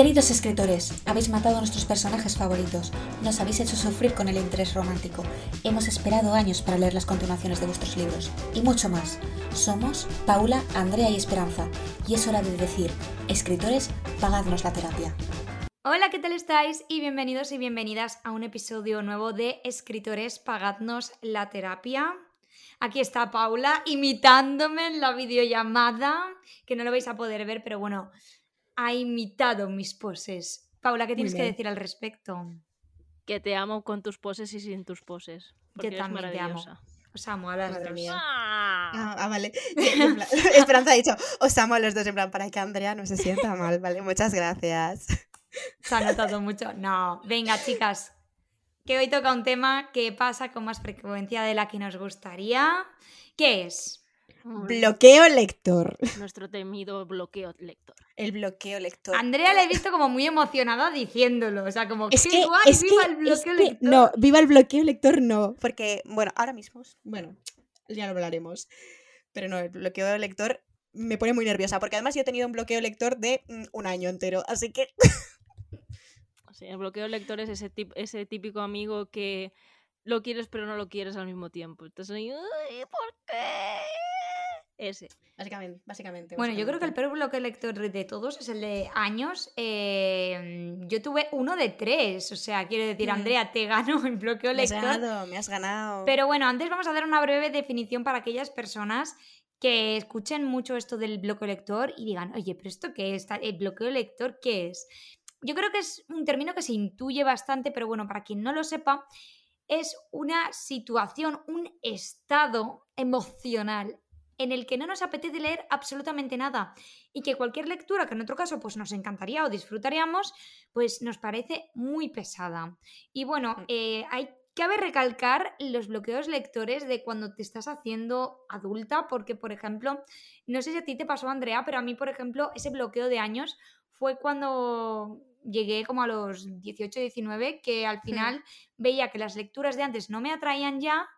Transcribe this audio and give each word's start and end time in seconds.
Queridos 0.00 0.30
escritores, 0.30 1.02
habéis 1.04 1.28
matado 1.28 1.56
a 1.56 1.58
nuestros 1.58 1.84
personajes 1.84 2.34
favoritos, 2.34 2.90
nos 3.22 3.38
habéis 3.38 3.60
hecho 3.60 3.76
sufrir 3.76 4.14
con 4.14 4.28
el 4.28 4.38
interés 4.38 4.72
romántico, 4.72 5.24
hemos 5.62 5.88
esperado 5.88 6.32
años 6.32 6.62
para 6.62 6.78
leer 6.78 6.94
las 6.94 7.04
continuaciones 7.04 7.60
de 7.60 7.66
vuestros 7.66 7.98
libros, 7.98 8.30
y 8.54 8.62
mucho 8.62 8.88
más. 8.88 9.18
Somos 9.52 10.08
Paula, 10.24 10.62
Andrea 10.74 11.10
y 11.10 11.16
Esperanza, 11.16 11.68
y 12.08 12.14
es 12.14 12.26
hora 12.26 12.40
de 12.40 12.56
decir, 12.56 12.90
escritores, 13.28 13.90
pagadnos 14.22 14.64
la 14.64 14.72
terapia. 14.72 15.14
Hola, 15.82 16.08
¿qué 16.08 16.18
tal 16.18 16.32
estáis? 16.32 16.82
Y 16.88 17.00
bienvenidos 17.00 17.52
y 17.52 17.58
bienvenidas 17.58 18.20
a 18.24 18.30
un 18.30 18.42
episodio 18.42 19.02
nuevo 19.02 19.34
de 19.34 19.60
Escritores, 19.64 20.38
pagadnos 20.38 21.12
la 21.20 21.50
terapia. 21.50 22.16
Aquí 22.78 23.00
está 23.00 23.30
Paula 23.30 23.82
imitándome 23.84 24.86
en 24.86 25.00
la 25.00 25.12
videollamada, 25.12 26.24
que 26.64 26.74
no 26.74 26.84
lo 26.84 26.90
vais 26.90 27.06
a 27.06 27.16
poder 27.16 27.44
ver, 27.44 27.62
pero 27.62 27.78
bueno, 27.78 28.10
ha 28.84 28.94
imitado 28.94 29.68
mis 29.68 29.94
poses. 29.94 30.70
Paula, 30.80 31.06
¿qué 31.06 31.14
tienes 31.14 31.34
que 31.34 31.42
decir 31.42 31.68
al 31.68 31.76
respecto? 31.76 32.46
Que 33.26 33.38
te 33.40 33.54
amo 33.56 33.84
con 33.84 34.02
tus 34.02 34.18
poses 34.18 34.52
y 34.54 34.60
sin 34.60 34.84
tus 34.84 35.02
poses. 35.02 35.54
Yo 35.76 35.94
también 35.96 36.30
te 36.32 36.38
amo. 36.40 36.64
Os 37.14 37.26
amo 37.28 37.50
a 37.50 37.56
las 37.56 37.72
Madre 37.72 37.84
dos. 37.86 37.92
mía. 37.94 38.12
Ah. 38.14 39.16
Ah, 39.18 39.28
vale. 39.28 39.52
En 39.76 40.14
plan- 40.14 40.28
Esperanza 40.56 40.92
ha 40.92 40.94
dicho, 40.94 41.14
os 41.40 41.58
amo 41.58 41.74
a 41.74 41.80
los 41.80 41.94
dos, 41.94 42.06
en 42.06 42.14
plan, 42.14 42.30
para 42.30 42.50
que 42.50 42.60
Andrea 42.60 42.94
no 42.94 43.04
se 43.04 43.16
sienta 43.16 43.54
mal, 43.56 43.78
¿vale? 43.80 44.00
Muchas 44.00 44.32
gracias. 44.32 45.06
¿Se 45.82 45.94
ha 45.94 46.00
notado 46.00 46.40
mucho? 46.40 46.72
No. 46.74 47.20
Venga, 47.24 47.58
chicas, 47.62 48.12
que 48.86 48.96
hoy 48.96 49.08
toca 49.08 49.32
un 49.32 49.42
tema 49.42 49.90
que 49.92 50.12
pasa 50.12 50.52
con 50.52 50.64
más 50.64 50.80
frecuencia 50.80 51.42
de 51.42 51.54
la 51.54 51.66
que 51.68 51.78
nos 51.80 51.96
gustaría. 51.96 52.72
¿Qué 53.36 53.66
es? 53.66 54.04
Bloqueo 54.44 55.28
lector. 55.28 55.98
Nuestro 56.18 56.48
temido 56.48 57.04
bloqueo 57.06 57.54
lector. 57.58 57.96
El 58.20 58.32
bloqueo 58.32 58.78
lector. 58.80 59.14
Andrea 59.16 59.54
la 59.54 59.62
he 59.64 59.68
visto 59.68 59.90
como 59.90 60.08
muy 60.08 60.26
emocionada 60.26 60.90
diciéndolo. 60.90 61.64
O 61.64 61.70
sea, 61.70 61.88
como, 61.88 62.08
Es 62.10 62.24
¡qué 62.24 62.28
que, 62.30 62.44
guay! 62.44 62.60
es 62.66 62.82
¡Viva 62.82 63.02
que- 63.04 63.10
el 63.10 63.16
bloqueo 63.16 63.34
es 63.34 63.44
que- 63.44 63.54
lector! 63.54 63.88
No, 63.88 64.10
viva 64.16 64.38
el 64.38 64.46
bloqueo 64.46 64.84
lector 64.84 65.22
no. 65.22 65.54
Porque, 65.60 66.02
bueno, 66.04 66.30
ahora 66.36 66.52
mismo, 66.52 66.82
bueno, 67.02 67.34
ya 67.88 68.04
lo 68.06 68.10
hablaremos. 68.12 68.68
Pero 69.32 69.48
no, 69.48 69.58
el 69.58 69.68
bloqueo 69.70 70.18
lector 70.18 70.62
me 70.92 71.16
pone 71.18 71.32
muy 71.32 71.44
nerviosa. 71.44 71.80
Porque 71.80 71.96
además 71.96 72.14
yo 72.14 72.20
he 72.20 72.24
tenido 72.24 72.46
un 72.46 72.52
bloqueo 72.52 72.80
lector 72.80 73.16
de 73.16 73.42
mm, 73.48 73.64
un 73.72 73.86
año 73.86 74.08
entero. 74.10 74.42
Así 74.48 74.70
que 74.70 74.88
sea, 76.52 76.72
el 76.72 76.76
bloqueo 76.76 77.08
lector 77.08 77.40
es 77.40 77.48
ese, 77.48 77.70
tip- 77.70 77.92
ese 77.94 78.26
típico 78.26 78.60
amigo 78.60 79.06
que 79.06 79.52
lo 80.04 80.22
quieres 80.22 80.46
pero 80.48 80.66
no 80.66 80.76
lo 80.76 80.88
quieres 80.90 81.16
al 81.16 81.24
mismo 81.26 81.48
tiempo. 81.48 81.86
Entonces, 81.86 82.14
ahí, 82.14 82.30
"Ay, 82.30 82.84
¿por 82.90 83.14
qué? 83.26 83.36
Ese. 84.80 85.08
Básicamente, 85.36 85.82
básicamente. 85.84 86.36
Bueno, 86.36 86.54
yo 86.54 86.66
creo 86.66 86.78
que 86.78 86.86
el 86.86 86.94
peor 86.94 87.12
bloqueo 87.12 87.38
lector 87.40 87.74
de 87.74 88.04
todos 88.04 88.40
es 88.40 88.48
el 88.48 88.60
de 88.62 88.90
años. 88.94 89.52
Eh, 89.56 90.74
yo 90.88 91.02
tuve 91.02 91.28
uno 91.32 91.54
de 91.56 91.68
tres. 91.68 92.32
O 92.32 92.36
sea, 92.36 92.66
quiero 92.66 92.86
decir, 92.86 93.08
Mm. 93.08 93.12
Andrea, 93.12 93.52
te 93.52 93.66
gano 93.66 94.06
en 94.06 94.18
bloqueo 94.18 94.54
Me 94.54 94.62
has 94.62 94.70
lector. 94.70 94.88
ganado, 94.90 95.26
me 95.26 95.36
has 95.36 95.48
ganado. 95.50 96.04
Pero 96.06 96.26
bueno, 96.26 96.46
antes 96.46 96.70
vamos 96.70 96.86
a 96.86 96.92
dar 96.94 97.04
una 97.04 97.20
breve 97.20 97.50
definición 97.50 98.04
para 98.04 98.18
aquellas 98.18 98.48
personas 98.50 99.16
que 99.60 99.98
escuchen 99.98 100.44
mucho 100.44 100.76
esto 100.76 100.96
del 100.96 101.18
bloqueo 101.18 101.46
lector 101.48 101.92
y 101.98 102.06
digan, 102.06 102.32
oye, 102.34 102.54
pero 102.54 102.68
¿esto 102.70 102.94
qué 102.94 103.14
es? 103.14 103.26
¿El 103.42 103.58
bloqueo 103.58 103.90
lector 103.90 104.38
qué 104.40 104.68
es? 104.68 104.88
Yo 105.42 105.54
creo 105.54 105.70
que 105.70 105.78
es 105.80 106.04
un 106.08 106.24
término 106.24 106.54
que 106.54 106.62
se 106.62 106.72
intuye 106.72 107.22
bastante, 107.24 107.70
pero 107.70 107.86
bueno, 107.86 108.06
para 108.06 108.24
quien 108.24 108.42
no 108.42 108.52
lo 108.52 108.64
sepa, 108.64 109.06
es 109.68 109.94
una 110.10 110.50
situación, 110.52 111.42
un 111.46 111.70
estado 111.82 112.86
emocional 112.96 114.00
en 114.42 114.52
el 114.52 114.64
que 114.66 114.78
no 114.78 114.86
nos 114.86 115.02
apetece 115.02 115.38
leer 115.40 115.66
absolutamente 115.70 116.36
nada 116.36 116.74
y 117.12 117.22
que 117.22 117.34
cualquier 117.34 117.68
lectura 117.68 118.06
que 118.06 118.14
en 118.14 118.22
otro 118.22 118.36
caso 118.36 118.58
pues 118.58 118.76
nos 118.76 118.92
encantaría 118.92 119.44
o 119.44 119.50
disfrutaríamos, 119.50 120.32
pues 120.72 121.02
nos 121.02 121.18
parece 121.18 121.70
muy 121.74 122.08
pesada. 122.08 122.76
Y 123.12 123.24
bueno, 123.24 123.54
Mm. 123.58 123.64
eh, 123.68 124.04
hay 124.10 124.28
cabe 124.52 124.76
recalcar 124.76 125.54
los 125.60 125.86
bloqueos 125.88 126.26
lectores 126.26 126.86
de 126.86 127.02
cuando 127.04 127.32
te 127.34 127.40
estás 127.42 127.68
haciendo 127.68 128.40
adulta, 128.48 129.06
porque 129.08 129.34
por 129.36 129.52
ejemplo, 129.52 130.04
no 130.46 130.60
sé 130.60 130.72
si 130.72 130.78
a 130.78 130.84
ti 130.84 130.96
te 130.96 131.06
pasó 131.06 131.28
Andrea, 131.28 131.64
pero 131.64 131.78
a 131.78 131.82
mí 131.82 131.94
por 131.94 132.08
ejemplo 132.08 132.50
ese 132.54 132.68
bloqueo 132.70 133.08
de 133.08 133.18
años 133.20 133.56
fue 133.90 134.18
cuando 134.18 135.22
llegué 135.44 135.86
como 135.86 136.02
a 136.02 136.06
los 136.06 136.44
18, 136.62 137.00
19, 137.00 137.60
que 137.62 137.86
al 137.86 138.00
final 138.02 138.42
veía 138.76 139.08
que 139.10 139.18
las 139.18 139.36
lecturas 139.36 139.76
de 139.76 139.84
antes 139.84 140.10
no 140.10 140.20
me 140.20 140.32
atraían 140.32 140.80
ya, 140.80 141.08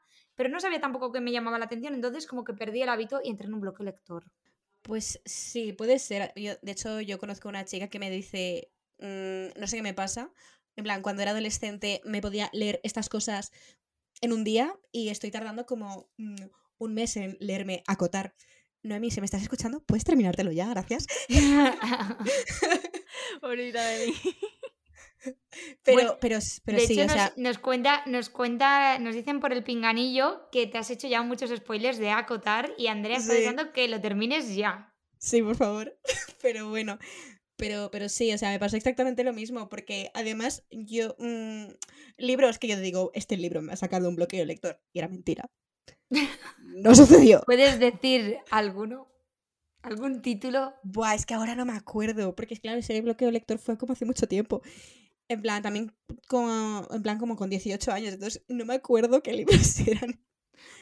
pero 0.42 0.52
no 0.52 0.58
sabía 0.58 0.80
tampoco 0.80 1.12
que 1.12 1.20
me 1.20 1.30
llamaba 1.30 1.56
la 1.56 1.66
atención, 1.66 1.94
entonces 1.94 2.26
como 2.26 2.42
que 2.42 2.52
perdí 2.52 2.82
el 2.82 2.88
hábito 2.88 3.20
y 3.22 3.30
entré 3.30 3.46
en 3.46 3.54
un 3.54 3.60
bloqueo 3.60 3.84
lector. 3.84 4.24
Pues 4.82 5.22
sí, 5.24 5.72
puede 5.72 6.00
ser. 6.00 6.32
Yo, 6.34 6.54
de 6.60 6.72
hecho, 6.72 7.00
yo 7.00 7.20
conozco 7.20 7.46
a 7.46 7.50
una 7.50 7.64
chica 7.64 7.86
que 7.86 8.00
me 8.00 8.10
dice, 8.10 8.72
mm, 8.98 9.60
no 9.60 9.68
sé 9.68 9.76
qué 9.76 9.82
me 9.82 9.94
pasa. 9.94 10.32
En 10.74 10.82
plan, 10.82 11.00
cuando 11.00 11.22
era 11.22 11.30
adolescente 11.30 12.00
me 12.04 12.20
podía 12.20 12.50
leer 12.52 12.80
estas 12.82 13.08
cosas 13.08 13.52
en 14.20 14.32
un 14.32 14.42
día 14.42 14.76
y 14.90 15.10
estoy 15.10 15.30
tardando 15.30 15.64
como 15.64 16.10
mm, 16.16 16.34
un 16.78 16.92
mes 16.92 17.16
en 17.16 17.36
leerme 17.38 17.84
Acotar. 17.86 18.34
Noemi, 18.82 19.12
si 19.12 19.20
me 19.20 19.26
estás 19.26 19.42
escuchando, 19.42 19.84
puedes 19.84 20.02
terminártelo 20.02 20.50
ya, 20.50 20.68
gracias. 20.70 21.06
Bonita 23.40 23.86
de 23.86 24.08
mí. 24.08 24.14
Pero, 25.84 25.94
Bueno, 25.96 26.16
pero, 26.20 26.38
pero 26.64 26.78
de 26.78 26.86
sí, 26.86 26.94
hecho, 26.94 27.04
o 27.06 27.08
sea, 27.08 27.32
nos 27.36 27.58
cuenta, 27.58 28.02
nos 28.06 28.30
cuenta, 28.30 28.98
nos 28.98 29.14
dicen 29.14 29.40
por 29.40 29.52
el 29.52 29.64
pinganillo 29.64 30.48
que 30.50 30.66
te 30.66 30.78
has 30.78 30.90
hecho 30.90 31.08
ya 31.08 31.22
muchos 31.22 31.50
spoilers 31.50 31.98
de 31.98 32.10
Acotar 32.10 32.72
y 32.78 32.86
Andrea 32.88 33.18
está 33.18 33.32
Sí. 33.32 33.38
deseando 33.38 33.72
que 33.72 33.88
lo 33.88 34.00
termines 34.00 34.54
ya. 34.54 34.94
sí, 35.18 35.42
por 35.42 35.56
favor. 35.56 35.96
Pero 36.42 36.68
bueno, 36.68 36.98
pero, 37.56 37.90
pero 37.92 38.08
sí, 38.08 38.32
o 38.32 38.38
sea, 38.38 38.50
me 38.50 38.58
pasó 38.58 38.76
exactamente 38.76 39.24
lo 39.24 39.32
mismo, 39.32 39.68
porque 39.68 40.10
además 40.14 40.64
yo, 40.70 41.14
mm, 41.18 41.66
libros 42.18 42.58
que 42.58 42.68
yo 42.68 42.80
digo, 42.80 43.12
este 43.14 43.36
libro 43.36 43.62
me 43.62 43.72
ha 43.72 43.76
sacado 43.76 44.08
un 44.08 44.16
bloqueo 44.16 44.44
lector, 44.44 44.80
y 44.92 44.98
era 44.98 45.08
mentira. 45.08 45.46
No 46.58 46.94
sucedió. 46.94 47.42
¿Puedes 47.46 47.78
decir 47.78 48.38
alguno? 48.50 49.08
¿Algún 49.82 50.22
título? 50.22 50.74
Buah, 50.82 51.14
es 51.14 51.26
que 51.26 51.34
ahora 51.34 51.54
no 51.54 51.64
me 51.64 51.72
acuerdo, 51.74 52.34
porque 52.34 52.54
es 52.54 52.60
claro, 52.60 52.78
ese 52.78 53.00
bloqueo 53.00 53.30
lector 53.30 53.58
fue 53.58 53.76
como 53.78 53.92
hace 53.92 54.04
mucho 54.04 54.26
tiempo. 54.28 54.62
En 55.32 55.40
plan, 55.42 55.62
también 55.62 55.94
como, 56.28 56.86
en 56.90 57.02
plan 57.02 57.18
como 57.18 57.36
con 57.36 57.48
18 57.50 57.90
años, 57.92 58.12
entonces 58.14 58.44
no 58.48 58.64
me 58.64 58.74
acuerdo 58.74 59.22
qué 59.22 59.32
libros 59.32 59.78
eran. 59.86 60.20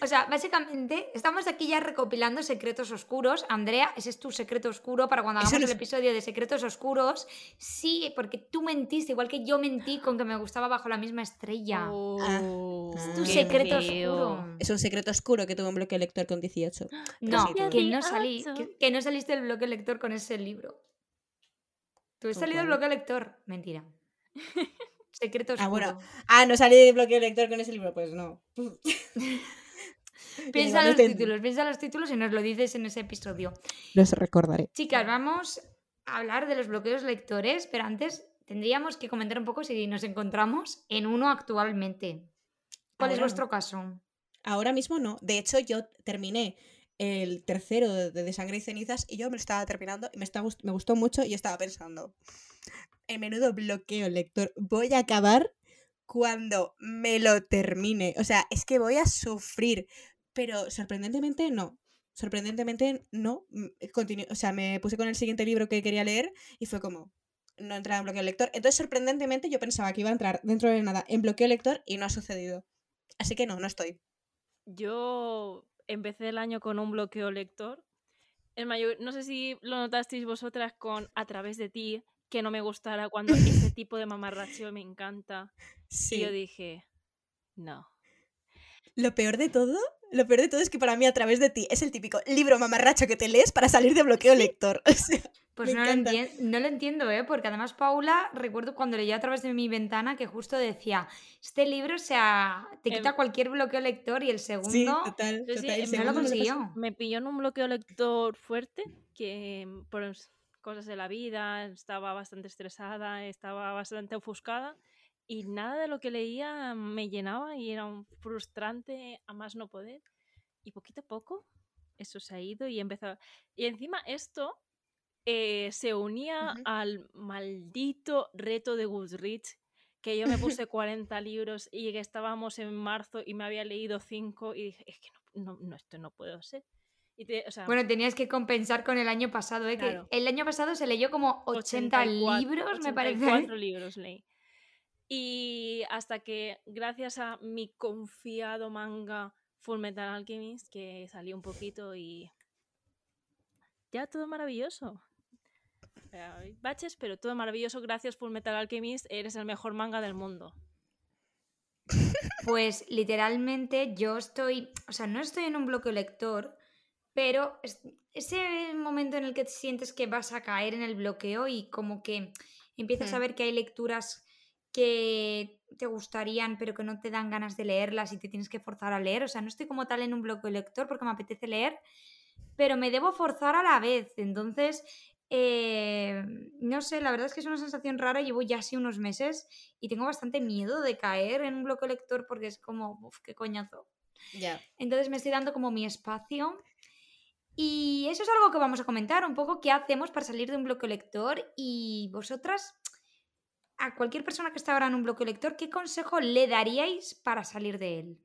O 0.03 0.07
sea, 0.07 0.27
básicamente 0.27 1.11
estamos 1.15 1.47
aquí 1.47 1.69
ya 1.69 1.79
recopilando 1.81 2.43
secretos 2.43 2.91
oscuros. 2.91 3.45
Andrea, 3.49 3.93
ese 3.97 4.11
es 4.11 4.19
tu 4.19 4.31
secreto 4.31 4.69
oscuro 4.69 5.09
para 5.09 5.23
cuando 5.23 5.41
hagamos 5.41 5.61
no 5.61 5.67
el 5.67 5.73
episodio 5.73 6.13
de 6.13 6.21
secretos 6.21 6.63
oscuros. 6.65 7.27
Sí, 7.59 8.13
porque 8.17 8.39
tú 8.39 8.63
mentiste, 8.63 9.13
igual 9.13 9.29
que 9.29 9.45
yo 9.45 9.59
mentí 9.59 9.99
con 10.01 10.19
que 10.19 10.25
me 10.25 10.37
gustaba 10.37 10.69
bajo 10.69 10.89
la 10.89 10.97
misma 10.97 11.23
estrella. 11.23 11.89
Oh, 11.91 12.93
Es 12.97 13.15
tu 13.15 13.25
qué 13.25 13.33
secreto 13.33 13.79
feo. 13.81 14.15
oscuro. 14.15 14.57
Es 14.59 14.71
un 14.71 14.79
secreto 14.79 15.11
oscuro 15.11 15.47
que 15.47 15.55
tuve 15.55 15.69
un 15.69 15.75
bloqueo 15.75 15.99
lector 15.99 16.27
con 16.27 16.41
18. 16.41 16.89
No, 17.21 17.47
sí, 17.47 17.55
que 17.71 17.85
no, 17.85 18.03
salí, 18.03 18.43
que, 18.43 18.51
18. 18.53 18.71
que 18.81 18.91
no 18.91 19.03
saliste 19.03 19.33
del 19.33 19.43
bloque 19.43 19.67
lector 19.67 19.99
con 19.99 20.13
ese 20.13 20.39
libro. 20.39 20.81
¿Tú 22.19 22.29
has 22.29 22.35
¿Con 22.37 22.41
salido 22.41 22.59
del 22.59 22.67
bloque 22.67 22.89
lector? 22.89 23.37
Mentira. 23.47 23.85
Secreto 25.13 25.55
oscuro. 25.55 25.87
Ah, 25.87 25.93
bueno. 25.93 26.01
Ah, 26.29 26.47
no 26.47 26.57
salí 26.57 26.77
de 26.77 26.93
bloqueo 26.93 27.21
lector 27.21 27.49
con 27.49 27.61
ese 27.61 27.73
libro, 27.73 27.93
pues 27.93 28.13
no. 28.13 28.43
Piensa 30.53 30.85
los 30.85 30.97
títulos, 30.97 31.41
piensa 31.41 31.65
los 31.65 31.79
títulos 31.79 32.11
y 32.11 32.17
nos 32.17 32.33
lo 32.33 32.43
dices 32.43 32.75
en 32.75 32.87
ese 32.87 33.01
episodio. 33.01 33.53
Los 33.95 34.13
recordaré. 34.13 34.69
Chicas, 34.73 35.07
vamos 35.07 35.61
a 36.07 36.19
hablar 36.19 36.49
de 36.49 36.57
los 36.57 36.69
bloqueos 36.69 37.03
lectores, 37.03 37.67
pero 37.67 37.85
antes 37.85 38.27
tendríamos 38.47 38.97
que 38.97 39.09
comentar 39.09 39.39
un 39.39 39.45
poco 39.45 39.65
si 39.65 39.87
nos 39.87 40.05
encontramos 40.05 40.85
en 40.89 41.07
uno 41.07 41.31
actualmente. 41.31 42.29
¿Cuál 42.97 43.13
es 43.13 43.19
no. 43.19 43.23
vuestro 43.23 43.49
caso? 43.49 44.01
Ahora 44.43 44.73
mismo 44.73 44.99
no. 44.99 45.17
De 45.21 45.39
hecho, 45.39 45.59
yo 45.59 45.85
terminé 46.05 46.57
el 46.99 47.45
tercero 47.45 47.93
de, 47.93 48.11
de 48.11 48.33
Sangre 48.33 48.59
y 48.59 48.61
Cenizas 48.61 49.07
y 49.09 49.17
yo 49.17 49.27
me 49.31 49.37
lo 49.37 49.41
estaba 49.41 49.65
terminando 49.65 50.11
y 50.13 50.19
me, 50.19 50.25
está, 50.25 50.43
me 50.43 50.73
gustó 50.73 50.97
mucho 50.97 51.25
y 51.25 51.31
yo 51.31 51.35
estaba 51.35 51.57
pensando, 51.57 52.15
el 53.11 53.19
menudo 53.19 53.53
bloqueo 53.53 54.09
lector, 54.09 54.53
voy 54.57 54.93
a 54.95 54.99
acabar 55.01 55.53
cuando 56.07 56.75
me 56.79 57.19
lo 57.19 57.43
termine. 57.43 58.15
O 58.19 58.25
sea, 58.25 58.47
es 58.51 58.65
que 58.65 58.79
voy 58.79 58.97
a 58.97 59.07
sufrir, 59.07 59.87
pero 60.33 60.71
sorprendentemente 60.71 61.51
no. 61.51 61.79
Sorprendentemente 62.13 63.07
no. 63.11 63.47
Mm, 63.51 63.67
continu- 63.93 64.27
o 64.31 64.35
sea, 64.35 64.53
me 64.53 64.79
puse 64.81 64.97
con 64.97 65.09
el 65.09 65.15
siguiente 65.15 65.45
libro 65.45 65.69
que 65.69 65.83
quería 65.83 66.05
leer 66.05 66.33
y 66.59 66.67
fue 66.67 66.81
como, 66.81 67.13
no 67.59 67.75
entraba 67.75 67.99
en 67.99 68.05
bloqueo 68.05 68.23
lector. 68.23 68.51
Entonces, 68.55 68.77
sorprendentemente, 68.77 69.51
yo 69.51 69.59
pensaba 69.59 69.93
que 69.93 70.03
iba 70.03 70.11
a 70.11 70.13
entrar 70.13 70.41
dentro 70.43 70.71
de 70.71 70.83
nada 70.83 71.05
en 71.09 71.23
bloqueo 71.23 71.49
lector 71.49 71.83
y 71.87 71.97
no 71.97 72.07
ha 72.07 72.11
sucedido. 72.11 72.65
Así 73.19 73.35
que 73.35 73.47
no, 73.47 73.59
no 73.59 73.67
estoy. 73.67 74.01
Yo 74.67 75.67
empecé 75.89 76.29
el 76.29 76.39
año 76.39 76.61
con 76.61 76.79
un 76.79 76.91
bloqueo 76.93 77.31
lector. 77.31 77.85
El 78.55 78.67
mayor, 78.67 78.97
no 79.01 79.13
sé 79.13 79.25
si 79.25 79.59
lo 79.63 79.77
notasteis 79.77 80.25
vosotras 80.25 80.73
con 80.79 81.11
A 81.15 81.27
través 81.27 81.57
de 81.57 81.69
ti, 81.69 82.05
que 82.31 82.43
no 82.43 82.51
me 82.51 82.61
gustara 82.63 83.09
cuando 83.09 83.35
ese 83.35 83.71
tipo 83.75 83.97
de 83.99 84.07
mamarracheo 84.07 84.73
me 84.73 84.81
encanta. 84.81 85.53
Sí. 85.89 86.17
Y 86.17 86.21
yo 86.21 86.31
dije, 86.31 86.87
no. 87.57 87.87
Lo 88.97 89.15
peor 89.15 89.37
de 89.37 89.49
todo, 89.49 89.79
lo 90.13 90.27
peor 90.27 90.41
de 90.41 90.49
todo 90.49 90.61
es 90.61 90.71
que 90.71 90.79
para 90.79 90.97
mí 90.97 91.07
a 91.07 91.13
través 91.15 91.41
de 91.41 91.51
ti 91.51 91.67
es 91.71 91.83
el 91.83 91.91
típico 91.91 92.21
libro 92.27 92.59
mamarracho 92.59 93.07
que 93.07 93.17
te 93.17 93.29
lees 93.29 93.53
para 93.53 93.69
salir 93.69 93.95
de 93.95 94.03
bloqueo 94.03 94.35
lector. 94.35 94.83
O 94.91 94.93
sea, 94.93 95.21
Pues 95.55 95.75
no 95.75 95.85
lo, 95.85 95.95
no 96.41 96.61
lo 96.61 96.67
entiendo, 96.69 97.11
¿eh? 97.11 97.23
Porque 97.25 97.49
además 97.49 97.75
Paula, 97.75 98.31
recuerdo 98.33 98.75
cuando 98.75 98.97
leía 98.97 99.17
a 99.17 99.21
través 99.21 99.43
de 99.43 99.53
mi 99.53 99.69
ventana 99.69 100.17
que 100.17 100.27
justo 100.27 100.57
decía, 100.57 101.07
este 101.43 101.67
libro, 101.67 101.97
o 101.97 101.99
sea, 101.99 102.67
te 102.83 102.91
quita 102.91 103.11
Em, 103.11 103.15
cualquier 103.17 103.51
bloqueo 103.51 103.81
lector 103.81 104.23
y 104.23 104.31
el 104.31 104.39
Sí, 104.39 104.47
segundo... 104.47 105.03
total, 105.05 105.45
Sí, 105.47 105.55
sí, 105.59 105.67
total. 105.67 105.81
El 105.81 105.91
no 105.93 106.05
lo 106.05 106.05
no 106.05 106.15
consiguió. 106.15 106.73
Me 106.77 106.93
pilló 106.93 107.19
en 107.19 107.27
un 107.27 107.39
bloqueo 107.39 107.69
lector 107.69 108.37
fuerte, 108.37 108.85
que 109.15 109.67
mm, 109.67 109.85
por 109.91 110.03
cosas 110.61 110.87
de 110.87 110.97
la 110.97 111.09
vida, 111.09 111.67
estaba 111.67 112.13
bastante 112.13 112.49
estresada, 112.49 113.27
estaba 113.27 113.73
bastante 113.73 114.17
ofuscada 114.17 114.77
y 115.27 115.45
nada 115.45 115.81
de 115.81 115.89
lo 115.89 116.01
que 116.01 116.11
leía 116.11 116.75
me 116.75 117.09
llenaba 117.09 117.57
y 117.57 117.71
era 117.71 117.85
un 117.85 118.05
frustrante 118.05 119.21
a 119.27 119.33
más 119.33 119.55
no 119.55 119.69
poder. 119.69 120.03
Y 120.63 120.73
poquito 120.73 121.01
a 121.01 121.05
poco 121.05 121.47
eso 121.99 122.19
se 122.19 122.35
ha 122.35 122.41
ido 122.41 122.67
y 122.67 122.81
empezó... 122.81 123.17
Y 123.55 123.67
encima 123.67 123.99
esto 124.07 124.59
eh, 125.27 125.71
se 125.73 125.95
unía 125.95 126.55
al 126.65 127.09
maldito 127.13 128.31
reto 128.33 128.75
de 128.75 128.87
Goodreads, 128.87 129.59
que 130.01 130.19
yo 130.19 130.27
me 130.27 130.39
puse 130.39 130.67
40 130.67 131.21
libros 131.21 131.69
y 131.71 131.93
que 131.93 132.01
estábamos 132.01 132.59
en 132.59 132.75
marzo 132.75 133.23
y 133.25 133.35
me 133.35 133.45
había 133.45 133.65
leído 133.65 134.01
5 134.01 134.55
y 134.55 134.65
dije, 134.65 134.85
es 134.87 134.99
que 134.99 135.09
no, 135.35 135.53
no, 135.53 135.59
no, 135.61 135.77
esto 135.77 135.99
no 135.99 136.11
puedo 136.11 136.43
ser. 136.43 136.65
Y 137.21 137.27
te- 137.27 137.45
o 137.47 137.51
sea, 137.51 137.67
Bueno, 137.67 137.87
tenías 137.87 138.15
que 138.15 138.29
compensar 138.29 138.83
con 138.83 138.97
el 138.97 139.07
año 139.07 139.31
pasado, 139.31 139.69
¿eh? 139.69 139.77
Claro. 139.77 140.09
Que 140.11 140.17
el 140.17 140.27
año 140.27 140.47
pasado 140.47 140.75
se 140.75 140.87
leyó 140.87 141.11
como 141.11 141.43
80 141.45 142.01
84 142.01 142.39
libros, 142.41 142.81
me 142.81 142.95
parece. 142.95 143.23
84 143.27 143.57
libros 143.57 143.99
leí. 143.99 144.25
Y 145.07 145.83
hasta 145.91 146.21
que, 146.21 146.63
gracias 146.65 147.19
a 147.19 147.37
mi 147.43 147.75
confiado 147.77 148.71
manga 148.71 149.35
Full 149.59 149.81
Metal 149.81 150.09
Alchemist, 150.09 150.69
que 150.73 151.09
salió 151.09 151.37
un 151.37 151.43
poquito 151.43 151.95
y. 151.95 152.31
Ya 153.93 154.07
todo 154.07 154.27
maravilloso. 154.27 155.03
Hay 156.13 156.57
baches, 156.63 156.97
pero 156.97 157.19
todo 157.19 157.35
maravilloso. 157.35 157.83
Gracias, 157.83 158.17
Full 158.17 158.31
Metal 158.31 158.55
Alchemist. 158.57 159.05
Eres 159.11 159.37
el 159.37 159.45
mejor 159.45 159.75
manga 159.75 160.01
del 160.01 160.15
mundo. 160.15 160.55
Pues 162.47 162.87
literalmente 162.89 163.95
yo 163.95 164.17
estoy, 164.17 164.73
o 164.89 164.93
sea, 164.93 165.07
no 165.07 165.21
estoy 165.21 165.45
en 165.45 165.57
un 165.57 165.67
bloqueo 165.67 165.93
lector, 165.93 166.57
pero 167.13 167.59
es- 167.63 167.81
ese 168.13 168.75
momento 168.75 169.17
en 169.17 169.25
el 169.25 169.35
que 169.35 169.45
te 169.45 169.51
sientes 169.51 169.93
que 169.93 170.07
vas 170.07 170.33
a 170.33 170.43
caer 170.43 170.75
en 170.75 170.83
el 170.83 170.95
bloqueo 170.97 171.47
y 171.49 171.69
como 171.71 172.03
que 172.03 172.33
empiezas 172.77 173.13
a 173.13 173.19
ver 173.21 173.35
que 173.35 173.45
hay 173.45 173.53
lecturas 173.53 174.25
que 174.73 175.61
te 175.79 175.87
gustarían 175.87 176.59
pero 176.59 176.75
que 176.75 176.83
no 176.85 177.01
te 177.01 177.11
dan 177.11 177.31
ganas 177.31 177.57
de 177.57 177.65
leerlas 177.65 178.13
y 178.13 178.19
te 178.19 178.29
tienes 178.29 178.49
que 178.49 178.61
forzar 178.61 178.93
a 178.93 179.01
leer. 179.01 179.23
O 179.25 179.29
sea, 179.29 179.41
no 179.41 179.49
estoy 179.49 179.67
como 179.67 179.87
tal 179.87 180.03
en 180.03 180.15
un 180.15 180.23
bloqueo 180.23 180.51
lector 180.51 180.87
porque 180.89 181.05
me 181.05 181.11
apetece 181.13 181.47
leer, 181.47 181.79
pero 182.57 182.77
me 182.77 182.91
debo 182.91 183.13
forzar 183.13 183.55
a 183.57 183.63
la 183.63 183.79
vez. 183.81 184.13
Entonces, 184.17 184.83
eh, 185.29 186.23
no 186.61 186.83
sé, 186.83 187.01
la 187.01 187.11
verdad 187.13 187.27
es 187.27 187.35
que 187.35 187.41
es 187.41 187.47
una 187.47 187.57
sensación 187.59 187.99
rara. 187.99 188.21
Llevo 188.23 188.43
ya 188.43 188.59
así 188.59 188.77
unos 188.77 188.99
meses 188.99 189.47
y 189.81 189.89
tengo 189.89 190.05
bastante 190.05 190.41
miedo 190.41 190.81
de 190.81 190.97
caer 190.99 191.43
en 191.43 191.55
un 191.55 191.65
bloqueo 191.65 191.89
lector 191.89 192.27
porque 192.29 192.49
es 192.49 192.59
como, 192.59 192.99
uff, 193.03 193.19
qué 193.23 193.35
coñazo. 193.35 193.87
Ya. 194.33 194.61
Entonces 194.79 195.09
me 195.09 195.17
estoy 195.17 195.33
dando 195.33 195.53
como 195.53 195.71
mi 195.71 195.85
espacio. 195.85 196.61
Y 197.57 198.07
eso 198.11 198.23
es 198.23 198.29
algo 198.29 198.51
que 198.51 198.59
vamos 198.59 198.81
a 198.81 198.85
comentar, 198.85 199.25
un 199.27 199.35
poco 199.35 199.61
qué 199.61 199.71
hacemos 199.71 200.11
para 200.11 200.27
salir 200.27 200.51
de 200.51 200.57
un 200.57 200.65
bloqueo 200.65 200.89
lector 200.89 201.53
y 201.57 202.09
vosotras, 202.13 202.75
a 203.81 203.95
cualquier 203.95 204.25
persona 204.25 204.51
que 204.51 204.59
está 204.59 204.73
ahora 204.73 204.87
en 204.87 204.95
un 204.95 205.03
bloqueo 205.03 205.27
lector, 205.27 205.57
¿qué 205.57 205.71
consejo 205.71 206.21
le 206.21 206.47
daríais 206.47 207.15
para 207.15 207.45
salir 207.45 207.79
de 207.79 207.99
él? 207.99 208.19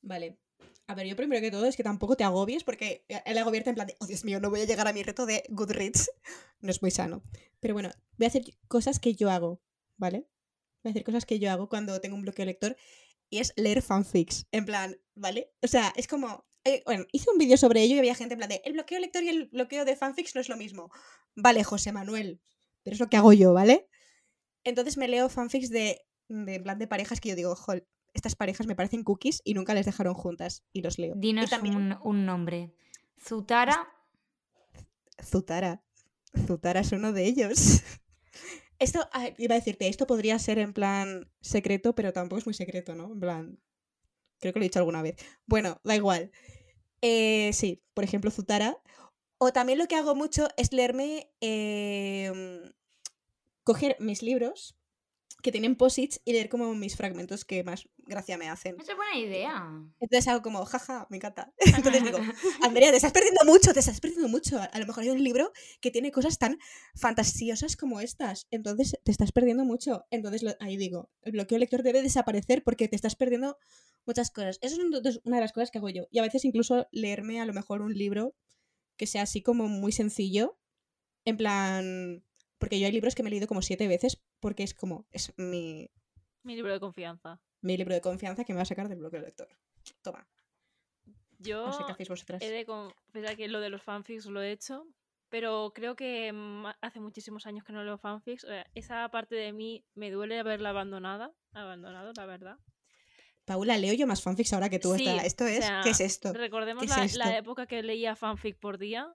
Vale. 0.00 0.38
A 0.86 0.94
ver, 0.94 1.06
yo 1.06 1.16
primero 1.16 1.42
que 1.42 1.50
todo 1.50 1.66
es 1.66 1.76
que 1.76 1.82
tampoco 1.82 2.16
te 2.16 2.24
agobies 2.24 2.64
porque 2.64 3.04
el 3.08 3.36
agobiarte 3.36 3.70
en 3.70 3.74
plan 3.74 3.86
de, 3.86 3.96
oh 4.00 4.06
Dios 4.06 4.24
mío, 4.24 4.40
no 4.40 4.48
voy 4.48 4.62
a 4.62 4.64
llegar 4.64 4.88
a 4.88 4.92
mi 4.92 5.02
reto 5.02 5.26
de 5.26 5.44
Goodreads. 5.50 6.10
No 6.60 6.72
es 6.72 6.82
muy 6.82 6.90
sano. 6.90 7.22
Pero 7.60 7.74
bueno, 7.74 7.90
voy 8.16 8.24
a 8.24 8.28
hacer 8.28 8.42
cosas 8.66 8.98
que 8.98 9.14
yo 9.14 9.30
hago, 9.30 9.62
¿vale? 9.96 10.26
Voy 10.82 10.90
a 10.90 10.90
hacer 10.90 11.04
cosas 11.04 11.24
que 11.24 11.38
yo 11.38 11.52
hago 11.52 11.68
cuando 11.68 12.00
tengo 12.00 12.16
un 12.16 12.22
bloqueo 12.22 12.46
lector 12.46 12.76
y 13.30 13.38
es 13.38 13.52
leer 13.56 13.80
fanfics. 13.80 14.46
En 14.50 14.64
plan, 14.64 14.96
¿vale? 15.14 15.52
O 15.62 15.68
sea, 15.68 15.92
es 15.94 16.08
como... 16.08 16.47
eh, 16.64 16.82
bueno, 16.84 17.04
hice 17.12 17.30
un 17.30 17.38
vídeo 17.38 17.56
sobre 17.56 17.82
ello 17.82 17.96
y 17.96 17.98
había 17.98 18.14
gente 18.14 18.34
en 18.34 18.38
plan 18.38 18.50
de, 18.50 18.60
el 18.64 18.72
bloqueo 18.72 18.98
lector 18.98 19.22
y 19.22 19.28
el 19.28 19.46
bloqueo 19.46 19.84
de 19.84 19.96
fanfics 19.96 20.34
no 20.34 20.40
es 20.40 20.48
lo 20.48 20.56
mismo. 20.56 20.90
Vale, 21.34 21.64
José 21.64 21.92
Manuel, 21.92 22.40
pero 22.82 22.94
es 22.94 23.00
lo 23.00 23.08
que 23.08 23.16
hago 23.16 23.32
yo, 23.32 23.52
¿vale? 23.52 23.88
Entonces 24.64 24.96
me 24.96 25.08
leo 25.08 25.28
fanfics 25.28 25.70
de, 25.70 26.00
de 26.28 26.54
en 26.54 26.62
plan 26.62 26.78
de 26.78 26.86
parejas 26.86 27.20
que 27.20 27.30
yo 27.30 27.36
digo, 27.36 27.54
jol, 27.54 27.86
estas 28.12 28.34
parejas 28.34 28.66
me 28.66 28.74
parecen 28.74 29.04
cookies 29.04 29.40
y 29.44 29.54
nunca 29.54 29.74
les 29.74 29.86
dejaron 29.86 30.14
juntas 30.14 30.64
y 30.72 30.82
los 30.82 30.98
leo. 30.98 31.14
y 31.16 31.20
Dinos 31.20 31.50
también 31.50 31.76
un, 31.76 31.98
un 32.02 32.26
nombre. 32.26 32.74
Zutara. 33.20 33.88
Zutara. 35.22 35.82
Zutara 36.46 36.80
es 36.80 36.92
uno 36.92 37.12
de 37.12 37.24
ellos. 37.24 37.82
Esto, 38.78 39.08
iba 39.38 39.56
a 39.56 39.58
decirte, 39.58 39.88
esto 39.88 40.06
podría 40.06 40.38
ser 40.38 40.60
en 40.60 40.72
plan 40.72 41.28
secreto, 41.40 41.96
pero 41.96 42.12
tampoco 42.12 42.38
es 42.38 42.46
muy 42.46 42.54
secreto, 42.54 42.94
¿no? 42.94 43.12
En 43.12 43.18
plan, 43.18 43.58
creo 44.38 44.52
que 44.52 44.58
lo 44.58 44.64
he 44.64 44.68
dicho 44.68 44.78
alguna 44.78 45.02
vez. 45.02 45.16
Bueno, 45.46 45.80
da 45.84 45.96
igual. 45.96 46.30
Eh, 47.02 47.50
sí, 47.52 47.82
por 47.94 48.04
ejemplo, 48.04 48.30
Zutara. 48.30 48.78
O 49.38 49.52
también 49.52 49.78
lo 49.78 49.86
que 49.86 49.96
hago 49.96 50.14
mucho 50.14 50.48
es 50.56 50.72
leerme, 50.72 51.30
em, 51.40 52.72
coger 53.62 53.96
mis 54.00 54.22
libros 54.22 54.77
que 55.42 55.52
tienen 55.52 55.76
posits 55.76 56.20
y 56.24 56.32
leer 56.32 56.48
como 56.48 56.74
mis 56.74 56.96
fragmentos 56.96 57.44
que 57.44 57.62
más 57.62 57.88
gracia 57.98 58.36
me 58.36 58.48
hacen. 58.48 58.74
Esa 58.80 58.92
es 58.92 58.96
buena 58.96 59.16
idea. 59.16 59.70
Entonces 60.00 60.26
hago 60.26 60.42
como, 60.42 60.64
jaja, 60.64 61.06
me 61.10 61.16
encanta. 61.18 61.52
Entonces 61.76 62.02
digo, 62.02 62.18
Andrea, 62.62 62.90
te 62.90 62.96
estás 62.96 63.12
perdiendo 63.12 63.44
mucho, 63.44 63.72
te 63.72 63.78
estás 63.80 64.00
perdiendo 64.00 64.28
mucho. 64.28 64.58
A 64.60 64.78
lo 64.80 64.86
mejor 64.86 65.04
hay 65.04 65.10
un 65.10 65.22
libro 65.22 65.52
que 65.80 65.92
tiene 65.92 66.10
cosas 66.10 66.38
tan 66.38 66.58
fantasiosas 66.96 67.76
como 67.76 68.00
estas. 68.00 68.48
Entonces 68.50 68.98
te 69.04 69.12
estás 69.12 69.30
perdiendo 69.30 69.64
mucho. 69.64 70.04
Entonces 70.10 70.42
lo- 70.42 70.56
ahí 70.60 70.76
digo, 70.76 71.10
el 71.22 71.32
bloqueo 71.32 71.58
lector 71.58 71.82
debe 71.84 72.02
desaparecer 72.02 72.64
porque 72.64 72.88
te 72.88 72.96
estás 72.96 73.14
perdiendo 73.14 73.56
muchas 74.06 74.30
cosas. 74.30 74.58
Eso 74.60 74.76
es 75.04 75.20
una 75.24 75.36
de 75.36 75.42
las 75.42 75.52
cosas 75.52 75.70
que 75.70 75.78
hago 75.78 75.88
yo. 75.88 76.06
Y 76.10 76.18
a 76.18 76.22
veces 76.22 76.44
incluso 76.44 76.88
leerme 76.90 77.40
a 77.40 77.46
lo 77.46 77.52
mejor 77.52 77.80
un 77.82 77.94
libro 77.94 78.34
que 78.96 79.06
sea 79.06 79.22
así 79.22 79.40
como 79.42 79.68
muy 79.68 79.92
sencillo. 79.92 80.58
En 81.24 81.36
plan, 81.36 82.24
porque 82.58 82.78
yo 82.80 82.86
hay 82.86 82.92
libros 82.92 83.14
que 83.14 83.22
me 83.22 83.28
he 83.28 83.30
leído 83.30 83.46
como 83.48 83.62
siete 83.62 83.86
veces 83.88 84.20
porque 84.40 84.62
es 84.62 84.74
como, 84.74 85.06
es 85.10 85.32
mi, 85.36 85.90
Mi 86.42 86.54
libro 86.56 86.72
de 86.72 86.80
confianza. 86.80 87.40
mi 87.60 87.76
libro 87.76 87.94
de 87.94 88.00
confianza 88.00 88.44
que 88.44 88.52
me 88.52 88.58
va 88.58 88.62
a 88.62 88.66
sacar 88.66 88.88
del 88.88 88.98
bloqueo 88.98 89.20
lector. 89.20 89.48
Toma, 90.02 90.26
Yo 91.38 91.66
no 91.66 91.72
sé 91.72 91.84
qué 91.86 91.92
hacéis 91.92 92.08
vosotras. 92.08 92.42
he 92.42 92.50
de 92.50 92.64
confesar 92.66 93.36
que 93.36 93.48
lo 93.48 93.60
de 93.60 93.70
los 93.70 93.82
fanfics 93.82 94.26
lo 94.26 94.42
he 94.42 94.50
hecho, 94.52 94.86
pero 95.28 95.72
creo 95.74 95.94
que 95.96 96.32
hace 96.80 97.00
muchísimos 97.00 97.46
años 97.46 97.64
que 97.64 97.72
no 97.72 97.84
leo 97.84 97.98
fanfics. 97.98 98.44
o 98.44 98.48
sea, 98.48 98.66
esa 98.74 99.08
parte 99.10 99.34
de 99.36 99.52
mí 99.52 99.84
me 99.94 100.10
duele 100.10 100.38
haberla 100.38 100.70
abandonada, 100.70 101.32
abandonado, 101.52 102.12
la 102.16 102.26
verdad. 102.26 102.56
Paula, 103.44 103.78
leo 103.78 103.94
yo 103.94 104.06
más 104.06 104.20
fanfics 104.22 104.52
ahora 104.52 104.68
que 104.68 104.78
tú. 104.78 104.94
Sí, 104.96 105.06
esta- 105.06 105.24
Esto 105.24 105.44
o 105.44 105.46
es, 105.46 105.64
sea, 105.64 105.80
¿qué 105.82 105.90
es 105.90 106.00
esto? 106.00 106.32
Recordemos 106.34 106.82
¿Qué 106.82 106.90
es 106.90 106.96
la, 106.96 107.04
esto? 107.04 107.18
la 107.18 107.38
época 107.38 107.66
que 107.66 107.82
leía 107.82 108.14
fanfic 108.14 108.58
por 108.58 108.76
día, 108.78 109.14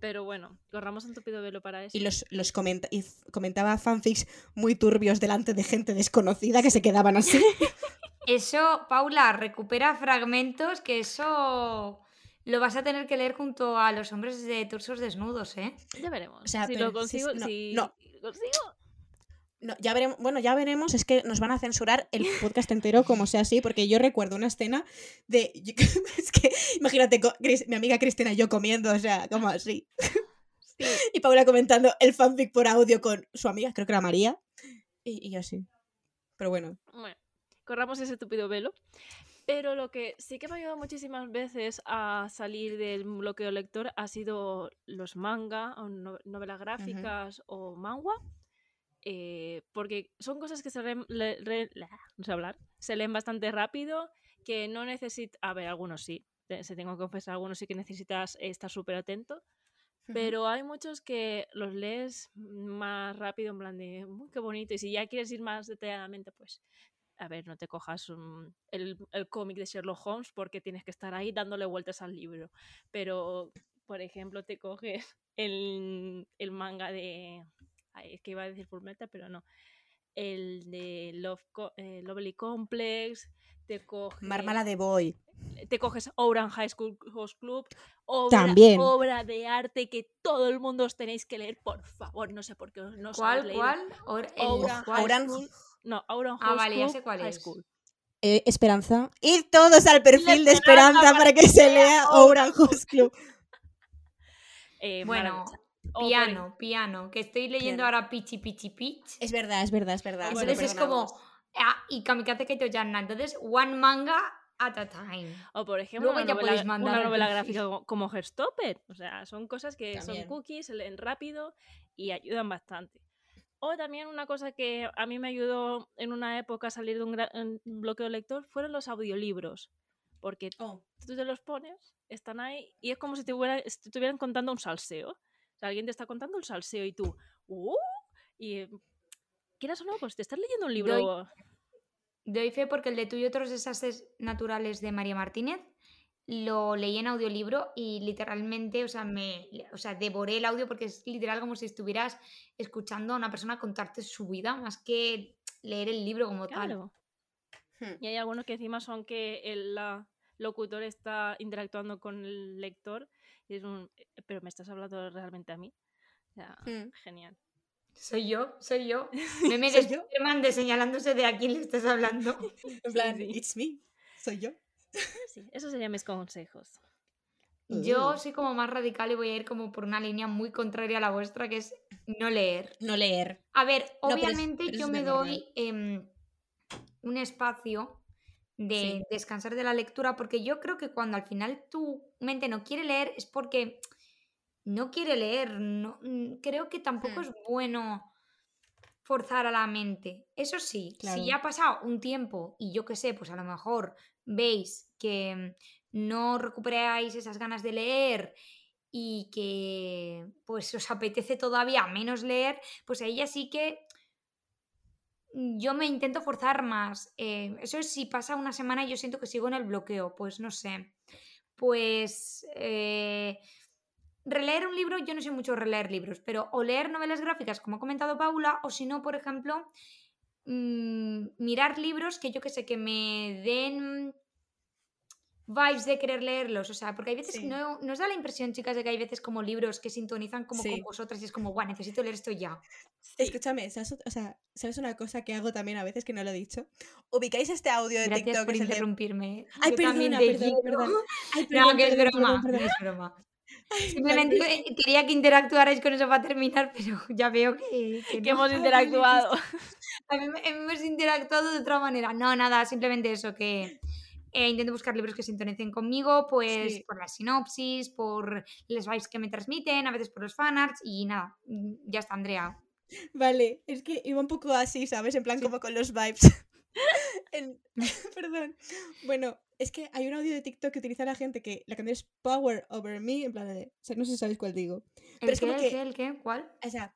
pero 0.00 0.24
bueno, 0.24 0.58
corramos 0.70 1.04
un 1.04 1.14
tupido 1.14 1.42
velo 1.42 1.60
para 1.62 1.84
eso. 1.84 1.96
Y 1.96 2.00
los, 2.00 2.24
los 2.30 2.52
comenta- 2.52 2.88
y 2.90 3.04
comentaba 3.32 3.76
fanfics 3.78 4.26
muy 4.54 4.74
turbios 4.74 5.20
delante 5.20 5.54
de 5.54 5.62
gente 5.64 5.94
desconocida 5.94 6.62
que 6.62 6.70
se 6.70 6.82
quedaban 6.82 7.16
así. 7.16 7.40
Eso, 8.26 8.86
Paula, 8.88 9.32
recupera 9.32 9.94
fragmentos 9.94 10.80
que 10.80 10.98
eso 10.98 12.00
lo 12.44 12.58
vas 12.60 12.74
a 12.74 12.82
tener 12.82 13.06
que 13.06 13.16
leer 13.16 13.34
junto 13.34 13.78
a 13.78 13.92
los 13.92 14.12
hombres 14.12 14.44
de 14.44 14.64
torsos 14.66 14.98
desnudos, 14.98 15.56
¿eh? 15.56 15.76
Ya 16.02 16.10
veremos. 16.10 16.42
O 16.42 16.48
sea, 16.48 16.66
si 16.66 16.72
pero 16.74 16.86
lo 16.86 16.92
consigo, 16.92 17.32
no, 17.34 17.46
si 17.46 17.72
no. 17.74 17.94
consigo. 18.20 18.74
No, 19.60 19.74
ya 19.80 19.94
veremos, 19.94 20.18
bueno, 20.18 20.38
ya 20.38 20.54
veremos, 20.54 20.92
es 20.94 21.04
que 21.04 21.22
nos 21.22 21.40
van 21.40 21.50
a 21.50 21.58
censurar 21.58 22.08
el 22.12 22.26
podcast 22.42 22.70
entero 22.70 23.04
como 23.04 23.26
sea 23.26 23.40
así, 23.40 23.60
porque 23.62 23.88
yo 23.88 23.98
recuerdo 23.98 24.36
una 24.36 24.48
escena 24.48 24.84
de... 25.28 25.50
Es 26.18 26.30
que, 26.30 26.52
imagínate, 26.78 27.20
mi 27.66 27.74
amiga 27.74 27.98
Cristina 27.98 28.32
y 28.32 28.36
yo 28.36 28.48
comiendo, 28.48 28.92
o 28.92 28.98
sea, 28.98 29.28
como 29.28 29.48
así. 29.48 29.86
Sí. 29.98 30.08
Y 31.14 31.20
Paula 31.20 31.46
comentando 31.46 31.90
el 32.00 32.12
fanfic 32.12 32.52
por 32.52 32.68
audio 32.68 33.00
con 33.00 33.26
su 33.32 33.48
amiga, 33.48 33.72
creo 33.72 33.86
que 33.86 33.92
era 33.92 34.02
María. 34.02 34.38
Y, 35.04 35.26
y 35.26 35.30
yo 35.30 35.40
así. 35.40 35.66
Pero 36.36 36.50
bueno. 36.50 36.76
Bueno, 36.92 37.16
corramos 37.64 37.98
ese 37.98 38.18
tupido 38.18 38.46
velo. 38.48 38.74
Pero 39.46 39.74
lo 39.74 39.90
que 39.90 40.14
sí 40.18 40.38
que 40.38 40.48
me 40.48 40.54
ha 40.54 40.58
ayudado 40.58 40.76
muchísimas 40.76 41.30
veces 41.32 41.80
a 41.86 42.26
salir 42.30 42.76
del 42.76 43.04
bloqueo 43.04 43.50
lector 43.52 43.90
ha 43.96 44.06
sido 44.06 44.70
los 44.84 45.16
manga, 45.16 45.72
o 45.78 45.88
no- 45.88 46.18
novelas 46.24 46.58
gráficas 46.60 47.42
o 47.46 47.74
manga. 47.74 48.12
Eh, 49.08 49.62
porque 49.72 50.10
son 50.18 50.40
cosas 50.40 50.62
que 50.64 50.70
se 50.70 50.82
leen, 50.82 51.04
le- 51.08 51.38
re- 51.44 51.70
la- 51.74 51.88
no 52.16 52.24
sé 52.24 52.32
hablar, 52.32 52.58
se 52.78 52.96
leen 52.96 53.12
bastante 53.12 53.52
rápido, 53.52 54.10
que 54.44 54.66
no 54.68 54.84
necesitas, 54.84 55.38
a 55.42 55.54
ver, 55.54 55.68
algunos 55.68 56.02
sí, 56.02 56.26
se 56.62 56.74
tengo 56.76 56.92
que 56.96 56.98
confesar, 57.04 57.32
algunos 57.34 57.58
sí 57.58 57.66
que 57.68 57.76
necesitas 57.76 58.36
estar 58.40 58.68
súper 58.70 58.96
atento, 58.96 59.42
pero 60.12 60.46
hay 60.48 60.62
muchos 60.62 61.00
que 61.00 61.46
los 61.52 61.74
lees 61.74 62.30
más 62.34 63.16
rápido, 63.18 63.52
en 63.52 63.58
plan 63.58 63.78
de, 63.78 64.04
"Uy, 64.06 64.30
qué 64.30 64.40
bonito. 64.40 64.74
Y 64.74 64.78
si 64.78 64.92
ya 64.92 65.06
quieres 65.06 65.30
ir 65.32 65.42
más 65.42 65.66
detalladamente, 65.66 66.32
pues, 66.32 66.62
a 67.18 67.28
ver, 67.28 67.46
no 67.46 67.56
te 67.56 67.68
cojas 67.68 68.08
un- 68.08 68.54
el, 68.70 68.96
el 69.12 69.28
cómic 69.28 69.58
de 69.58 69.64
Sherlock 69.66 70.06
Holmes 70.06 70.32
porque 70.32 70.60
tienes 70.60 70.84
que 70.84 70.90
estar 70.92 71.14
ahí 71.14 71.32
dándole 71.32 71.66
vueltas 71.66 72.02
al 72.02 72.14
libro. 72.14 72.50
Pero, 72.90 73.52
por 73.86 74.00
ejemplo, 74.00 74.44
te 74.44 74.58
coges 74.58 75.16
el, 75.36 76.26
el 76.38 76.50
manga 76.52 76.92
de. 76.92 77.44
Es 78.04 78.20
que 78.22 78.32
iba 78.32 78.42
a 78.42 78.48
decir 78.48 78.66
Full 78.66 78.82
Metal, 78.82 79.08
pero 79.10 79.28
no. 79.28 79.44
El 80.14 80.70
de 80.70 81.12
Love 81.14 81.42
Co- 81.52 81.72
eh, 81.76 82.00
Lovely 82.04 82.32
Complex. 82.34 83.28
Te 83.66 83.84
coges. 83.84 84.22
Marmala 84.22 84.64
de 84.64 84.76
Boy. 84.76 85.16
Te 85.68 85.78
coges 85.78 86.10
Oran 86.14 86.48
High 86.50 86.68
School 86.70 86.96
Host 87.14 87.38
Club. 87.40 87.66
Obra, 88.04 88.38
También. 88.46 88.80
obra 88.80 89.24
de 89.24 89.46
arte 89.48 89.88
que 89.88 90.08
todo 90.22 90.48
el 90.48 90.60
mundo 90.60 90.84
os 90.84 90.96
tenéis 90.96 91.26
que 91.26 91.36
leer, 91.38 91.58
por 91.62 91.82
favor. 91.82 92.32
No 92.32 92.42
sé 92.42 92.54
por 92.54 92.72
qué 92.72 92.80
no 92.98 93.10
os 93.10 93.16
¿Cuál? 93.16 93.50
¿Cuál? 93.52 93.80
Or- 94.06 94.26
el- 94.36 94.46
Ouran 94.46 94.84
¿cuál? 94.84 94.96
High 94.96 95.04
Ouran- 95.04 95.28
School. 95.28 95.50
No, 95.82 96.04
Auron 96.08 96.38
Ah, 96.40 96.54
vale, 96.54 96.78
ya 96.78 96.88
sé 96.88 97.02
cuál 97.02 97.18
High 97.20 97.30
es. 97.30 97.36
School. 97.36 97.64
Eh, 98.22 98.42
Esperanza. 98.46 99.10
Id 99.20 99.44
todos 99.50 99.86
al 99.86 100.02
perfil 100.02 100.44
de 100.44 100.52
Esperanza 100.52 101.00
Esperanza 101.00 101.18
para 101.18 101.32
que 101.32 101.48
se 101.48 101.70
lea 101.72 102.08
Ouran 102.10 102.52
Host 102.56 102.88
Club. 102.88 103.12
Eh, 104.80 105.04
Bueno, 105.06 105.44
piano, 105.98 106.56
piano, 106.58 107.10
que 107.10 107.20
estoy 107.20 107.48
leyendo 107.48 107.82
Piano. 107.82 107.96
ahora 107.96 108.08
Pichi 108.08 108.38
Pichi 108.38 108.70
Pitch. 108.70 109.16
Es 109.20 109.32
verdad, 109.32 109.62
es 109.62 109.70
verdad, 109.70 109.94
es 109.94 110.02
verdad. 110.02 110.32
Bueno, 110.32 110.40
Entonces 110.50 110.72
es 110.72 110.74
perdonamos. 110.76 111.12
como. 111.12 111.22
ah, 111.56 111.76
y 111.88 112.02
Kamikaze 112.02 112.46
Kaito 112.46 112.66
Yanna. 112.66 113.00
Entonces, 113.00 113.36
one 113.40 113.74
manga 113.76 114.16
at 114.58 114.78
a 114.78 114.88
time. 114.88 115.34
O 115.54 115.64
por 115.64 115.80
ejemplo, 115.80 116.10
Luego 116.12 116.18
una 116.18 116.26
ya 116.26 116.34
novela, 116.34 116.48
podéis 116.50 116.66
mandar 116.66 116.90
una 116.92 116.98
el 116.98 117.04
novela 117.04 117.28
gráfica 117.28 117.64
co- 117.64 117.84
como 117.84 118.10
Herstopper. 118.14 118.80
O 118.88 118.94
sea, 118.94 119.26
son 119.26 119.46
cosas 119.48 119.76
que 119.76 119.94
También. 119.96 120.22
son 120.22 120.28
cookies, 120.28 120.66
se 120.66 120.74
leen 120.74 120.96
rápido 120.98 121.54
y 121.94 122.10
ayudan 122.12 122.48
bastante. 122.48 123.00
O 123.58 123.76
también 123.76 124.06
una 124.08 124.26
cosa 124.26 124.52
que 124.52 124.88
a 124.94 125.06
mí 125.06 125.18
me 125.18 125.28
ayudó 125.28 125.88
en 125.96 126.12
una 126.12 126.38
época 126.38 126.66
a 126.66 126.70
salir 126.70 126.98
de 126.98 127.04
un, 127.04 127.18
un 127.64 127.80
bloqueo 127.80 128.08
lector 128.08 128.46
fueron 128.50 128.72
los 128.72 128.86
audiolibros. 128.88 129.70
Porque 130.20 130.50
Oh, 130.58 130.82
tú 131.06 131.14
te 131.16 131.24
los 131.24 131.40
pones, 131.40 131.94
están 132.08 132.40
ahí 132.40 132.74
y 132.80 132.90
es 132.90 132.98
como 132.98 133.16
si 133.16 133.24
te, 133.24 133.32
hubiera- 133.32 133.58
si 133.66 133.80
te 133.80 133.88
estuvieran 133.88 134.18
contando 134.18 134.52
un 134.52 134.58
salseo. 134.58 135.16
O 135.56 135.58
sea, 135.58 135.68
alguien 135.68 135.86
te 135.86 135.90
está 135.90 136.06
contando 136.06 136.36
un 136.36 136.44
salseo 136.44 136.84
y 136.84 136.92
tú, 136.92 137.16
¡uh! 137.46 137.74
Y 138.38 138.58
eh, 138.58 138.70
quieras 139.58 139.80
o 139.80 139.84
no, 139.84 139.92
pues 139.98 140.14
te 140.14 140.22
estás 140.22 140.38
leyendo 140.38 140.66
un 140.66 140.74
libro. 140.74 141.28
Doy 142.24 142.50
fe 142.50 142.66
porque 142.66 142.90
el 142.90 142.96
de 142.96 143.06
tú 143.06 143.16
y 143.16 143.24
otros 143.24 143.50
desastres 143.50 144.06
naturales 144.18 144.80
de 144.80 144.92
María 144.92 145.14
Martínez 145.14 145.60
lo 146.26 146.74
leí 146.74 146.98
en 146.98 147.06
audiolibro 147.06 147.70
y 147.76 148.00
literalmente, 148.00 148.82
o 148.82 148.88
sea, 148.88 149.04
me, 149.04 149.48
o 149.72 149.78
sea, 149.78 149.94
devoré 149.94 150.38
el 150.38 150.44
audio 150.44 150.66
porque 150.66 150.86
es 150.86 151.06
literal 151.06 151.38
como 151.38 151.54
si 151.54 151.66
estuvieras 151.66 152.18
escuchando 152.58 153.14
a 153.14 153.16
una 153.16 153.30
persona 153.30 153.60
contarte 153.60 154.02
su 154.02 154.26
vida 154.26 154.56
más 154.56 154.76
que 154.76 155.36
leer 155.62 155.88
el 155.88 156.04
libro 156.04 156.26
como 156.26 156.48
tal. 156.48 156.66
Claro. 156.66 156.92
hmm. 157.78 158.02
Y 158.04 158.08
hay 158.08 158.16
algunos 158.16 158.44
que 158.44 158.54
encima 158.54 158.80
son 158.80 159.04
que 159.04 159.40
el 159.44 159.76
la 159.76 160.06
locutor 160.38 160.82
está 160.82 161.36
interactuando 161.38 162.00
con 162.00 162.24
el 162.24 162.60
lector 162.60 163.08
y 163.48 163.56
es 163.56 163.64
un... 163.64 163.90
"Eh, 163.96 164.06
Pero 164.26 164.40
me 164.42 164.48
estás 164.48 164.68
hablando 164.68 165.10
realmente 165.10 165.52
a 165.52 165.56
mí. 165.56 165.72
O 166.30 166.34
sea, 166.34 166.58
Hmm. 166.66 166.90
genial. 167.04 167.36
Soy 167.94 168.28
yo, 168.28 168.54
soy 168.60 168.86
yo. 168.88 169.08
Meme 169.58 169.70
¿Soy 169.70 169.84
de 169.86 169.94
yo? 169.94 170.02
Spiderman 170.02 170.42
de 170.42 170.52
señalándose 170.52 171.14
de 171.14 171.24
a 171.26 171.38
quién 171.38 171.54
le 171.54 171.60
estás 171.60 171.84
hablando. 171.86 172.36
En 172.84 172.92
plan, 172.92 173.16
sí. 173.16 173.30
it's 173.34 173.56
me. 173.56 173.78
Soy 174.22 174.38
yo. 174.38 174.50
Sí, 175.34 175.48
esos 175.52 175.70
serían 175.72 175.92
mis 175.92 176.04
consejos. 176.04 176.80
Yo 177.68 178.12
Uh. 178.14 178.18
soy 178.18 178.32
como 178.32 178.54
más 178.54 178.70
radical 178.70 179.10
y 179.10 179.16
voy 179.16 179.28
a 179.30 179.36
ir 179.36 179.44
como 179.44 179.72
por 179.72 179.84
una 179.84 179.98
línea 179.98 180.26
muy 180.28 180.52
contraria 180.52 180.98
a 180.98 181.00
la 181.00 181.10
vuestra, 181.10 181.48
que 181.48 181.56
es 181.56 181.74
no 182.06 182.30
leer. 182.30 182.76
No 182.80 182.96
leer. 182.96 183.42
A 183.54 183.64
ver, 183.64 183.82
No, 184.02 184.08
pero 184.10 184.16
es- 184.16 184.22
obviamente 184.24 184.64
pero 184.66 184.78
yo 184.78 184.88
me 184.88 185.02
doy 185.02 185.50
em, 185.56 186.08
un 187.02 187.16
espacio 187.16 188.00
de 188.58 188.98
Sí. 188.98 189.04
descansar 189.10 189.54
de 189.54 189.64
la 189.64 189.74
lectura 189.74 190.16
porque 190.16 190.42
yo 190.44 190.60
creo 190.60 190.78
que 190.78 190.92
cuando 190.92 191.16
al 191.16 191.24
final 191.26 191.64
tu 191.70 192.12
mente 192.20 192.48
no 192.48 192.64
quiere 192.64 192.84
leer 192.84 193.12
es 193.16 193.26
porque 193.26 193.80
no 194.64 194.90
quiere 194.90 195.16
leer. 195.16 195.60
No, 195.60 195.98
mm, 196.02 196.36
creo 196.42 196.68
que 196.70 196.80
tampoco 196.80 197.20
Hmm. 197.20 197.22
es 197.22 197.30
bueno 197.48 198.12
forzar 199.02 199.46
a 199.46 199.50
la 199.52 199.66
mente. 199.66 200.26
Eso 200.36 200.58
sí, 200.60 200.98
Claro. 200.98 201.22
si 201.22 201.26
ya 201.26 201.36
ha 201.36 201.42
pasado 201.42 201.80
un 201.84 202.00
tiempo 202.00 202.56
y 202.58 202.72
yo 202.74 202.84
qué 202.84 202.96
sé, 202.96 203.14
pues 203.14 203.30
a 203.30 203.36
lo 203.36 203.44
mejor 203.44 203.96
veis 204.24 204.92
que 204.98 205.56
no 205.92 206.38
recuperáis 206.38 207.14
esas 207.14 207.38
ganas 207.38 207.62
de 207.62 207.72
leer 207.72 208.34
y 208.92 209.30
que 209.32 210.26
pues 210.46 210.74
os 210.74 210.90
apetece 210.90 211.36
todavía 211.36 211.86
menos 211.88 212.22
leer, 212.24 212.60
pues 212.86 213.02
ahí 213.02 213.16
ya 213.16 213.26
sí 213.28 213.50
que 213.50 213.85
yo 215.36 215.74
me 215.74 215.84
intento 215.84 216.22
forzar 216.22 216.62
más. 216.62 217.12
Eh, 217.18 217.56
eso 217.60 217.78
es 217.78 217.92
si 217.92 218.06
pasa 218.06 218.36
una 218.36 218.52
semana 218.52 218.84
y 218.84 218.88
yo 218.88 218.96
siento 218.96 219.20
que 219.20 219.26
sigo 219.26 219.48
en 219.48 219.54
el 219.54 219.64
bloqueo, 219.64 220.16
pues 220.16 220.40
no 220.40 220.50
sé. 220.50 220.92
Pues 221.56 222.46
eh, 222.54 223.38
releer 224.24 224.66
un 224.66 224.74
libro, 224.74 224.98
yo 224.98 225.14
no 225.14 225.20
sé 225.20 225.30
mucho 225.30 225.54
releer 225.54 225.90
libros, 225.90 226.20
pero 226.20 226.48
o 226.52 226.62
leer 226.62 226.90
novelas 226.90 227.20
gráficas, 227.20 227.60
como 227.60 227.76
ha 227.76 227.80
comentado 227.80 228.16
Paula, 228.16 228.60
o 228.62 228.70
si 228.70 228.86
no, 228.86 229.02
por 229.02 229.14
ejemplo, 229.14 229.70
mm, 230.46 231.26
mirar 231.38 231.78
libros 231.78 232.18
que 232.18 232.32
yo 232.32 232.40
que 232.40 232.48
sé, 232.48 232.64
que 232.64 232.78
me 232.78 233.42
den 233.44 234.14
vibes 235.48 235.84
de 235.84 235.98
querer 235.98 236.22
leerlos, 236.24 236.70
o 236.70 236.74
sea, 236.74 236.94
porque 236.96 237.10
hay 237.10 237.16
veces, 237.16 237.36
Sí. 237.36 237.46
no, 237.46 237.78
¿nos 237.80 237.98
da 238.00 238.08
la 238.08 238.14
impresión, 238.14 238.52
chicas, 238.52 238.74
de 238.74 238.82
que 238.82 238.88
hay 238.90 238.98
veces 238.98 239.20
como 239.20 239.42
libros 239.42 239.78
que 239.78 239.90
sintonizan 239.90 240.44
como 240.44 240.62
Sí. 240.62 240.70
con 240.70 240.80
vosotras 240.82 241.22
y 241.22 241.24
es 241.26 241.32
como, 241.32 241.50
guau, 241.52 241.66
necesito 241.68 242.02
leer 242.02 242.14
esto 242.16 242.32
ya? 242.32 242.60
Escúchame, 243.16 243.70
¿sabes, 243.70 243.94
o 244.04 244.10
sea, 244.10 244.36
¿sabes 244.54 244.76
una 244.78 244.96
cosa 244.96 245.22
que 245.22 245.34
hago 245.34 245.52
también 245.52 245.78
a 245.78 245.84
veces 245.84 246.04
que 246.04 246.12
no 246.12 246.24
lo 246.24 246.30
he 246.30 246.32
dicho? 246.32 246.66
¿Ubicáis 247.10 247.48
este 247.50 247.70
audio 247.70 248.00
de 248.00 248.06
Gracias 248.06 248.26
TikTok? 248.26 248.44
por 248.46 248.56
interrumpirme. 248.56 249.46
Ay, 249.62 249.70
Yo 249.70 249.76
perdona, 249.76 250.18
perdón, 250.18 250.52
perdón. 250.64 250.92
Ay, 251.34 251.42
No, 251.42 251.48
perdón, 251.48 251.76
que 251.76 251.86
es 251.88 251.96
broma, 251.96 252.42
perdón, 252.44 252.62
es 252.64 252.72
broma. 252.80 253.24
Ay, 253.70 253.90
Simplemente 253.90 254.38
que- 254.38 254.74
quería 254.74 255.06
que 255.06 255.12
interactuarais 255.12 255.80
con 255.80 255.92
eso 255.92 256.08
para 256.08 256.22
terminar, 256.26 256.72
pero 256.76 257.00
ya 257.10 257.28
veo 257.30 257.56
que, 257.56 258.02
que 258.10 258.20
Que 258.20 258.32
no. 258.32 258.44
hemos 258.44 258.52
interactuado. 258.52 259.30
A 260.08 260.16
mí 260.16 260.28
me- 260.28 260.48
hemos 260.48 260.82
interactuado 260.82 261.52
de 261.52 261.60
otra 261.60 261.78
manera. 261.78 262.12
No, 262.12 262.34
nada, 262.34 262.64
simplemente 262.64 263.12
eso, 263.12 263.34
que 263.36 263.78
eh, 264.36 264.48
intento 264.50 264.72
buscar 264.72 264.94
libros 264.94 265.14
que 265.14 265.22
sintonicen 265.22 265.70
conmigo, 265.70 266.26
pues 266.28 266.74
Sí. 266.74 266.84
por 266.86 266.98
la 266.98 267.08
sinopsis, 267.08 267.88
por 267.90 268.44
los 268.68 268.86
vibes 268.86 269.08
que 269.08 269.18
me 269.18 269.28
transmiten, 269.28 269.86
a 269.86 269.90
veces 269.92 270.10
por 270.10 270.22
los 270.22 270.34
fanarts 270.34 270.80
y 270.84 271.06
nada, 271.06 271.36
mm, 271.46 271.74
ya 271.86 272.00
está, 272.00 272.14
Andrea. 272.14 272.58
Vale, 273.14 273.62
es 273.66 273.82
que 273.82 274.00
iba 274.04 274.20
un 274.20 274.28
poco 274.28 274.52
así, 274.52 274.86
¿sabes? 274.86 275.14
En 275.16 275.22
plan 275.24 275.38
Sí. 275.38 275.44
como 275.44 275.58
con 275.60 275.74
los 275.74 275.92
vibes. 275.92 276.20
En- 277.32 277.58
Perdón. 278.14 278.56
Bueno, 279.06 279.38
es 279.58 279.72
que 279.72 279.88
hay 279.94 280.06
un 280.06 280.14
audio 280.14 280.34
de 280.34 280.42
TikTok 280.42 280.72
que 280.72 280.78
utiliza 280.78 281.04
la 281.06 281.14
gente 281.14 281.40
que 281.40 281.64
la 281.66 281.74
canción 281.74 281.92
es 281.94 282.08
Power 282.22 282.66
Over 282.68 283.00
Me, 283.00 283.24
en 283.24 283.32
plan 283.32 283.48
de... 283.48 283.72
o 283.74 283.84
sea, 283.84 283.96
no 283.96 284.04
sé 284.04 284.12
si 284.12 284.18
sabéis 284.18 284.38
cuál 284.38 284.52
digo. 284.54 284.82
Pero 285.20 285.28
¿El 285.28 285.30
es 285.30 285.40
qué, 285.40 285.46
como 285.46 285.58
el 285.58 285.64
que- 285.64 285.70
qué, 285.70 285.80
el 285.82 285.94
qué? 285.94 286.18
¿Cuál? 286.22 286.52
O 286.64 286.70
sea, 286.70 286.94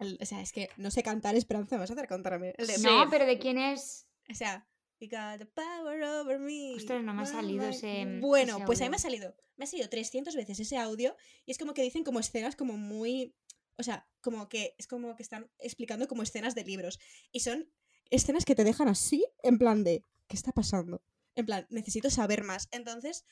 el- 0.00 0.18
o 0.20 0.26
sea, 0.26 0.40
es 0.42 0.52
que 0.52 0.68
no 0.76 0.90
sé 0.90 1.02
cantar 1.04 1.36
Esperanza, 1.36 1.76
me 1.76 1.80
vas 1.80 1.90
a 1.90 1.94
hacer. 1.94 2.08
El. 2.58 2.66
Sí. 2.66 2.82
No, 2.82 3.08
pero 3.08 3.24
¿de 3.26 3.38
quién 3.38 3.58
es? 3.58 4.08
O 4.28 4.34
sea, 4.34 4.66
you 5.00 5.08
got 5.08 5.38
the 5.38 5.46
power 5.46 6.02
over 6.02 6.38
me. 6.38 6.74
Ostras, 6.76 7.02
no 7.02 7.12
me 7.14 7.22
ha 7.22 7.26
salido 7.26 7.62
mind". 7.64 7.74
ese- 7.74 8.18
Bueno, 8.20 8.56
ese 8.56 8.66
pues 8.66 8.80
a 8.80 8.84
mí 8.84 8.90
me 8.90 8.96
ha 8.96 9.00
salido, 9.00 9.34
me 9.56 9.64
ha 9.64 9.66
salido 9.68 9.88
300 9.88 10.34
veces 10.34 10.58
ese 10.60 10.76
audio 10.78 11.16
y 11.44 11.50
es 11.50 11.58
como 11.58 11.74
que 11.74 11.82
dicen 11.82 12.04
como 12.04 12.20
escenas 12.20 12.56
como 12.56 12.76
muy, 12.76 13.34
o 13.76 13.82
sea, 13.82 14.08
como 14.20 14.48
que 14.48 14.74
es 14.78 14.86
como 14.86 15.14
que 15.16 15.22
están 15.22 15.50
explicando 15.58 16.08
como 16.08 16.22
escenas 16.22 16.54
de 16.54 16.64
libros 16.64 16.98
y 17.32 17.40
son 17.40 17.70
escenas 18.10 18.44
que 18.44 18.54
te 18.54 18.64
dejan 18.64 18.88
así 18.88 19.24
en 19.42 19.58
plan 19.58 19.84
de 19.84 20.02
¿qué 20.28 20.36
está 20.36 20.52
pasando? 20.52 21.02
En 21.34 21.44
plan, 21.46 21.66
necesito 21.70 22.08
saber 22.08 22.42
más. 22.44 22.68
Entonces, 22.70 23.24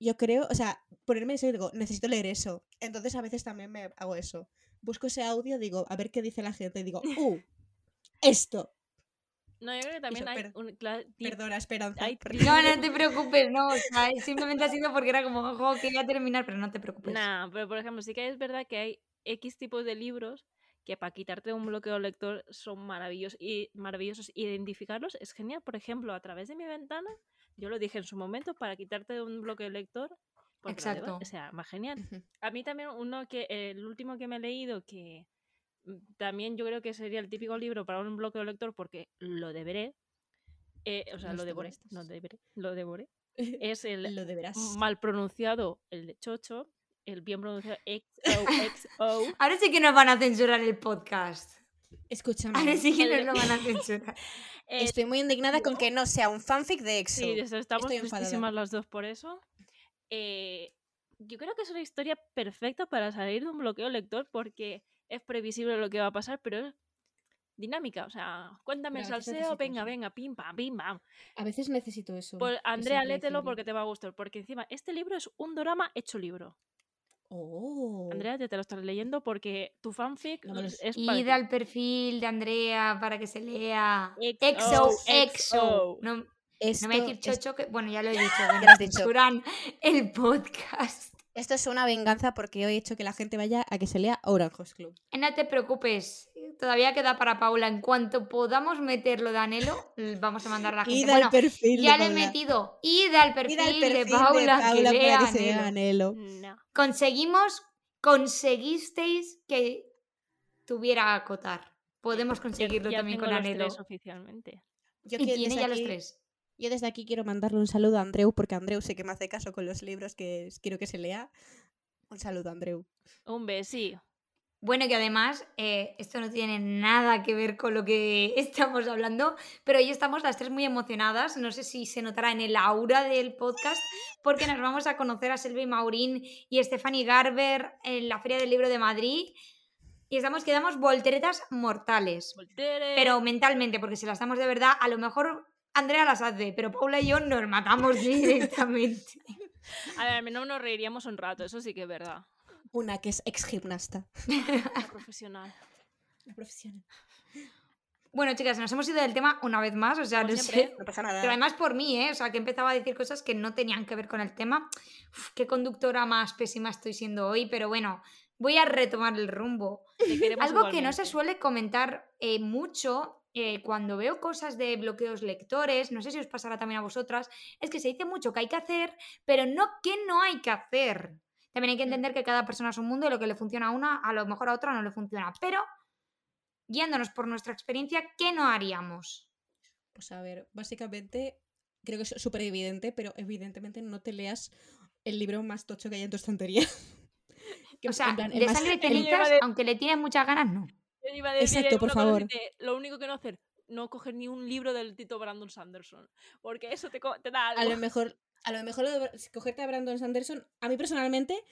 yo 0.00 0.16
creo, 0.16 0.46
o 0.50 0.54
sea, 0.54 0.80
ponerme 1.04 1.34
eso 1.34 1.46
y 1.48 1.52
digo, 1.52 1.70
necesito 1.74 2.08
leer 2.08 2.24
eso. 2.26 2.64
Entonces 2.80 3.14
a 3.16 3.20
veces 3.20 3.44
también 3.44 3.70
me 3.70 3.90
hago 3.96 4.14
eso. 4.16 4.48
Busco 4.80 5.08
ese 5.08 5.22
audio, 5.24 5.58
digo, 5.58 5.84
a 5.88 5.96
ver 5.96 6.10
qué 6.10 6.22
dice 6.22 6.40
la 6.42 6.52
gente 6.52 6.80
y 6.80 6.84
digo, 6.84 7.02
"Uh, 7.18 7.38
esto." 8.22 8.72
No, 9.60 9.74
yo 9.74 9.80
creo 9.80 9.94
que 9.94 10.00
también 10.00 10.22
Eso, 10.28 10.30
hay 10.30 10.42
per- 10.42 10.52
un 10.54 10.76
Perdona, 11.18 11.56
Esperanza. 11.56 12.04
hay. 12.04 12.18
No, 12.44 12.62
no 12.62 12.80
te 12.80 12.90
preocupes, 13.34 13.50
no, 13.50 13.68
o 13.68 13.76
sea, 13.76 14.10
simplemente 14.22 14.64
ha 14.64 14.68
sido 14.68 14.92
porque 14.92 15.10
era 15.10 15.22
como, 15.22 15.40
ojo, 15.40 15.74
quería 15.80 16.06
terminar, 16.06 16.44
pero 16.46 16.58
no 16.58 16.70
te 16.70 16.78
preocupes. 16.80 17.12
Nah, 17.12 17.48
pero 17.52 17.66
por 17.66 17.78
ejemplo, 17.78 18.02
sí 18.02 18.14
que 18.14 18.28
es 18.28 18.38
verdad 18.38 18.66
que 18.68 18.76
hay 18.76 19.00
X 19.24 19.56
tipos 19.58 19.84
de 19.84 19.94
libros 19.94 20.46
que 20.84 20.96
para 20.96 21.10
quitarte 21.12 21.52
un 21.52 21.66
bloqueo 21.66 21.98
lector 21.98 22.44
son 22.48 22.86
maravillosos 22.86 23.36
y 23.40 23.68
maravillosos. 23.74 24.30
Identificarlos 24.34 25.16
es 25.20 25.32
genial. 25.32 25.60
Por 25.62 25.76
ejemplo, 25.76 26.14
a 26.14 26.20
través 26.20 26.48
de 26.48 26.56
mi 26.56 26.64
ventana, 26.64 27.10
yo 27.56 27.68
lo 27.68 27.78
dije 27.78 27.98
en 27.98 28.04
su 28.04 28.16
momento, 28.16 28.54
para 28.54 28.74
quitarte 28.76 29.12
de 29.12 29.22
un 29.22 29.42
bloqueo 29.42 29.68
lector. 29.68 30.16
Exacto. 30.64 31.18
O 31.20 31.24
sea, 31.24 31.52
más 31.52 31.66
genial. 31.68 31.98
A 32.40 32.50
mí 32.50 32.64
también 32.64 32.88
uno 32.90 33.26
que, 33.28 33.46
el 33.50 33.84
último 33.86 34.16
que 34.16 34.28
me 34.28 34.36
he 34.36 34.40
leído, 34.40 34.82
que 34.86 35.26
también 36.16 36.56
yo 36.56 36.64
creo 36.66 36.80
que 36.82 36.94
sería 36.94 37.20
el 37.20 37.28
típico 37.28 37.56
libro 37.58 37.84
para 37.86 38.00
un 38.00 38.16
bloqueo 38.16 38.44
lector 38.44 38.74
porque 38.74 39.08
lo 39.18 39.52
deberé. 39.52 39.94
eh, 40.84 41.04
o 41.14 41.18
sea, 41.18 41.30
Los 41.30 41.38
lo 41.38 41.44
devoré. 41.44 41.70
No 41.90 42.04
deberé, 42.04 42.38
lo 42.54 42.74
devoré. 42.74 43.08
Es 43.60 43.84
el 43.84 44.14
Lo 44.14 44.24
deberás. 44.24 44.56
mal 44.78 44.98
pronunciado, 44.98 45.80
el 45.90 46.06
de 46.06 46.16
Chocho, 46.18 46.68
el 47.06 47.22
bien 47.22 47.40
pronunciado 47.40 47.78
XOXO. 47.86 49.34
Ahora 49.38 49.56
sí 49.58 49.70
que 49.70 49.80
nos 49.80 49.94
van 49.94 50.08
a 50.08 50.18
censurar 50.18 50.60
el 50.60 50.76
podcast. 50.78 51.58
Escúchame. 52.10 52.58
Ahora 52.58 52.76
sí 52.76 52.96
que 52.96 53.04
El- 53.04 53.26
nos 53.26 53.34
lo 53.34 53.40
van 53.40 53.50
a 53.52 53.58
censurar. 53.62 54.14
Estoy 54.66 55.06
muy 55.06 55.20
indignada 55.20 55.62
con 55.62 55.76
que 55.78 55.90
no 55.90 56.04
sea 56.04 56.28
un 56.28 56.40
fanfic 56.42 56.80
de 56.82 56.98
EXO. 56.98 57.22
sí, 57.22 57.30
estamos 57.40 57.84
Estoy 57.84 57.96
enfadada. 57.96 58.18
tristísimas 58.18 58.52
las 58.52 58.70
dos 58.70 58.86
por 58.86 59.04
eso. 59.06 59.40
Eh, 60.10 60.72
yo 61.18 61.38
creo 61.38 61.54
que 61.54 61.62
es 61.62 61.70
una 61.70 61.80
historia 61.80 62.16
perfecta 62.34 62.86
para 62.86 63.10
salir 63.12 63.42
de 63.44 63.50
un 63.50 63.58
bloqueo 63.58 63.88
lector 63.88 64.28
porque 64.30 64.84
es 65.08 65.20
previsible 65.22 65.76
lo 65.76 65.90
que 65.90 66.00
va 66.00 66.06
a 66.06 66.12
pasar, 66.12 66.40
pero 66.42 66.68
es 66.68 66.74
dinámica. 67.56 68.06
O 68.06 68.10
sea, 68.10 68.50
cuéntame 68.64 69.00
el 69.00 69.06
salseo, 69.06 69.56
venga, 69.56 69.80
eso. 69.80 69.86
venga, 69.86 70.10
pim, 70.10 70.34
pam, 70.34 70.56
pim, 70.56 70.76
pam. 70.76 70.98
A 71.36 71.44
veces 71.44 71.68
necesito 71.68 72.14
eso. 72.16 72.38
Pues 72.38 72.58
Andrea, 72.64 73.02
predecible. 73.02 73.42
porque 73.42 73.64
te 73.64 73.72
va 73.72 73.80
a 73.80 73.84
gustar. 73.84 74.14
Porque 74.14 74.38
encima, 74.38 74.66
este 74.70 74.92
libro 74.92 75.16
es 75.16 75.28
un 75.36 75.54
drama 75.54 75.90
hecho 75.94 76.18
libro. 76.18 76.56
Oh. 77.30 78.08
Andrea, 78.10 78.36
ya 78.36 78.48
te 78.48 78.56
lo 78.56 78.62
estás 78.62 78.82
leyendo 78.82 79.22
porque 79.22 79.76
tu 79.82 79.92
fanfic 79.92 80.46
No 80.46 80.60
es 80.60 80.78
para 80.80 81.18
Id 81.18 81.28
al 81.28 81.48
perfil 81.48 82.20
de 82.20 82.26
Andrea 82.26 82.96
para 83.00 83.18
que 83.18 83.26
se 83.26 83.40
lea. 83.40 84.14
XO, 84.16 84.36
EXO, 84.40 84.90
EXO. 85.06 85.28
XO. 85.36 85.98
No, 86.00 86.16
no 86.16 86.24
me 86.24 86.86
voy 86.86 86.96
a 86.96 87.00
decir 87.00 87.18
es- 87.20 87.38
chocho, 87.38 87.54
que 87.54 87.66
bueno, 87.66 87.90
ya 87.90 88.02
lo 88.02 88.08
he 88.08 88.12
dicho. 88.12 88.22
Censuran 88.78 89.42
el 89.82 90.10
podcast. 90.10 91.17
Esto 91.38 91.54
es 91.54 91.66
una 91.66 91.84
venganza 91.86 92.34
porque 92.34 92.64
he 92.64 92.76
hecho 92.76 92.96
que 92.96 93.04
la 93.04 93.12
gente 93.12 93.36
vaya 93.36 93.64
a 93.70 93.78
que 93.78 93.86
se 93.86 93.98
lea 93.98 94.20
Orange 94.24 94.64
Club. 94.74 94.94
No 95.18 95.34
te 95.34 95.44
preocupes, 95.44 96.30
todavía 96.58 96.92
queda 96.94 97.16
para 97.18 97.38
Paula. 97.38 97.68
En 97.68 97.80
cuanto 97.80 98.28
podamos 98.28 98.80
meterlo 98.80 99.32
de 99.32 99.38
anhelo, 99.38 99.94
vamos 100.20 100.44
a 100.46 100.48
mandar 100.50 100.74
a 100.74 100.76
la 100.78 100.84
gente. 100.84 100.98
Id 101.00 101.06
Bueno, 101.10 101.24
al 101.26 101.30
perfil 101.30 101.80
ya 101.82 101.92
de 101.96 101.98
le 101.98 102.04
he 102.06 102.14
metido. 102.26 102.78
Id 102.82 103.14
al 103.14 103.34
perfil, 103.34 103.58
Id 103.58 103.60
al 103.60 103.80
de 103.80 103.88
perfil 103.90 104.12
Paula, 104.16 104.56
que 104.56 104.62
Paula 104.62 104.92
lea 104.92 105.18
para 105.18 105.26
que 105.32 105.38
se 105.38 105.42
lea 105.44 105.66
anhelo. 105.66 106.08
Anhelo. 106.08 106.40
No. 106.48 106.56
Conseguimos, 106.74 107.62
conseguisteis 108.00 109.40
que 109.48 109.84
tuviera 110.64 111.14
acotar. 111.14 111.72
Podemos 112.00 112.38
Ya- 112.38 112.42
conseguirlo 112.42 112.90
ya 112.90 112.98
también 112.98 113.18
tengo 113.18 113.26
con 113.26 113.34
los 113.34 113.44
anhelo. 113.46 113.64
tres 113.66 113.80
oficialmente. 113.80 114.62
Yo 115.04 115.18
Y 115.18 115.26
que 115.26 115.34
tiene 115.34 115.54
ya 115.56 115.68
los 115.68 115.82
tres. 115.82 116.20
Yo 116.58 116.70
desde 116.70 116.88
aquí 116.88 117.06
quiero 117.06 117.24
mandarle 117.24 117.58
un 117.58 117.68
saludo 117.68 117.98
a 117.98 118.02
Andreu, 118.02 118.32
porque 118.32 118.56
Andreu 118.56 118.80
sé 118.80 118.96
que 118.96 119.04
me 119.04 119.12
hace 119.12 119.28
caso 119.28 119.52
con 119.52 119.64
los 119.64 119.82
libros 119.82 120.16
que 120.16 120.48
quiero 120.60 120.76
que 120.76 120.88
se 120.88 120.98
lea. 120.98 121.30
Un 122.10 122.18
saludo, 122.18 122.50
Andreu. 122.50 122.84
Un 123.24 123.46
besi. 123.46 123.96
Bueno, 124.60 124.88
que 124.88 124.96
además 124.96 125.46
eh, 125.56 125.94
esto 125.98 126.20
no 126.20 126.30
tiene 126.30 126.58
nada 126.58 127.22
que 127.22 127.32
ver 127.34 127.56
con 127.56 127.74
lo 127.74 127.84
que 127.84 128.34
estamos 128.36 128.88
hablando, 128.88 129.36
pero 129.62 129.78
hoy 129.78 129.88
estamos 129.88 130.24
las 130.24 130.36
tres 130.36 130.50
muy 130.50 130.64
emocionadas. 130.64 131.36
No 131.36 131.52
sé 131.52 131.62
si 131.62 131.86
se 131.86 132.02
notará 132.02 132.32
en 132.32 132.40
el 132.40 132.56
aura 132.56 133.04
del 133.04 133.36
podcast, 133.36 133.80
porque 134.24 134.48
nos 134.48 134.60
vamos 134.60 134.88
a 134.88 134.96
conocer 134.96 135.30
a 135.30 135.36
Selvi 135.36 135.66
Maurín 135.66 136.24
y 136.48 136.64
Stephanie 136.64 137.04
Garber 137.04 137.74
en 137.84 138.08
la 138.08 138.18
Feria 138.18 138.38
del 138.38 138.50
Libro 138.50 138.68
de 138.68 138.80
Madrid. 138.80 139.28
Y 140.08 140.16
estamos 140.16 140.42
que 140.42 140.52
damos 140.52 140.80
volteretas 140.80 141.42
mortales, 141.50 142.32
Voltere. 142.34 142.96
pero 142.96 143.20
mentalmente, 143.20 143.78
porque 143.78 143.94
si 143.94 144.06
las 144.06 144.18
damos 144.18 144.38
de 144.38 144.46
verdad, 144.46 144.72
a 144.80 144.88
lo 144.88 144.98
mejor 144.98 145.46
Andrea 145.78 146.04
las 146.04 146.22
hace, 146.22 146.52
pero 146.54 146.70
Paula 146.70 147.00
y 147.00 147.08
yo 147.08 147.20
nos 147.20 147.46
matamos 147.48 147.96
directamente. 148.00 149.02
A 149.98 150.04
ver, 150.04 150.14
al 150.14 150.22
menos 150.22 150.46
nos 150.46 150.60
reiríamos 150.60 151.06
un 151.06 151.16
rato, 151.16 151.44
eso 151.44 151.60
sí 151.60 151.74
que 151.74 151.82
es 151.82 151.88
verdad. 151.88 152.24
Una 152.72 152.98
que 152.98 153.08
es 153.08 153.22
ex 153.24 153.44
gimnasta. 153.44 154.06
Una 154.28 154.88
profesional. 154.90 155.54
Profesional. 156.34 156.84
Bueno, 158.12 158.34
chicas, 158.34 158.58
nos 158.58 158.72
hemos 158.72 158.88
ido 158.88 159.00
del 159.00 159.14
tema 159.14 159.38
una 159.42 159.60
vez 159.60 159.74
más, 159.74 159.98
o 159.98 160.04
sea, 160.04 160.22
Como 160.22 160.32
no 160.34 160.38
siempre. 160.40 160.68
sé. 160.68 160.76
No 160.78 160.84
pasa 160.84 161.02
nada. 161.02 161.20
Pero 161.20 161.30
además 161.30 161.54
por 161.54 161.74
mí, 161.74 162.00
¿eh? 162.00 162.10
O 162.10 162.14
sea, 162.14 162.30
que 162.30 162.38
empezaba 162.38 162.70
a 162.70 162.74
decir 162.74 162.96
cosas 162.96 163.22
que 163.22 163.34
no 163.34 163.54
tenían 163.54 163.86
que 163.86 163.94
ver 163.96 164.08
con 164.08 164.20
el 164.20 164.34
tema. 164.34 164.68
Uf, 165.12 165.30
qué 165.34 165.46
conductora 165.46 166.06
más 166.06 166.32
pésima 166.34 166.70
estoy 166.70 166.94
siendo 166.94 167.28
hoy, 167.28 167.46
pero 167.46 167.68
bueno, 167.68 168.02
voy 168.38 168.56
a 168.56 168.64
retomar 168.64 169.14
el 169.14 169.28
rumbo. 169.28 169.84
Algo 170.40 170.70
que 170.70 170.82
no 170.82 170.92
se 170.92 171.04
suele 171.04 171.38
comentar 171.38 172.10
eh, 172.18 172.40
mucho 172.40 173.17
eh, 173.34 173.62
cuando 173.62 173.96
veo 173.96 174.20
cosas 174.20 174.56
de 174.58 174.76
bloqueos 174.76 175.22
lectores, 175.22 175.92
no 175.92 176.02
sé 176.02 176.10
si 176.10 176.18
os 176.18 176.26
pasará 176.26 176.58
también 176.58 176.78
a 176.78 176.82
vosotras, 176.82 177.28
es 177.60 177.70
que 177.70 177.80
se 177.80 177.88
dice 177.88 178.04
mucho 178.04 178.32
que 178.32 178.40
hay 178.40 178.48
que 178.48 178.56
hacer, 178.56 178.92
pero 179.24 179.46
no 179.46 179.68
que 179.82 179.94
no 180.06 180.22
hay 180.22 180.40
que 180.40 180.50
hacer. 180.50 181.14
También 181.52 181.70
hay 181.72 181.76
que 181.76 181.82
entender 181.84 182.14
que 182.14 182.22
cada 182.24 182.44
persona 182.46 182.70
es 182.70 182.78
un 182.78 182.86
mundo 182.86 183.06
y 183.06 183.10
lo 183.10 183.18
que 183.18 183.26
le 183.26 183.34
funciona 183.34 183.68
a 183.68 183.70
una, 183.70 183.96
a 184.02 184.12
lo 184.12 184.26
mejor 184.26 184.48
a 184.48 184.54
otra 184.54 184.72
no 184.72 184.82
le 184.82 184.90
funciona. 184.92 185.32
Pero, 185.40 185.60
guiándonos 186.68 187.10
por 187.10 187.26
nuestra 187.26 187.52
experiencia, 187.52 188.02
¿qué 188.16 188.32
no 188.32 188.44
haríamos? 188.48 189.28
Pues 189.92 190.12
a 190.12 190.20
ver, 190.22 190.48
básicamente, 190.52 191.38
creo 191.84 191.98
que 191.98 192.02
es 192.04 192.14
súper 192.16 192.42
evidente, 192.42 192.92
pero 192.92 193.12
evidentemente 193.16 193.82
no 193.82 194.00
te 194.00 194.12
leas 194.12 194.52
el 195.04 195.18
libro 195.18 195.42
más 195.42 195.66
tocho 195.66 195.88
que 195.90 195.96
hay 195.96 196.02
en 196.02 196.10
tu 196.10 196.16
estantería. 196.16 196.62
Que, 197.80 197.90
O 197.90 197.92
sea, 197.92 198.16
plan, 198.16 198.30
de 198.32 198.44
más- 198.44 198.56
sangre 198.58 198.80
el- 198.82 199.04
de- 199.04 199.38
aunque 199.40 199.62
le 199.62 199.76
tienes 199.76 199.96
muchas 199.98 200.26
ganas, 200.26 200.50
no. 200.52 200.66
Yo 201.10 201.16
iba 201.16 201.30
a 201.30 201.34
decir, 201.34 201.58
Exacto, 201.58 201.78
por 201.78 201.90
favor. 201.90 202.26
lo 202.58 202.76
único 202.76 202.98
que 202.98 203.06
no 203.06 203.14
hacer, 203.14 203.38
no 203.68 203.88
coger 203.90 204.14
ni 204.14 204.28
un 204.28 204.48
libro 204.48 204.72
del 204.72 204.94
Tito 204.94 205.18
Brandon 205.18 205.50
Sanderson. 205.50 206.08
Porque 206.40 206.72
eso 206.72 206.90
te, 206.90 207.00
da 207.30 207.48
algo. 207.50 207.60
A 207.60 207.64
lo 207.64 207.76
mejor, 207.76 208.16
a 208.44 208.52
lo 208.52 208.62
mejor 208.64 208.84
lo 208.84 208.90
de 208.90 209.10
cogerte 209.32 209.62
a 209.62 209.66
Brandon 209.66 209.98
Sanderson, 209.98 210.46
a 210.60 210.68
mí 210.68 210.76
personalmente 210.76 211.42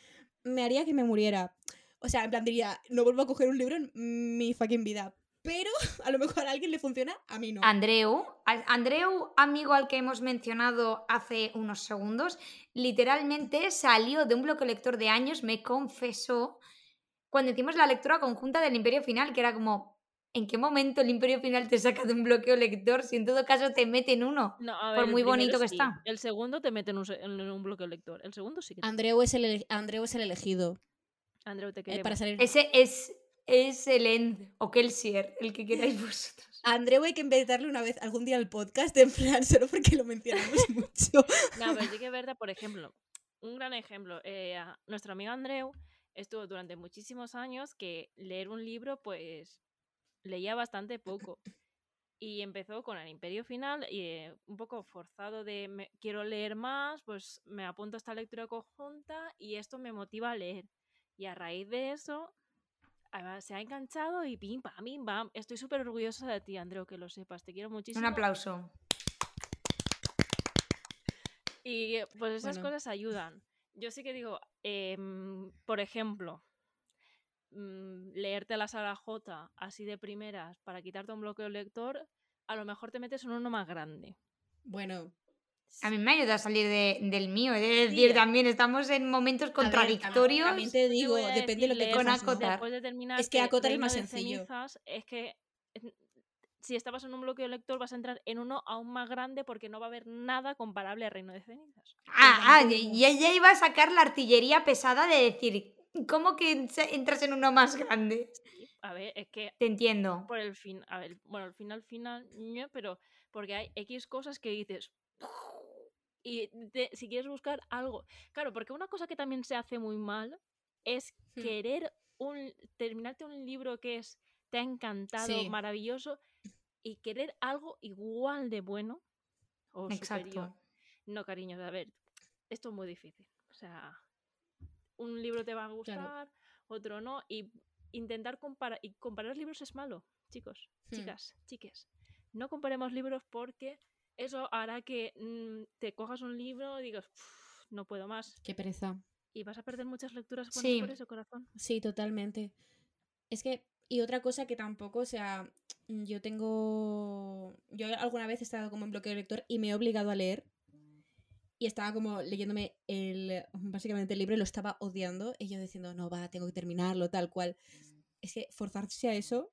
me 0.42 0.64
haría 0.64 0.84
que 0.84 0.94
me 0.94 1.04
muriera. 1.04 1.54
O 2.00 2.08
sea, 2.08 2.24
en 2.24 2.30
plan 2.30 2.44
diría, 2.44 2.80
no 2.88 3.04
vuelvo 3.04 3.22
a 3.22 3.26
coger 3.26 3.48
un 3.48 3.58
libro 3.58 3.76
en 3.76 3.90
mi 3.94 4.54
fucking 4.54 4.84
vida. 4.84 5.14
Pero 5.42 5.70
a 6.04 6.10
lo 6.10 6.18
mejor 6.18 6.46
a 6.46 6.50
alguien 6.50 6.70
le 6.70 6.78
funciona, 6.78 7.16
a 7.28 7.38
mí 7.38 7.52
no. 7.52 7.60
Andreu, 7.62 8.26
a- 8.46 8.64
Andreu, 8.72 9.32
amigo 9.36 9.72
al 9.74 9.86
que 9.86 9.96
hemos 9.96 10.20
mencionado 10.20 11.04
hace 11.08 11.52
unos 11.54 11.84
segundos, 11.84 12.38
literalmente 12.74 13.70
salió 13.70 14.26
de 14.26 14.34
un 14.34 14.42
bloque 14.42 14.64
lector 14.64 14.96
de 14.98 15.08
años, 15.08 15.42
me 15.44 15.62
confesó, 15.62 16.58
cuando 17.36 17.52
hicimos 17.52 17.76
la 17.76 17.86
lectura 17.86 18.18
conjunta 18.18 18.62
del 18.62 18.74
Imperio 18.74 19.02
Final, 19.02 19.34
que 19.34 19.40
era 19.40 19.52
como, 19.52 19.94
¿en 20.32 20.46
qué 20.46 20.56
momento 20.56 21.02
el 21.02 21.10
Imperio 21.10 21.38
Final 21.40 21.68
te 21.68 21.78
saca 21.78 22.04
de 22.04 22.14
un 22.14 22.24
bloqueo 22.24 22.56
lector 22.56 23.02
si 23.02 23.16
en 23.16 23.26
todo 23.26 23.44
caso 23.44 23.72
te 23.74 23.84
mete 23.84 24.14
en 24.14 24.24
uno? 24.24 24.56
No, 24.58 24.74
a 24.74 24.88
por 24.90 24.96
ver, 24.96 25.04
el 25.04 25.10
muy 25.10 25.22
bonito 25.22 25.60
que 25.60 25.68
sí, 25.68 25.74
está. 25.76 26.00
El 26.06 26.18
segundo 26.18 26.62
te 26.62 26.70
mete 26.70 26.92
en 26.92 26.98
un, 26.98 27.06
en 27.12 27.50
un 27.50 27.62
bloque 27.62 27.86
lector. 27.86 28.22
El 28.24 28.32
segundo 28.32 28.62
sí 28.62 28.74
que 28.74 28.80
te... 28.80 28.86
Andreu 28.88 29.20
es 29.20 29.34
el, 29.34 29.66
Andreu 29.68 30.04
es 30.04 30.14
el 30.14 30.22
elegido 30.22 30.80
Andreu, 31.44 31.72
te 31.72 31.80
eh, 31.80 31.84
queremos. 31.84 32.02
para 32.04 32.16
salir. 32.16 32.40
Ese 32.40 32.70
es, 32.72 33.14
es 33.46 33.86
el 33.86 34.06
End, 34.06 34.54
o 34.58 34.70
Kelsier, 34.70 35.34
el 35.40 35.52
que 35.52 35.66
queráis 35.66 36.00
vosotros. 36.00 36.60
A 36.64 36.72
Andreu 36.72 37.04
hay 37.04 37.12
que 37.12 37.20
invitarle 37.20 37.68
una 37.68 37.82
vez, 37.82 37.96
algún 38.00 38.24
día 38.24 38.36
al 38.36 38.48
podcast, 38.48 38.96
en 38.96 39.10
plan, 39.10 39.44
solo 39.44 39.68
porque 39.68 39.94
lo 39.94 40.04
mencionamos 40.04 40.68
mucho. 40.70 41.24
No, 41.60 41.74
pero 41.74 41.82
sí 41.90 41.98
que 41.98 42.06
es 42.06 42.12
verdad, 42.12 42.36
por 42.36 42.50
ejemplo, 42.50 42.94
un 43.40 43.54
gran 43.56 43.72
ejemplo. 43.74 44.20
eh, 44.24 44.56
a- 44.56 44.76
nuestro 44.86 45.12
amigo 45.12 45.30
Andreu 45.30 45.70
estuvo 46.16 46.46
durante 46.46 46.74
muchísimos 46.76 47.34
años 47.34 47.74
que 47.74 48.10
leer 48.16 48.48
un 48.48 48.64
libro, 48.64 49.00
pues 49.02 49.60
leía 50.22 50.54
bastante 50.54 50.98
poco. 50.98 51.38
Y 52.18 52.40
empezó 52.40 52.82
con 52.82 52.96
el 52.96 53.08
Imperio 53.08 53.44
Final 53.44 53.86
y 53.90 54.00
eh, 54.00 54.34
un 54.46 54.56
poco 54.56 54.82
forzado 54.84 55.44
de 55.44 55.68
me- 55.68 55.90
quiero 56.00 56.24
leer 56.24 56.56
más, 56.56 57.02
pues 57.02 57.42
me 57.44 57.66
apunto 57.66 57.96
a 57.96 57.98
esta 57.98 58.14
lectura 58.14 58.46
conjunta 58.46 59.34
y 59.38 59.56
esto 59.56 59.78
me 59.78 59.92
motiva 59.92 60.30
a 60.30 60.36
leer. 60.36 60.64
Y 61.18 61.26
a 61.26 61.34
raíz 61.34 61.68
de 61.68 61.92
eso 61.92 62.32
ah, 63.12 63.40
se 63.42 63.54
ha 63.54 63.60
enganchado 63.60 64.24
y 64.24 64.38
pim, 64.38 64.62
pam, 64.62 64.82
pim, 64.82 65.04
pam. 65.04 65.30
Estoy 65.34 65.58
súper 65.58 65.82
orgullosa 65.82 66.26
de 66.26 66.40
ti, 66.40 66.56
Andreu, 66.56 66.86
que 66.86 66.96
lo 66.96 67.08
sepas. 67.10 67.44
Te 67.44 67.52
quiero 67.52 67.68
muchísimo. 67.68 68.06
Un 68.06 68.12
aplauso. 68.12 68.70
Y 71.64 71.98
pues 72.18 72.32
esas 72.32 72.56
Bueno. 72.56 72.68
cosas 72.70 72.86
ayudan. 72.86 73.42
Yo 73.76 73.90
sí 73.90 74.02
que 74.02 74.12
digo, 74.14 74.40
em, 74.62 75.52
por 75.66 75.80
ejemplo, 75.80 76.42
mm, 77.50 78.12
leerte 78.14 78.56
la 78.56 78.68
saga 78.68 78.96
J 78.96 79.50
así 79.56 79.84
de 79.84 79.98
primeras 79.98 80.58
para 80.60 80.80
quitarte 80.82 81.12
un 81.12 81.20
bloqueo 81.20 81.48
lector, 81.48 82.08
a 82.46 82.56
lo 82.56 82.64
mejor 82.64 82.90
te 82.90 82.98
metes 83.00 83.24
en 83.24 83.32
uno 83.32 83.50
más 83.50 83.66
grande. 83.68 84.16
Bueno, 84.64 85.12
A 85.82 85.90
mí 85.90 85.98
me 85.98 86.12
ayuda 86.12 86.36
a 86.36 86.38
salir 86.38 86.66
de- 86.66 87.00
del 87.02 87.28
mío, 87.28 87.52
es 87.52 87.60
decir, 87.90 88.08
Sí. 88.10 88.14
también 88.14 88.46
estamos 88.46 88.88
en 88.88 89.10
momentos 89.10 89.50
contradictorios. 89.50 90.46
también 90.48 90.70
te 90.70 90.88
digo, 90.88 91.16
depende 91.16 91.68
de 91.68 91.74
lo 91.74 91.74
que 91.74 91.90
Con 91.90 92.08
acotar. 92.08 92.52
Después 92.52 92.72
de 92.72 92.80
terminar 92.80 93.20
Es 93.20 93.28
que 93.28 93.40
acotar 93.40 93.72
es 93.72 93.78
más 93.78 93.92
sencillo. 93.92 94.38
Cenizas, 94.38 94.80
es 94.86 95.04
que 95.04 95.36
si 96.66 96.74
estabas 96.74 97.04
en 97.04 97.14
un 97.14 97.20
bloqueo 97.20 97.46
lector 97.46 97.78
vas 97.78 97.92
a 97.92 97.96
entrar 97.96 98.20
en 98.24 98.38
uno 98.40 98.62
aún 98.66 98.88
más 98.92 99.08
grande 99.08 99.44
porque 99.44 99.68
no 99.68 99.78
va 99.78 99.86
a 99.86 99.88
haber 99.88 100.06
nada 100.06 100.56
comparable 100.56 101.04
a 101.06 101.10
Reino 101.10 101.32
de 101.32 101.40
Cenizas. 101.42 101.96
Ah, 102.08 102.40
ah, 102.42 102.62
y 102.68 103.04
ella 103.04 103.32
iba 103.32 103.50
a 103.50 103.54
sacar 103.54 103.92
la 103.92 104.00
artillería 104.00 104.64
pesada 104.64 105.06
de 105.06 105.22
decir, 105.30 105.76
¿cómo 106.08 106.34
que 106.34 106.50
entras 106.50 107.22
en 107.22 107.32
uno 107.32 107.52
más 107.52 107.76
grande? 107.76 108.32
A 108.82 108.92
ver, 108.92 109.12
es 109.14 109.28
que 109.28 109.52
Te 109.58 109.66
entiendo. 109.66 110.24
por 110.26 110.38
el 110.38 110.56
fin, 110.56 110.84
a 110.88 110.98
ver, 110.98 111.18
bueno, 111.24 111.46
al 111.46 111.54
final, 111.54 111.84
final, 111.84 112.28
pero 112.72 112.98
porque 113.30 113.54
hay 113.54 113.70
X 113.76 114.06
cosas 114.08 114.38
que 114.40 114.50
dices. 114.50 114.90
Y 116.24 116.48
te- 116.72 116.90
si 116.94 117.08
quieres 117.08 117.28
buscar 117.28 117.60
algo. 117.70 118.04
Claro, 118.32 118.52
porque 118.52 118.72
una 118.72 118.88
cosa 118.88 119.06
que 119.06 119.14
también 119.14 119.44
se 119.44 119.54
hace 119.54 119.78
muy 119.78 119.96
mal 119.96 120.36
es 120.84 121.14
Hmm. 121.36 121.42
querer 121.42 121.92
un, 122.18 122.52
terminarte 122.76 123.24
un 123.24 123.44
libro 123.46 123.78
que 123.78 123.96
es 123.98 124.18
te 124.50 124.58
ha 124.58 124.62
encantado, 124.62 125.26
Sí. 125.26 125.50
maravilloso, 125.50 126.18
y 126.86 126.96
querer 126.98 127.34
algo 127.40 127.78
igual 127.80 128.48
de 128.48 128.60
bueno 128.60 129.02
o 129.72 129.90
superior. 129.90 130.26
Exacto. 130.28 130.56
No, 131.06 131.24
cariño, 131.24 131.60
a 131.60 131.70
ver, 131.72 131.92
esto 132.48 132.68
es 132.68 132.74
muy 132.76 132.86
difícil. 132.86 133.26
O 133.50 133.54
sea, 133.54 133.92
un 134.96 135.20
libro 135.20 135.44
te 135.44 135.54
va 135.54 135.64
a 135.64 135.68
gustar, 135.72 136.30
otro 136.68 137.00
no, 137.00 137.22
y 137.28 137.50
intentar 137.90 138.38
comparar, 138.38 138.78
y 138.82 138.92
comparar 138.94 139.36
libros 139.36 139.62
es 139.62 139.74
malo, 139.74 140.04
chicos, 140.30 140.70
Hmm. 140.90 140.94
chicas, 140.94 141.34
chiques. 141.46 141.88
No 142.32 142.48
comparemos 142.48 142.92
libros 142.92 143.24
porque 143.30 143.80
eso 144.16 144.48
hará 144.52 144.80
que 144.82 145.12
mm, 145.16 145.64
te 145.80 145.92
cojas 145.92 146.22
un 146.22 146.38
libro 146.38 146.78
y 146.78 146.84
digas, 146.84 147.06
"Uf, 147.08 147.66
no 147.70 147.84
puedo 147.84 148.06
más. 148.06 148.40
qué 148.44 148.54
pereza. 148.54 148.96
Y 149.32 149.42
vas 149.42 149.58
a 149.58 149.62
perder 149.64 149.86
muchas 149.86 150.12
lecturas 150.14 150.48
Sí. 150.52 150.78
por 150.80 150.90
eso, 150.90 151.06
corazón. 151.08 151.48
Sí, 151.56 151.80
totalmente. 151.80 152.52
Es 153.28 153.42
que, 153.42 153.64
y 153.88 154.00
otra 154.02 154.22
cosa 154.22 154.46
que 154.46 154.54
tampoco, 154.56 155.00
o 155.00 155.04
sea, 155.04 155.50
yo 155.88 156.20
tengo. 156.20 157.56
Yo 157.70 157.86
alguna 157.98 158.26
vez 158.26 158.40
he 158.40 158.44
estado 158.44 158.70
como 158.70 158.84
en 158.84 158.90
bloqueo 158.90 159.10
de 159.10 159.16
lector 159.16 159.44
y 159.48 159.58
me 159.58 159.68
he 159.68 159.74
obligado 159.74 160.10
a 160.10 160.14
leer. 160.14 160.44
Y 161.58 161.66
estaba 161.66 161.92
como 161.92 162.22
leyéndome 162.22 162.76
el. 162.86 163.44
Básicamente 163.52 164.14
el 164.14 164.18
libro 164.18 164.34
y 164.34 164.38
lo 164.38 164.44
estaba 164.44 164.76
odiando. 164.80 165.34
Y 165.38 165.48
yo 165.48 165.60
diciendo, 165.60 165.94
no, 165.94 166.10
va, 166.10 166.28
tengo 166.28 166.46
que 166.46 166.52
terminarlo, 166.52 167.10
tal 167.10 167.30
cual. 167.30 167.56
Es 168.20 168.34
que 168.34 168.48
forzarse 168.50 169.08
a 169.08 169.14
eso, 169.14 169.52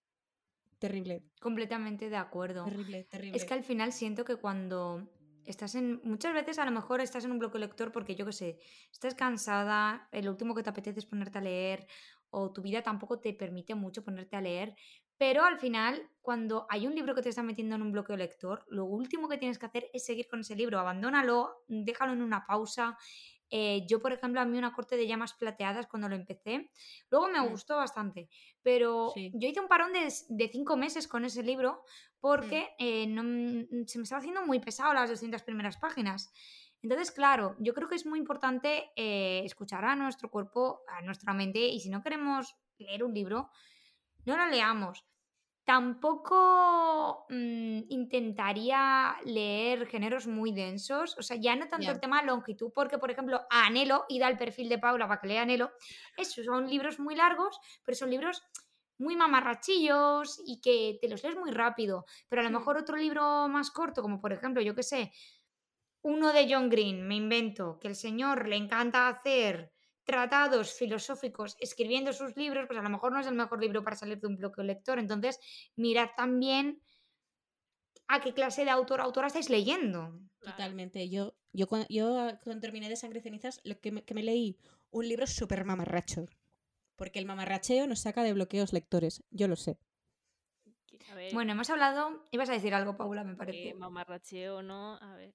terrible. 0.80 1.24
Completamente 1.40 2.10
de 2.10 2.18
acuerdo. 2.18 2.66
Terrible, 2.66 3.04
terrible. 3.06 3.38
Es 3.38 3.46
que 3.46 3.54
al 3.54 3.64
final 3.64 3.94
siento 3.94 4.26
que 4.26 4.36
cuando 4.38 5.10
estás 5.46 5.76
en. 5.76 6.02
Muchas 6.04 6.34
veces 6.34 6.60
a 6.60 6.66
lo 6.66 6.72
mejor 6.72 7.02
estás 7.02 7.26
en 7.26 7.32
un 7.32 7.40
bloque 7.40 7.60
lector 7.60 7.92
porque 7.92 8.16
yo 8.16 8.26
qué 8.26 8.34
sé, 8.34 8.60
estás 8.92 9.16
cansada, 9.16 10.08
el 10.12 10.28
último 10.30 10.56
que 10.56 10.64
te 10.64 10.70
apetece 10.70 11.00
es 11.00 11.06
ponerte 11.06 11.38
a 11.38 11.42
leer, 11.42 11.88
o 12.30 12.52
tu 12.52 12.62
vida 12.62 12.82
tampoco 12.82 13.20
te 13.20 13.34
permite 13.34 13.76
mucho 13.76 14.04
ponerte 14.04 14.36
a 14.36 14.42
leer. 14.42 14.76
Pero 15.26 15.46
al 15.46 15.58
final, 15.58 16.10
cuando 16.22 16.68
hay 16.70 16.86
un 16.86 16.96
libro 16.96 17.16
que 17.16 17.22
te 17.22 17.30
está 17.30 17.44
metiendo 17.44 17.78
en 17.78 17.82
un 17.82 17.94
bloqueo 17.94 18.18
lector, 18.18 18.66
lo 18.68 18.84
último 18.84 19.30
que 19.30 19.38
tienes 19.38 19.58
que 19.58 19.66
hacer 19.66 19.90
es 19.94 20.06
seguir 20.06 20.28
con 20.28 20.42
ese 20.42 20.54
libro. 20.54 20.78
Abandónalo, 20.78 21.64
déjalo 21.70 22.12
en 22.12 22.22
una 22.22 22.46
pausa. 22.46 22.98
Eh, 23.50 23.86
yo, 23.88 24.02
por 24.02 24.12
ejemplo, 24.12 24.42
a 24.42 24.46
mí 24.46 24.58
una 24.58 24.74
corte 24.74 24.98
de 24.98 25.08
llamas 25.08 25.32
plateadas 25.34 25.88
cuando 25.88 26.10
lo 26.10 26.16
empecé, 26.16 26.70
luego 27.10 27.30
me 27.30 27.40
Mm. 27.40 27.52
gustó 27.52 27.78
bastante, 27.78 28.28
pero 28.62 29.12
Sí. 29.14 29.32
yo 29.34 29.48
hice 29.48 29.62
un 29.62 29.70
parón 29.70 29.94
de, 29.94 30.12
de 30.28 30.50
cinco 30.50 30.76
meses 30.76 31.08
con 31.08 31.24
ese 31.24 31.42
libro 31.42 31.86
porque 32.20 32.76
eh, 32.78 33.08
no 33.08 33.22
se 33.88 34.00
me 34.00 34.04
estaba 34.04 34.20
haciendo 34.20 34.46
muy 34.46 34.60
pesado 34.60 34.94
las 34.94 35.10
200 35.10 35.42
primeras 35.44 35.78
páginas. 35.78 36.34
Entonces, 36.82 37.12
claro, 37.14 37.56
yo 37.60 37.74
creo 37.74 37.88
que 37.88 37.96
es 37.96 38.06
muy 38.06 38.20
importante 38.20 38.92
eh, 38.98 39.42
escuchar 39.46 39.86
a 39.86 39.96
nuestro 39.96 40.30
cuerpo, 40.30 40.82
a 40.90 41.02
nuestra 41.02 41.34
mente, 41.34 41.60
y 41.60 41.80
si 41.80 41.90
no 41.90 42.04
queremos 42.04 42.58
leer 42.78 43.06
un 43.06 43.14
libro, 43.14 43.50
no 44.26 44.36
lo 44.36 44.48
leamos. 44.48 45.06
Tampoco 45.66 47.26
mm, 47.30 47.84
intentaría 47.90 49.16
leer 49.24 49.88
géneros 49.88 50.28
muy 50.28 50.52
densos, 50.52 51.18
o 51.18 51.22
sea, 51.22 51.38
ya 51.38 51.56
no 51.56 51.70
tanto 51.70 51.90
el 51.90 52.02
tema 52.02 52.22
longitud, 52.22 52.72
porque, 52.74 52.98
por 52.98 53.12
ejemplo, 53.12 53.42
Anhelo, 53.50 54.06
ida 54.10 54.28
al 54.28 54.38
perfil 54.38 54.68
de 54.68 54.80
Paula 54.80 55.08
para 55.08 55.22
que 55.22 55.28
lea 55.28 55.44
Anhelo, 55.44 55.72
esos 56.18 56.46
son 56.46 56.70
libros 56.70 57.00
muy 57.00 57.16
largos, 57.16 57.60
pero 57.86 57.96
son 57.96 58.10
libros 58.10 58.44
muy 58.98 59.16
mamarrachillos 59.16 60.42
y 60.46 60.60
que 60.62 60.98
te 61.02 61.08
los 61.08 61.24
lees 61.24 61.36
muy 61.38 61.52
rápido. 61.52 62.06
Pero 62.30 62.42
a 62.42 62.46
lo 62.46 62.52
mejor 62.52 62.78
otro 62.78 62.98
libro 62.98 63.48
más 63.48 63.72
corto, 63.72 64.02
como 64.02 64.20
por 64.20 64.34
ejemplo, 64.34 64.62
yo 64.62 64.76
qué 64.76 64.84
sé, 64.84 65.12
uno 66.02 66.34
de 66.34 66.48
John 66.50 66.70
Green, 66.70 67.08
me 67.08 67.16
invento, 67.16 67.80
que 67.80 67.88
el 67.88 67.96
señor 67.96 68.48
le 68.48 68.58
encanta 68.58 69.08
hacer 69.08 69.73
tratados 70.04 70.74
filosóficos 70.74 71.56
escribiendo 71.60 72.14
sus 72.14 72.36
libros, 72.36 72.66
pues 72.68 72.80
a 72.80 72.84
lo 72.84 72.90
mejor 72.90 73.12
no 73.12 73.20
es 73.20 73.28
el 73.28 73.36
mejor 73.36 73.62
libro 73.62 73.84
para 73.84 73.96
salir 73.96 74.20
de 74.20 74.28
un 74.28 74.38
bloqueo 74.38 74.64
lector. 74.64 75.00
Entonces, 75.00 75.40
mirad 75.76 76.10
también 76.16 76.82
a 78.08 78.20
qué 78.20 78.34
clase 78.34 78.66
de 78.66 78.72
autor 78.72 79.00
o 79.00 79.04
autora 79.04 79.28
estáis 79.28 79.50
leyendo. 79.50 80.20
Totalmente. 80.40 81.10
Yo, 81.10 81.36
yo, 81.54 81.68
cuando, 81.68 81.88
yo 81.90 82.20
ah, 82.20 82.40
cuando 82.44 82.62
terminé 82.62 82.90
de 82.90 82.96
Sangre 82.96 83.20
y 83.20 83.24
Cenizas, 83.24 83.62
lo 83.64 83.80
que 83.80 83.92
me, 83.92 84.04
que 84.04 84.14
me 84.14 84.24
leí 84.24 84.60
un 84.92 85.08
libro 85.08 85.26
súper 85.26 85.66
mamarracho. 85.66 86.26
Porque 86.96 87.20
el 87.20 87.26
mamarracheo 87.26 87.88
nos 87.88 88.02
saca 88.02 88.24
de 88.24 88.34
bloqueos 88.34 88.74
lectores. 88.74 89.24
Yo 89.32 89.48
lo 89.48 89.56
sé. 89.56 89.80
A 91.10 91.16
ver, 91.16 91.34
Bueno, 91.34 91.54
hemos 91.54 91.70
hablado. 91.70 92.28
Ibas 92.32 92.50
a 92.50 92.54
decir 92.54 92.74
algo, 92.74 92.98
Paula, 92.98 93.24
me 93.24 93.36
parece. 93.36 93.74
mamarracheo 93.74 94.62
no, 94.62 94.96
a 94.98 95.16
ver. 95.16 95.34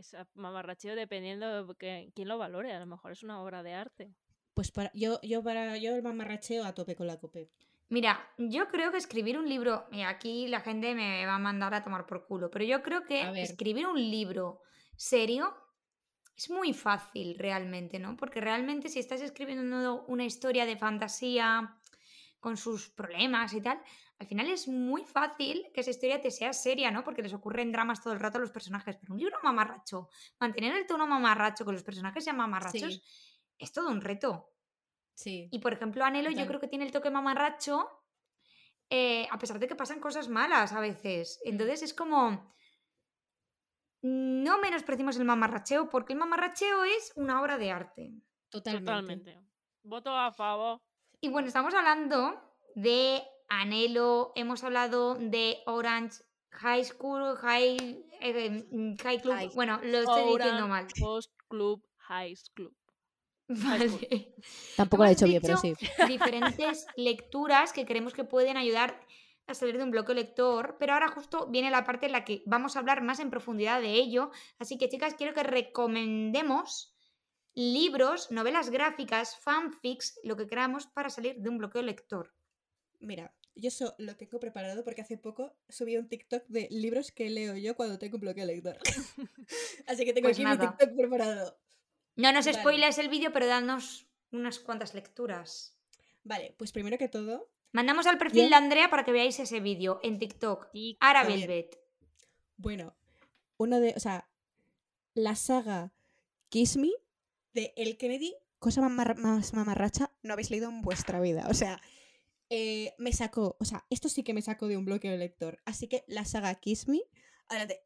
Es 0.00 0.16
mamarracheo 0.34 0.94
dependiendo 0.96 1.66
de 1.66 1.74
que- 1.76 2.10
quién 2.14 2.28
lo 2.28 2.38
valore. 2.38 2.72
A 2.72 2.80
lo 2.80 2.86
mejor 2.86 3.12
es 3.12 3.22
una 3.22 3.42
obra 3.42 3.62
de 3.62 3.74
arte. 3.74 4.14
Pues 4.54 4.72
para, 4.72 4.90
yo, 4.94 5.20
yo 5.22 5.42
para 5.42 5.76
yo 5.76 5.94
el 5.94 6.02
mamarracheo 6.02 6.64
a 6.64 6.74
tope 6.74 6.96
con 6.96 7.06
la 7.06 7.18
cope. 7.18 7.50
Mira, 7.90 8.20
yo 8.38 8.68
creo 8.68 8.90
que 8.92 8.98
escribir 8.98 9.36
un 9.38 9.48
libro, 9.48 9.86
y 9.90 10.02
aquí 10.02 10.46
la 10.48 10.60
gente 10.60 10.94
me 10.94 11.26
va 11.26 11.34
a 11.34 11.38
mandar 11.38 11.74
a 11.74 11.82
tomar 11.82 12.06
por 12.06 12.24
culo, 12.24 12.48
pero 12.50 12.64
yo 12.64 12.82
creo 12.82 13.02
que 13.02 13.22
escribir 13.42 13.86
un 13.86 13.98
libro 13.98 14.62
serio 14.96 15.54
es 16.36 16.48
muy 16.50 16.72
fácil 16.72 17.36
realmente, 17.36 17.98
¿no? 17.98 18.16
Porque 18.16 18.40
realmente 18.40 18.88
si 18.88 19.00
estás 19.00 19.20
escribiendo 19.20 20.04
una 20.06 20.24
historia 20.24 20.66
de 20.66 20.76
fantasía 20.76 21.76
con 22.38 22.56
sus 22.56 22.88
problemas 22.90 23.52
y 23.54 23.60
tal, 23.60 23.80
al 24.20 24.26
final 24.26 24.50
es 24.50 24.68
muy 24.68 25.02
fácil 25.04 25.70
que 25.72 25.80
esa 25.80 25.90
historia 25.90 26.20
te 26.20 26.30
sea 26.30 26.52
seria, 26.52 26.90
¿no? 26.90 27.02
Porque 27.02 27.22
les 27.22 27.32
ocurren 27.32 27.72
dramas 27.72 28.02
todo 28.02 28.12
el 28.12 28.20
rato 28.20 28.36
a 28.36 28.42
los 28.42 28.50
personajes, 28.50 28.96
pero 29.00 29.14
un 29.14 29.18
libro 29.18 29.38
mamarracho, 29.42 30.10
mantener 30.38 30.76
el 30.76 30.86
tono 30.86 31.06
mamarracho, 31.06 31.64
que 31.64 31.72
los 31.72 31.82
personajes 31.82 32.22
sean 32.22 32.36
mamarrachos, 32.36 32.94
Sí. 32.94 33.02
es 33.58 33.72
todo 33.72 33.88
un 33.88 34.02
reto. 34.02 34.52
Sí. 35.14 35.48
Y 35.50 35.58
por 35.60 35.72
ejemplo, 35.72 36.04
Anhelo 36.04 36.30
yo 36.30 36.46
creo 36.46 36.60
que 36.60 36.68
tiene 36.68 36.84
el 36.84 36.92
toque 36.92 37.10
mamarracho, 37.10 37.88
eh, 38.90 39.26
a 39.30 39.38
pesar 39.38 39.58
de 39.58 39.66
que 39.66 39.74
pasan 39.74 40.00
cosas 40.00 40.28
malas 40.28 40.74
a 40.74 40.80
veces. 40.80 41.40
Mm. 41.44 41.48
Entonces 41.48 41.82
es 41.82 41.94
como. 41.94 42.54
No 44.02 44.58
menospreciamos 44.58 45.16
el 45.16 45.24
mamarracheo, 45.24 45.88
porque 45.88 46.12
el 46.12 46.18
mamarracheo 46.18 46.84
es 46.84 47.12
una 47.16 47.40
obra 47.40 47.56
de 47.56 47.70
arte. 47.70 48.12
Totalmente. 48.50 48.84
Totalmente. 48.86 49.40
Voto 49.82 50.14
a 50.14 50.32
favor. 50.32 50.78
Y 51.20 51.28
bueno, 51.28 51.48
estamos 51.48 51.72
hablando 51.74 52.40
de 52.74 53.22
Anhelo, 53.50 54.32
hemos 54.36 54.62
hablado 54.62 55.16
de 55.16 55.58
Orange 55.66 56.22
High 56.52 56.84
School, 56.84 57.36
High, 57.36 58.06
eh, 58.20 58.64
mm, 58.70 58.96
high 59.02 59.20
Club. 59.20 59.34
High. 59.34 59.50
Bueno, 59.54 59.80
lo 59.82 59.98
estoy 59.98 60.36
diciendo 60.38 60.68
mal. 60.68 60.86
Post 60.98 61.32
Club 61.48 61.84
High 61.98 62.36
Club. 62.54 62.72
Vale. 63.48 64.34
Tampoco 64.76 65.02
lo 65.02 65.08
he 65.08 65.12
hecho 65.12 65.26
bien, 65.26 65.42
pero 65.42 65.60
dicho 65.60 65.76
sí. 65.80 66.06
diferentes 66.06 66.86
lecturas 66.96 67.72
que 67.72 67.84
creemos 67.84 68.14
que 68.14 68.22
pueden 68.22 68.56
ayudar 68.56 69.04
a 69.48 69.54
salir 69.54 69.76
de 69.76 69.82
un 69.82 69.90
bloqueo 69.90 70.14
lector, 70.14 70.76
pero 70.78 70.92
ahora 70.92 71.08
justo 71.08 71.48
viene 71.48 71.72
la 71.72 71.84
parte 71.84 72.06
en 72.06 72.12
la 72.12 72.24
que 72.24 72.44
vamos 72.46 72.76
a 72.76 72.78
hablar 72.78 73.02
más 73.02 73.18
en 73.18 73.30
profundidad 73.30 73.80
de 73.80 73.94
ello. 73.94 74.30
Así 74.60 74.78
que, 74.78 74.88
chicas, 74.88 75.14
quiero 75.14 75.34
que 75.34 75.42
recomendemos 75.42 76.94
libros, 77.54 78.30
novelas 78.30 78.70
gráficas, 78.70 79.36
fanfics, 79.40 80.20
lo 80.22 80.36
que 80.36 80.46
queramos 80.46 80.86
para 80.86 81.10
salir 81.10 81.34
de 81.40 81.48
un 81.48 81.58
bloqueo 81.58 81.82
lector. 81.82 82.32
Mira, 83.00 83.34
yo 83.54 83.68
eso 83.68 83.94
lo 83.98 84.16
tengo 84.16 84.40
preparado 84.40 84.84
porque 84.84 85.02
hace 85.02 85.16
poco 85.18 85.54
subí 85.68 85.96
un 85.96 86.08
TikTok 86.08 86.44
de 86.48 86.68
libros 86.70 87.12
que 87.12 87.28
leo 87.30 87.56
yo 87.56 87.76
cuando 87.76 87.98
tengo 87.98 88.16
un 88.16 88.22
bloqueo 88.22 88.46
lector. 88.46 88.78
Así 89.86 90.04
que 90.04 90.12
tengo 90.12 90.26
Pues 90.28 90.36
aquí 90.36 90.44
nada. 90.44 90.62
mi 90.64 90.68
TikTok 90.76 90.96
preparado. 90.96 91.58
No 92.16 92.32
nos 92.32 92.46
Vale. 92.46 92.88
el 92.98 93.08
vídeo, 93.08 93.32
pero 93.32 93.46
danos 93.46 94.06
unas 94.32 94.58
cuantas 94.58 94.94
lecturas. 94.94 95.76
Vale, 96.22 96.54
pues 96.58 96.72
primero 96.72 96.98
que 96.98 97.08
todo, 97.08 97.50
Mandamos 97.72 98.06
al 98.06 98.18
perfil 98.18 98.50
de 98.50 98.56
Andrea 98.56 98.90
para 98.90 99.04
que 99.04 99.12
veáis 99.12 99.38
ese 99.38 99.60
vídeo 99.60 100.00
en 100.02 100.18
TikTok. 100.18 100.70
Y 100.72 100.96
Ara 101.00 101.22
También. 101.22 101.40
Velvet. 101.40 101.78
bueno, 102.56 102.96
uno 103.58 103.78
de, 103.78 103.94
o 103.96 104.00
sea, 104.00 104.28
la 105.14 105.36
saga 105.36 105.92
Kiss 106.48 106.76
Me 106.76 106.90
de 107.52 107.72
El 107.76 107.96
Kennedy, 107.96 108.34
cosa 108.58 108.80
más, 108.80 109.16
más 109.18 109.54
mamarracha, 109.54 110.10
no 110.22 110.32
habéis 110.32 110.50
leído 110.50 110.68
en 110.68 110.82
vuestra 110.82 111.20
vida. 111.20 111.46
O 111.48 111.54
sea, 111.54 111.80
eh, 112.50 112.94
me 112.98 113.12
sacó, 113.12 113.56
o 113.58 113.64
sea, 113.64 113.86
esto 113.90 114.08
sí 114.08 114.22
que 114.22 114.34
me 114.34 114.42
sacó 114.42 114.68
de 114.68 114.76
un 114.76 114.84
bloqueo 114.84 115.16
lector. 115.16 115.60
Así 115.64 115.88
que 115.88 116.04
la 116.06 116.24
saga 116.24 116.54
Kiss 116.56 116.88
Me. 116.88 117.00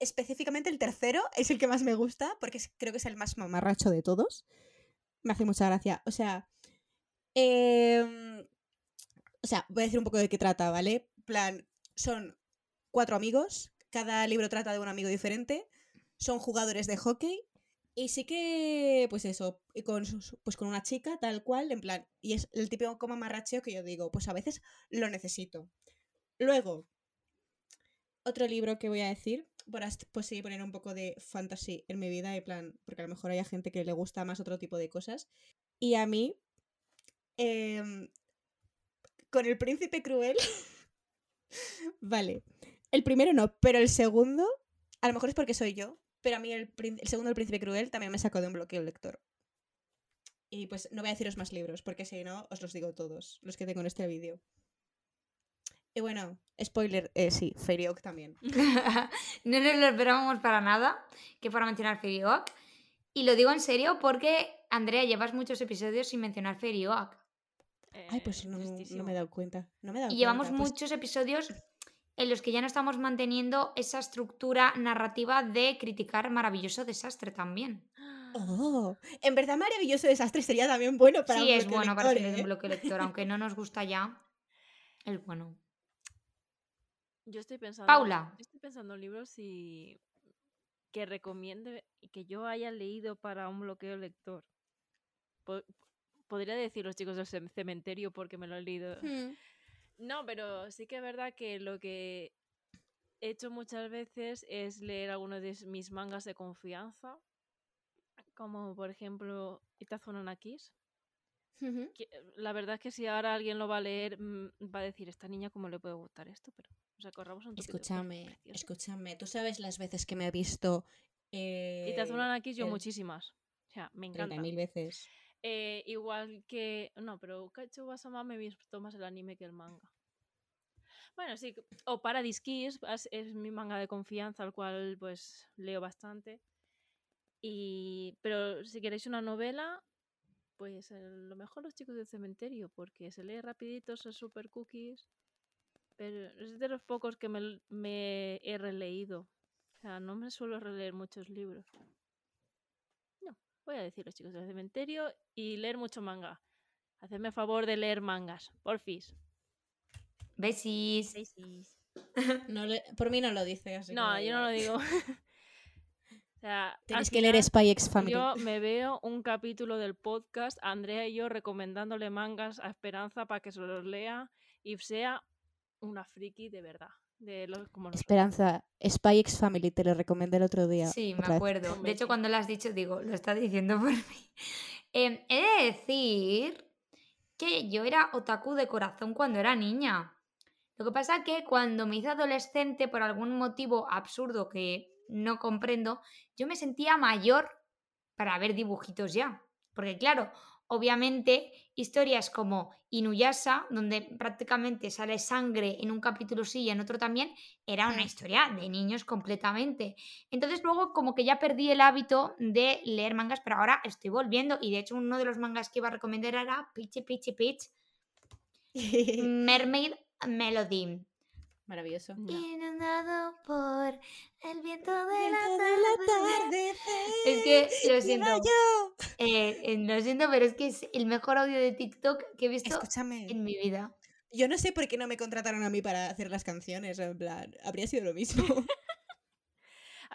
Específicamente 0.00 0.70
el 0.70 0.78
tercero 0.78 1.22
es 1.36 1.50
el 1.50 1.58
que 1.58 1.66
más 1.66 1.82
me 1.82 1.94
gusta 1.94 2.36
porque 2.40 2.60
creo 2.78 2.92
que 2.92 2.98
es 2.98 3.06
el 3.06 3.16
más 3.16 3.38
mamarracho 3.38 3.90
de 3.90 4.02
todos. 4.02 4.44
Me 5.22 5.32
hace 5.32 5.44
mucha 5.44 5.66
gracia. 5.66 6.02
O 6.06 6.10
sea, 6.10 6.48
em, 7.34 8.40
o 9.42 9.46
sea, 9.46 9.66
voy 9.68 9.84
a 9.84 9.86
decir 9.86 9.98
un 9.98 10.04
poco 10.04 10.18
de 10.18 10.28
qué 10.28 10.38
trata, 10.38 10.70
¿vale? 10.70 11.08
plan, 11.24 11.66
son 11.94 12.36
cuatro 12.90 13.16
amigos, 13.16 13.72
cada 13.90 14.26
libro 14.26 14.48
trata 14.48 14.72
de 14.72 14.78
un 14.78 14.88
amigo 14.88 15.08
diferente, 15.08 15.68
son 16.16 16.38
jugadores 16.38 16.86
de 16.86 16.96
hockey 16.96 17.40
y 17.94 18.08
sí 18.08 18.24
que, 18.24 19.06
pues 19.10 19.24
eso, 19.24 19.60
y 19.74 19.82
con, 19.82 20.04
pues 20.44 20.56
con 20.56 20.68
una 20.68 20.82
chica 20.82 21.18
tal 21.20 21.44
cual, 21.44 21.72
en 21.72 21.80
plan, 21.80 22.06
y 22.22 22.34
es 22.34 22.48
el 22.52 22.68
típico 22.68 22.98
como 22.98 23.14
amarracheo 23.14 23.62
que 23.62 23.72
yo 23.72 23.82
digo, 23.82 24.10
pues 24.10 24.28
a 24.28 24.32
veces 24.32 24.62
lo 24.90 25.08
necesito. 25.10 25.68
Luego, 26.38 26.86
otro 28.24 28.46
libro 28.46 28.78
que 28.78 28.88
voy 28.88 29.00
a 29.00 29.08
decir, 29.08 29.46
est- 29.82 30.04
pues 30.12 30.26
sí, 30.26 30.42
poner 30.42 30.62
un 30.62 30.72
poco 30.72 30.94
de 30.94 31.14
fantasy 31.20 31.84
en 31.88 31.98
mi 31.98 32.08
vida, 32.08 32.34
en 32.36 32.44
plan, 32.44 32.78
porque 32.84 33.02
a 33.02 33.06
lo 33.06 33.14
mejor 33.14 33.30
hay 33.30 33.44
gente 33.44 33.70
que 33.72 33.84
le 33.84 33.92
gusta 33.92 34.24
más 34.24 34.40
otro 34.40 34.58
tipo 34.58 34.76
de 34.78 34.90
cosas. 34.90 35.28
Y 35.80 35.94
a 35.94 36.06
mí, 36.06 36.36
em, 37.38 38.08
con 39.30 39.44
el 39.46 39.58
príncipe 39.58 40.02
cruel, 40.02 40.36
vale, 42.00 42.42
el 42.90 43.02
primero 43.02 43.32
no, 43.32 43.54
pero 43.60 43.78
el 43.78 43.88
segundo, 43.88 44.46
a 45.00 45.08
lo 45.08 45.14
mejor 45.14 45.28
es 45.28 45.34
porque 45.34 45.54
soy 45.54 45.74
yo, 45.74 45.98
pero 46.24 46.36
a 46.36 46.40
mí 46.40 46.50
el, 46.52 46.72
el 46.78 47.06
segundo, 47.06 47.28
el 47.28 47.34
príncipe 47.34 47.60
cruel, 47.60 47.90
también 47.90 48.10
me 48.10 48.18
sacó 48.18 48.40
de 48.40 48.46
un 48.46 48.54
bloqueo 48.54 48.82
lector. 48.82 49.20
Y 50.48 50.68
pues 50.68 50.88
no 50.90 51.02
voy 51.02 51.10
a 51.10 51.12
deciros 51.12 51.36
más 51.36 51.52
libros, 51.52 51.82
porque 51.82 52.06
si 52.06 52.24
no, 52.24 52.46
os 52.50 52.62
los 52.62 52.72
digo 52.72 52.94
todos, 52.94 53.38
los 53.42 53.58
que 53.58 53.66
tengo 53.66 53.80
en 53.80 53.86
este 53.86 54.06
vídeo. 54.06 54.40
Y 55.92 56.00
bueno, 56.00 56.38
spoiler, 56.62 57.10
eh, 57.14 57.30
sí, 57.30 57.54
Fairy 57.58 57.88
Oak 57.88 58.00
también. 58.00 58.36
no 59.44 59.60
nos 59.60 59.76
lo 59.76 59.86
esperábamos 59.86 60.40
para 60.40 60.62
nada 60.62 61.06
que 61.40 61.50
fuera 61.50 61.66
a 61.66 61.68
mencionar 61.68 62.00
Fairy 62.00 62.24
Oak. 62.24 62.50
Y 63.12 63.24
lo 63.24 63.36
digo 63.36 63.52
en 63.52 63.60
serio 63.60 63.98
porque 64.00 64.48
Andrea, 64.70 65.04
llevas 65.04 65.34
muchos 65.34 65.60
episodios 65.60 66.08
sin 66.08 66.20
mencionar 66.20 66.58
Fairy 66.58 66.86
Oak. 66.86 67.18
Ay, 68.08 68.20
pues 68.24 68.46
no, 68.46 68.58
me 68.58 69.12
he 69.12 69.14
dado 69.14 69.28
cuenta. 69.28 69.68
No 69.82 69.92
me 69.92 69.98
he 69.98 70.02
dado 70.02 70.14
Y 70.14 70.16
llevamos 70.16 70.48
pues- 70.48 70.58
muchos 70.58 70.90
episodios 70.90 71.52
en 72.16 72.28
los 72.30 72.42
que 72.42 72.52
ya 72.52 72.60
no 72.60 72.66
estamos 72.66 72.98
manteniendo 72.98 73.72
esa 73.76 73.98
estructura 73.98 74.72
narrativa 74.76 75.42
de 75.42 75.76
criticar 75.78 76.30
maravilloso 76.30 76.84
desastre 76.84 77.30
también. 77.30 77.82
Oh, 78.34 78.96
en 79.22 79.34
verdad 79.34 79.56
maravilloso 79.56 80.06
desastre 80.08 80.42
sería 80.42 80.66
también 80.66 80.98
bueno 80.98 81.24
para 81.24 81.40
sí, 81.40 81.48
un 81.52 81.54
es 81.54 81.64
bloque 81.66 81.76
bueno 81.76 81.94
para 81.94 82.12
lector, 82.12 82.32
¿eh? 82.32 82.36
un 82.40 82.44
bloque 82.44 82.68
lector, 82.68 83.00
aunque 83.00 83.24
no 83.26 83.38
nos 83.38 83.54
gusta 83.54 83.84
ya. 83.84 84.20
Es 85.04 85.24
bueno. 85.24 85.56
Yo 87.26 87.40
estoy 87.40 87.58
pensando. 87.58 87.86
Paula. 87.86 88.32
Yo 88.38 88.42
estoy 88.42 88.60
pensando 88.60 88.94
en 88.94 89.00
libros 89.00 89.34
y 89.38 90.00
que 90.92 91.06
recomiende 91.06 91.84
y 92.00 92.08
que 92.08 92.24
yo 92.24 92.46
haya 92.46 92.70
leído 92.70 93.16
para 93.16 93.48
un 93.48 93.60
bloqueo 93.60 93.96
lector. 93.96 94.44
Po- 95.44 95.62
podría 96.28 96.54
decir 96.54 96.84
los 96.84 96.96
chicos 96.96 97.16
del 97.16 97.26
cem- 97.26 97.50
cementerio 97.50 98.10
porque 98.10 98.36
me 98.38 98.46
lo 98.46 98.56
he 98.56 98.62
leído. 98.62 98.96
Hmm. 99.02 99.32
No, 99.98 100.26
pero 100.26 100.70
sí 100.70 100.86
que 100.86 100.96
es 100.96 101.02
verdad 101.02 101.34
que 101.34 101.60
lo 101.60 101.78
que 101.78 102.32
he 103.20 103.30
hecho 103.30 103.50
muchas 103.50 103.90
veces 103.90 104.44
es 104.48 104.80
leer 104.80 105.10
algunos 105.10 105.40
de 105.42 105.56
mis 105.66 105.90
mangas 105.90 106.24
de 106.24 106.34
confianza, 106.34 107.18
como 108.34 108.74
por 108.74 108.90
ejemplo 108.90 109.62
Itazuna 109.78 110.22
que, 111.94 112.04
eh, 112.04 112.08
la 112.36 112.52
verdad 112.52 112.74
es 112.74 112.80
que 112.80 112.90
si 112.90 113.06
ahora 113.06 113.34
alguien 113.34 113.58
lo 113.58 113.68
va 113.68 113.78
a 113.78 113.80
leer, 113.80 114.20
mm, 114.20 114.50
va 114.74 114.80
a 114.80 114.82
decir, 114.82 115.08
esta 115.08 115.28
niña 115.28 115.50
cómo 115.50 115.68
le 115.68 115.78
puede 115.78 115.94
gustar 115.94 116.28
esto, 116.28 116.50
pero 116.56 116.70
o 116.98 117.02
sea, 117.02 117.12
corramos 117.12 117.46
un 117.46 117.56
Escúchame, 117.56 118.24
precioso". 118.26 118.54
escúchame. 118.54 119.16
¿Tú 119.16 119.26
sabes 119.26 119.60
las 119.60 119.78
veces 119.78 120.06
que 120.06 120.16
me 120.16 120.26
he 120.26 120.30
visto 120.30 120.84
eh, 121.32 121.90
Itazuna 121.90 122.38
yo 122.40 122.66
el 122.66 122.70
muchísimas. 122.70 123.32
O 123.68 123.70
sea, 123.70 123.90
me 123.94 124.06
encanta. 124.06 124.34
30.000 124.34 124.56
veces? 124.56 125.08
Eh, 125.46 125.82
igual 125.86 126.42
que. 126.48 126.90
No, 126.96 127.18
pero 127.18 127.50
Kaicho 127.50 127.84
Basama 127.84 128.24
me 128.24 128.38
visto 128.38 128.80
más 128.80 128.94
el 128.94 129.04
anime 129.04 129.36
que 129.36 129.44
el 129.44 129.52
manga. 129.52 129.92
Bueno, 131.16 131.36
sí. 131.36 131.54
O 131.84 132.00
Paradise 132.00 132.40
Kiss 132.42 132.80
es, 133.10 133.34
mi 133.34 133.50
manga 133.50 133.76
de 133.78 133.86
confianza, 133.86 134.42
al 134.42 134.54
cual 134.54 134.96
pues 134.98 135.46
leo 135.56 135.82
bastante. 135.82 136.40
Y. 137.42 138.16
Pero 138.22 138.64
si 138.64 138.80
queréis 138.80 139.06
una 139.06 139.20
novela, 139.20 139.84
pues 140.56 140.90
lo 140.90 141.36
mejor 141.36 141.62
los 141.64 141.74
chicos 141.74 141.94
del 141.94 142.06
cementerio, 142.06 142.70
porque 142.70 143.12
se 143.12 143.22
lee 143.22 143.42
rapidito, 143.42 143.98
son 143.98 144.14
super 144.14 144.48
cookies. 144.48 145.10
Pero 145.96 146.30
es 146.40 146.58
de 146.58 146.68
los 146.68 146.80
pocos 146.82 147.18
que 147.18 147.28
me 147.28 148.40
he 148.42 148.56
releído. 148.56 149.20
O 149.76 149.80
sea, 149.82 150.00
no 150.00 150.16
me 150.16 150.30
suelo 150.30 150.58
releer 150.58 150.94
muchos 150.94 151.28
libros. 151.28 151.66
No, 153.66 153.72
voy 153.72 153.80
a 153.80 153.82
decir 153.84 154.04
los 154.04 154.14
chicos 154.14 154.32
del 154.32 154.46
cementerio 154.46 155.12
y 155.34 155.56
leer 155.56 155.78
mucho 155.78 156.02
manga. 156.02 156.40
Hacedme 157.00 157.32
favor 157.32 157.66
de 157.66 157.76
leer 157.76 158.00
mangas, 158.00 158.50
porfis. 158.62 159.14
Besis. 160.36 161.12
No 162.48 162.66
le- 162.66 162.82
por 162.96 163.10
mí 163.10 163.20
no 163.20 163.30
lo 163.30 163.44
dice, 163.44 163.76
así 163.76 163.92
que 163.92 163.94
No, 163.94 164.20
yo 164.20 164.32
no 164.32 164.40
lo 164.42 164.48
digo. 164.48 164.74
o 166.36 166.40
sea, 166.40 166.76
Tenéis 166.86 167.08
que 167.10 167.20
leer 167.20 167.40
Spy 167.42 167.70
X 167.70 167.88
Family. 167.88 168.12
Yo 168.12 168.34
me 168.36 168.58
veo 168.58 168.98
un 169.02 169.22
capítulo 169.22 169.78
del 169.78 169.94
podcast, 169.94 170.58
Andrea 170.60 171.06
y 171.06 171.14
yo 171.14 171.28
recomendándole 171.28 172.10
mangas 172.10 172.58
a 172.58 172.68
Esperanza 172.68 173.26
para 173.26 173.40
que 173.40 173.52
se 173.52 173.60
los 173.60 173.84
lea 173.84 174.30
y 174.64 174.76
sea 174.78 175.22
una 175.78 176.04
friki 176.04 176.48
de 176.48 176.62
verdad. 176.62 176.88
De 177.24 177.46
los, 177.46 177.68
como 177.70 177.86
nosotros. 177.86 178.00
Esperanza, 178.00 178.64
Spy 178.86 179.18
X 179.20 179.38
Family, 179.38 179.70
te 179.70 179.82
lo 179.82 179.94
recomendé 179.94 180.36
el 180.36 180.42
otro 180.42 180.68
día. 180.68 180.88
Sí, 180.88 181.14
me 181.14 181.34
acuerdo. 181.34 181.74
De 181.76 181.90
hecho, 181.90 182.06
cuando 182.06 182.28
lo 182.28 182.36
has 182.36 182.46
dicho, 182.46 182.70
digo, 182.72 183.00
lo 183.00 183.14
está 183.14 183.34
diciendo 183.34 183.78
por 183.80 183.90
mí. 183.90 184.30
Em, 184.92 185.20
he 185.28 185.40
de 185.40 185.72
decir 185.72 186.70
que 187.38 187.70
yo 187.70 187.84
era 187.84 188.10
otaku 188.12 188.54
de 188.54 188.68
corazón 188.68 189.14
cuando 189.14 189.38
era 189.38 189.56
niña. 189.56 190.14
Lo 190.76 190.84
que 190.84 190.92
pasa 190.92 191.24
que 191.24 191.44
cuando 191.44 191.86
me 191.86 191.96
hice 191.96 192.08
adolescente, 192.08 192.88
por 192.88 193.02
algún 193.02 193.36
motivo 193.38 193.90
absurdo 193.90 194.50
que 194.50 194.92
no 195.08 195.38
comprendo, 195.38 196.02
yo 196.36 196.46
me 196.46 196.56
sentía 196.56 196.98
mayor 196.98 197.48
para 198.16 198.38
ver 198.38 198.54
dibujitos 198.54 199.14
ya. 199.14 199.42
Porque 199.72 199.96
claro, 199.96 200.30
obviamente 200.66 201.52
historias 201.74 202.30
como 202.30 202.70
Inuyasha, 202.90 203.66
donde 203.70 204.02
prácticamente 204.02 204.90
sale 204.90 205.18
sangre 205.18 205.78
en 205.80 205.90
un 205.90 206.00
capítulo 206.00 206.44
sí 206.44 206.62
y 206.62 206.70
en 206.70 206.80
otro 206.80 206.98
también, 206.98 207.34
era 207.66 207.88
una 207.88 208.02
historia 208.02 208.48
de 208.54 208.68
niños 208.68 209.04
completamente. 209.04 209.96
Entonces 210.30 210.62
luego 210.62 210.92
como 210.92 211.14
que 211.14 211.24
ya 211.24 211.38
perdí 211.38 211.70
el 211.70 211.80
hábito 211.80 212.36
de 212.38 212.80
leer 212.84 213.14
mangas, 213.14 213.40
pero 213.40 213.56
ahora 213.56 213.80
estoy 213.84 214.10
volviendo 214.10 214.58
y 214.60 214.70
de 214.70 214.78
hecho 214.78 214.94
uno 214.94 215.18
de 215.18 215.24
los 215.24 215.38
mangas 215.38 215.68
que 215.68 215.80
iba 215.80 215.88
a 215.88 215.92
recomendar 215.92 216.34
era 216.34 216.70
Peachy 216.74 217.02
Peachy 217.02 217.32
Peach 217.32 217.62
Mermaid 219.22 219.92
Melody. 220.26 221.04
Maravilloso. 221.66 222.14
No. 222.16 222.30
Inundado 222.30 223.34
por 223.46 223.98
el 224.42 224.60
viento 224.60 224.92
de 225.06 225.18
Viento 225.18 225.64
la 225.64 226.06
tarde. 226.06 226.72
Es 227.24 227.42
que 227.42 227.68
lo 227.88 228.00
siento. 228.02 228.26
yo. 228.36 228.94
Eh, 229.18 229.60
eh, 229.64 229.76
lo 229.78 230.00
siento, 230.02 230.26
pero 230.30 230.44
es 230.44 230.54
que 230.54 230.66
es 230.66 230.86
el 230.92 231.06
mejor 231.06 231.38
audio 231.38 231.58
de 231.58 231.72
TikTok 231.72 232.22
que 232.36 232.46
he 232.46 232.48
visto 232.48 232.74
Escúchame. 232.74 233.26
en 233.30 233.44
mi 233.44 233.56
vida. 233.56 233.96
Yo 234.30 234.48
no 234.48 234.58
sé 234.58 234.72
por 234.72 234.88
qué 234.88 234.98
no 234.98 235.06
me 235.06 235.16
contrataron 235.16 235.62
a 235.62 235.70
mí 235.70 235.80
para 235.80 236.08
hacer 236.10 236.30
las 236.30 236.44
canciones. 236.44 236.98
En 236.98 237.16
plan, 237.16 237.54
habría 237.62 237.86
sido 237.86 238.04
lo 238.04 238.14
mismo. 238.14 238.44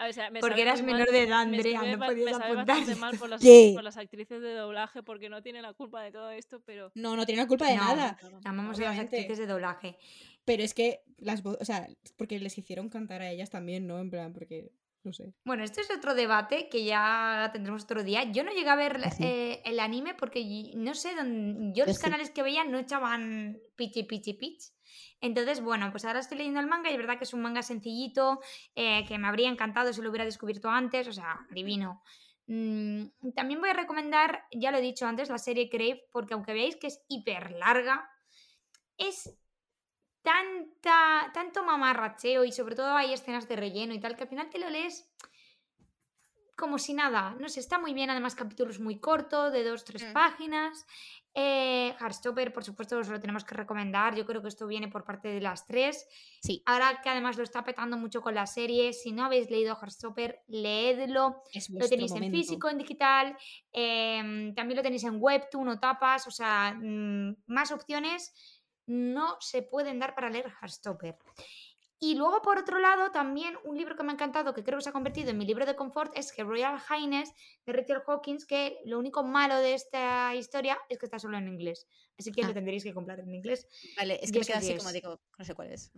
A 0.00 0.04
ver, 0.04 0.10
o 0.10 0.14
sea, 0.14 0.30
me 0.30 0.40
Porque 0.40 0.62
eras 0.62 0.82
mal- 0.82 0.92
menor 0.94 1.10
de 1.10 1.22
edad, 1.24 1.46
me 1.46 1.56
Andrea, 1.58 1.82
no 1.96 2.06
podías 2.06 2.38
me 2.38 2.44
apuntar. 2.44 2.96
mal 2.96 3.18
por 3.18 3.28
las, 3.28 3.40
Sí. 3.42 3.72
por 3.74 3.84
las 3.84 3.98
actrices 3.98 4.40
de 4.40 4.54
doblaje 4.54 5.02
porque 5.02 5.28
no 5.28 5.42
tienen 5.42 5.60
la 5.62 5.74
culpa 5.74 6.02
de 6.02 6.10
todo 6.10 6.30
esto, 6.30 6.62
pero... 6.64 6.90
No, 6.94 7.16
no 7.16 7.26
tiene 7.26 7.42
la 7.42 7.48
culpa 7.48 7.66
de 7.68 7.76
No. 7.76 7.84
nada. 7.84 8.16
Amamos 8.44 8.80
a 8.80 8.84
las 8.84 8.98
actrices 8.98 9.36
de 9.36 9.46
doblaje. 9.46 9.98
Pero 10.46 10.62
es 10.62 10.72
que 10.72 11.02
las 11.18 11.44
o 11.44 11.64
sea, 11.66 11.86
porque 12.16 12.38
les 12.38 12.56
hicieron 12.56 12.88
cantar 12.88 13.20
a 13.20 13.30
ellas 13.30 13.50
también, 13.50 13.86
¿no? 13.86 13.98
En 13.98 14.08
plan, 14.10 14.32
porque, 14.32 14.72
no 15.04 15.12
sé. 15.12 15.34
Bueno, 15.44 15.64
esto 15.64 15.82
es 15.82 15.90
otro 15.90 16.14
debate 16.14 16.70
que 16.70 16.82
ya 16.84 17.50
tendremos 17.52 17.84
otro 17.84 18.02
día. 18.02 18.24
Yo 18.32 18.42
no 18.42 18.52
llegué 18.52 18.70
a 18.70 18.76
ver 18.76 19.00
Ah, 19.04 19.10
sí. 19.10 19.22
eh, 19.22 19.60
el 19.66 19.78
anime 19.80 20.14
porque 20.14 20.72
no 20.76 20.94
sé, 20.94 21.14
don- 21.14 21.74
yo 21.74 21.84
los 21.84 21.96
sí. 21.96 22.02
canales 22.02 22.30
que 22.30 22.42
veía 22.42 22.64
no 22.64 22.78
echaban 22.78 23.58
pichi 23.76 24.04
pichi 24.04 24.32
pitch. 24.32 24.72
Entonces, 25.20 25.60
bueno, 25.60 25.90
pues 25.90 26.04
ahora 26.04 26.20
estoy 26.20 26.38
leyendo 26.38 26.60
el 26.60 26.66
manga 26.66 26.90
y 26.90 26.94
es 26.94 26.98
verdad 26.98 27.18
que 27.18 27.24
es 27.24 27.34
un 27.34 27.42
manga 27.42 27.62
sencillito, 27.62 28.40
eh, 28.74 29.04
que 29.06 29.18
me 29.18 29.28
habría 29.28 29.48
encantado 29.48 29.92
si 29.92 30.00
lo 30.02 30.10
hubiera 30.10 30.24
descubierto 30.24 30.68
antes, 30.70 31.08
o 31.08 31.12
sea, 31.12 31.46
divino. 31.50 32.02
Mm, 32.46 33.06
también 33.34 33.60
voy 33.60 33.70
a 33.70 33.74
recomendar, 33.74 34.44
ya 34.50 34.70
lo 34.70 34.78
he 34.78 34.82
dicho 34.82 35.06
antes, 35.06 35.28
la 35.28 35.38
serie 35.38 35.68
Crave, 35.68 36.08
porque 36.12 36.34
aunque 36.34 36.52
veáis 36.52 36.76
que 36.76 36.88
es 36.88 37.00
hiper 37.08 37.52
larga, 37.52 38.10
es 38.96 39.36
tanta, 40.22 41.30
tanto 41.32 41.64
mamarracheo 41.64 42.44
y 42.44 42.52
sobre 42.52 42.74
todo 42.74 42.94
hay 42.94 43.12
escenas 43.12 43.48
de 43.48 43.56
relleno 43.56 43.94
y 43.94 44.00
tal, 44.00 44.16
que 44.16 44.24
al 44.24 44.28
final 44.28 44.50
te 44.50 44.58
lo 44.58 44.68
lees 44.68 45.10
como 46.56 46.78
si 46.78 46.92
nada. 46.92 47.34
No 47.40 47.48
sé, 47.48 47.58
está 47.60 47.78
muy 47.78 47.94
bien, 47.94 48.10
además 48.10 48.34
capítulos 48.34 48.80
muy 48.80 49.00
cortos, 49.00 49.50
de 49.52 49.64
dos, 49.64 49.84
tres 49.84 50.04
Mm. 50.04 50.12
páginas. 50.12 50.86
Eh, 51.32 51.94
Heartstopper, 52.00 52.52
por 52.52 52.64
supuesto, 52.64 52.98
os 52.98 53.08
lo 53.08 53.20
tenemos 53.20 53.44
que 53.44 53.54
recomendar. 53.54 54.16
Yo 54.16 54.26
creo 54.26 54.42
que 54.42 54.48
esto 54.48 54.66
viene 54.66 54.88
por 54.88 55.04
parte 55.04 55.28
de 55.28 55.40
las 55.40 55.64
tres. 55.64 56.06
Sí, 56.42 56.62
Ahora 56.66 57.00
que 57.02 57.08
además 57.08 57.36
lo 57.36 57.44
está 57.44 57.64
petando 57.64 57.96
mucho 57.96 58.20
con 58.20 58.34
la 58.34 58.46
serie, 58.46 58.92
si 58.92 59.12
no 59.12 59.24
habéis 59.24 59.50
leído 59.50 59.76
Heartstopper, 59.76 60.42
leedlo. 60.48 61.42
es 61.52 61.70
Lo 61.70 61.88
tenéis 61.88 62.12
en 62.12 62.30
físico, 62.30 62.68
en 62.68 62.78
digital, 62.78 63.36
em, 63.72 64.54
también 64.54 64.76
lo 64.76 64.82
tenéis 64.82 65.04
en 65.04 65.18
Webtoon 65.20 65.68
o 65.68 65.78
tapas, 65.78 66.26
o 66.26 66.30
sea, 66.30 66.74
mm, 66.76 67.36
más 67.46 67.70
opciones 67.70 68.32
no 68.86 69.36
se 69.40 69.62
pueden 69.62 70.00
dar 70.00 70.14
para 70.14 70.30
leer 70.30 70.52
Heartstopper. 70.60 71.16
Y 72.02 72.14
luego, 72.14 72.40
por 72.40 72.56
otro 72.56 72.78
lado, 72.78 73.10
también 73.12 73.54
un 73.62 73.76
libro 73.76 73.94
que 73.94 74.02
me 74.02 74.10
ha 74.10 74.14
encantado, 74.14 74.54
que 74.54 74.64
creo 74.64 74.78
que 74.78 74.82
se 74.84 74.88
ha 74.88 74.92
convertido 74.92 75.28
en 75.30 75.36
mi 75.38 75.44
libro 75.44 75.66
de 75.66 75.76
confort, 75.76 76.10
es 76.16 76.36
Her 76.36 76.46
Royal 76.46 76.78
Highness 76.88 77.30
de 77.66 77.72
Rachel 77.74 78.00
Hawkins, 78.06 78.46
que 78.46 78.78
lo 78.86 78.98
único 78.98 79.22
malo 79.22 79.56
de 79.58 79.74
esta 79.74 80.34
historia 80.34 80.78
es 80.88 80.98
que 80.98 81.04
está 81.04 81.18
solo 81.18 81.36
en 81.36 81.46
inglés. 81.46 81.86
Así 82.18 82.32
que 82.32 82.42
Ah. 82.42 82.48
lo 82.48 82.54
tendréis 82.54 82.84
que 82.84 82.94
comprar 82.94 83.20
en 83.20 83.34
inglés. 83.34 83.68
Vale, 83.98 84.18
es 84.22 84.32
que 84.32 84.38
me 84.38 84.46
queda 84.46 84.58
así 84.58 84.68
sí 84.72 84.78
como 84.78 84.92
digo, 84.92 85.20
no 85.38 85.44
sé 85.44 85.54
cuál 85.54 85.72
es. 85.72 85.92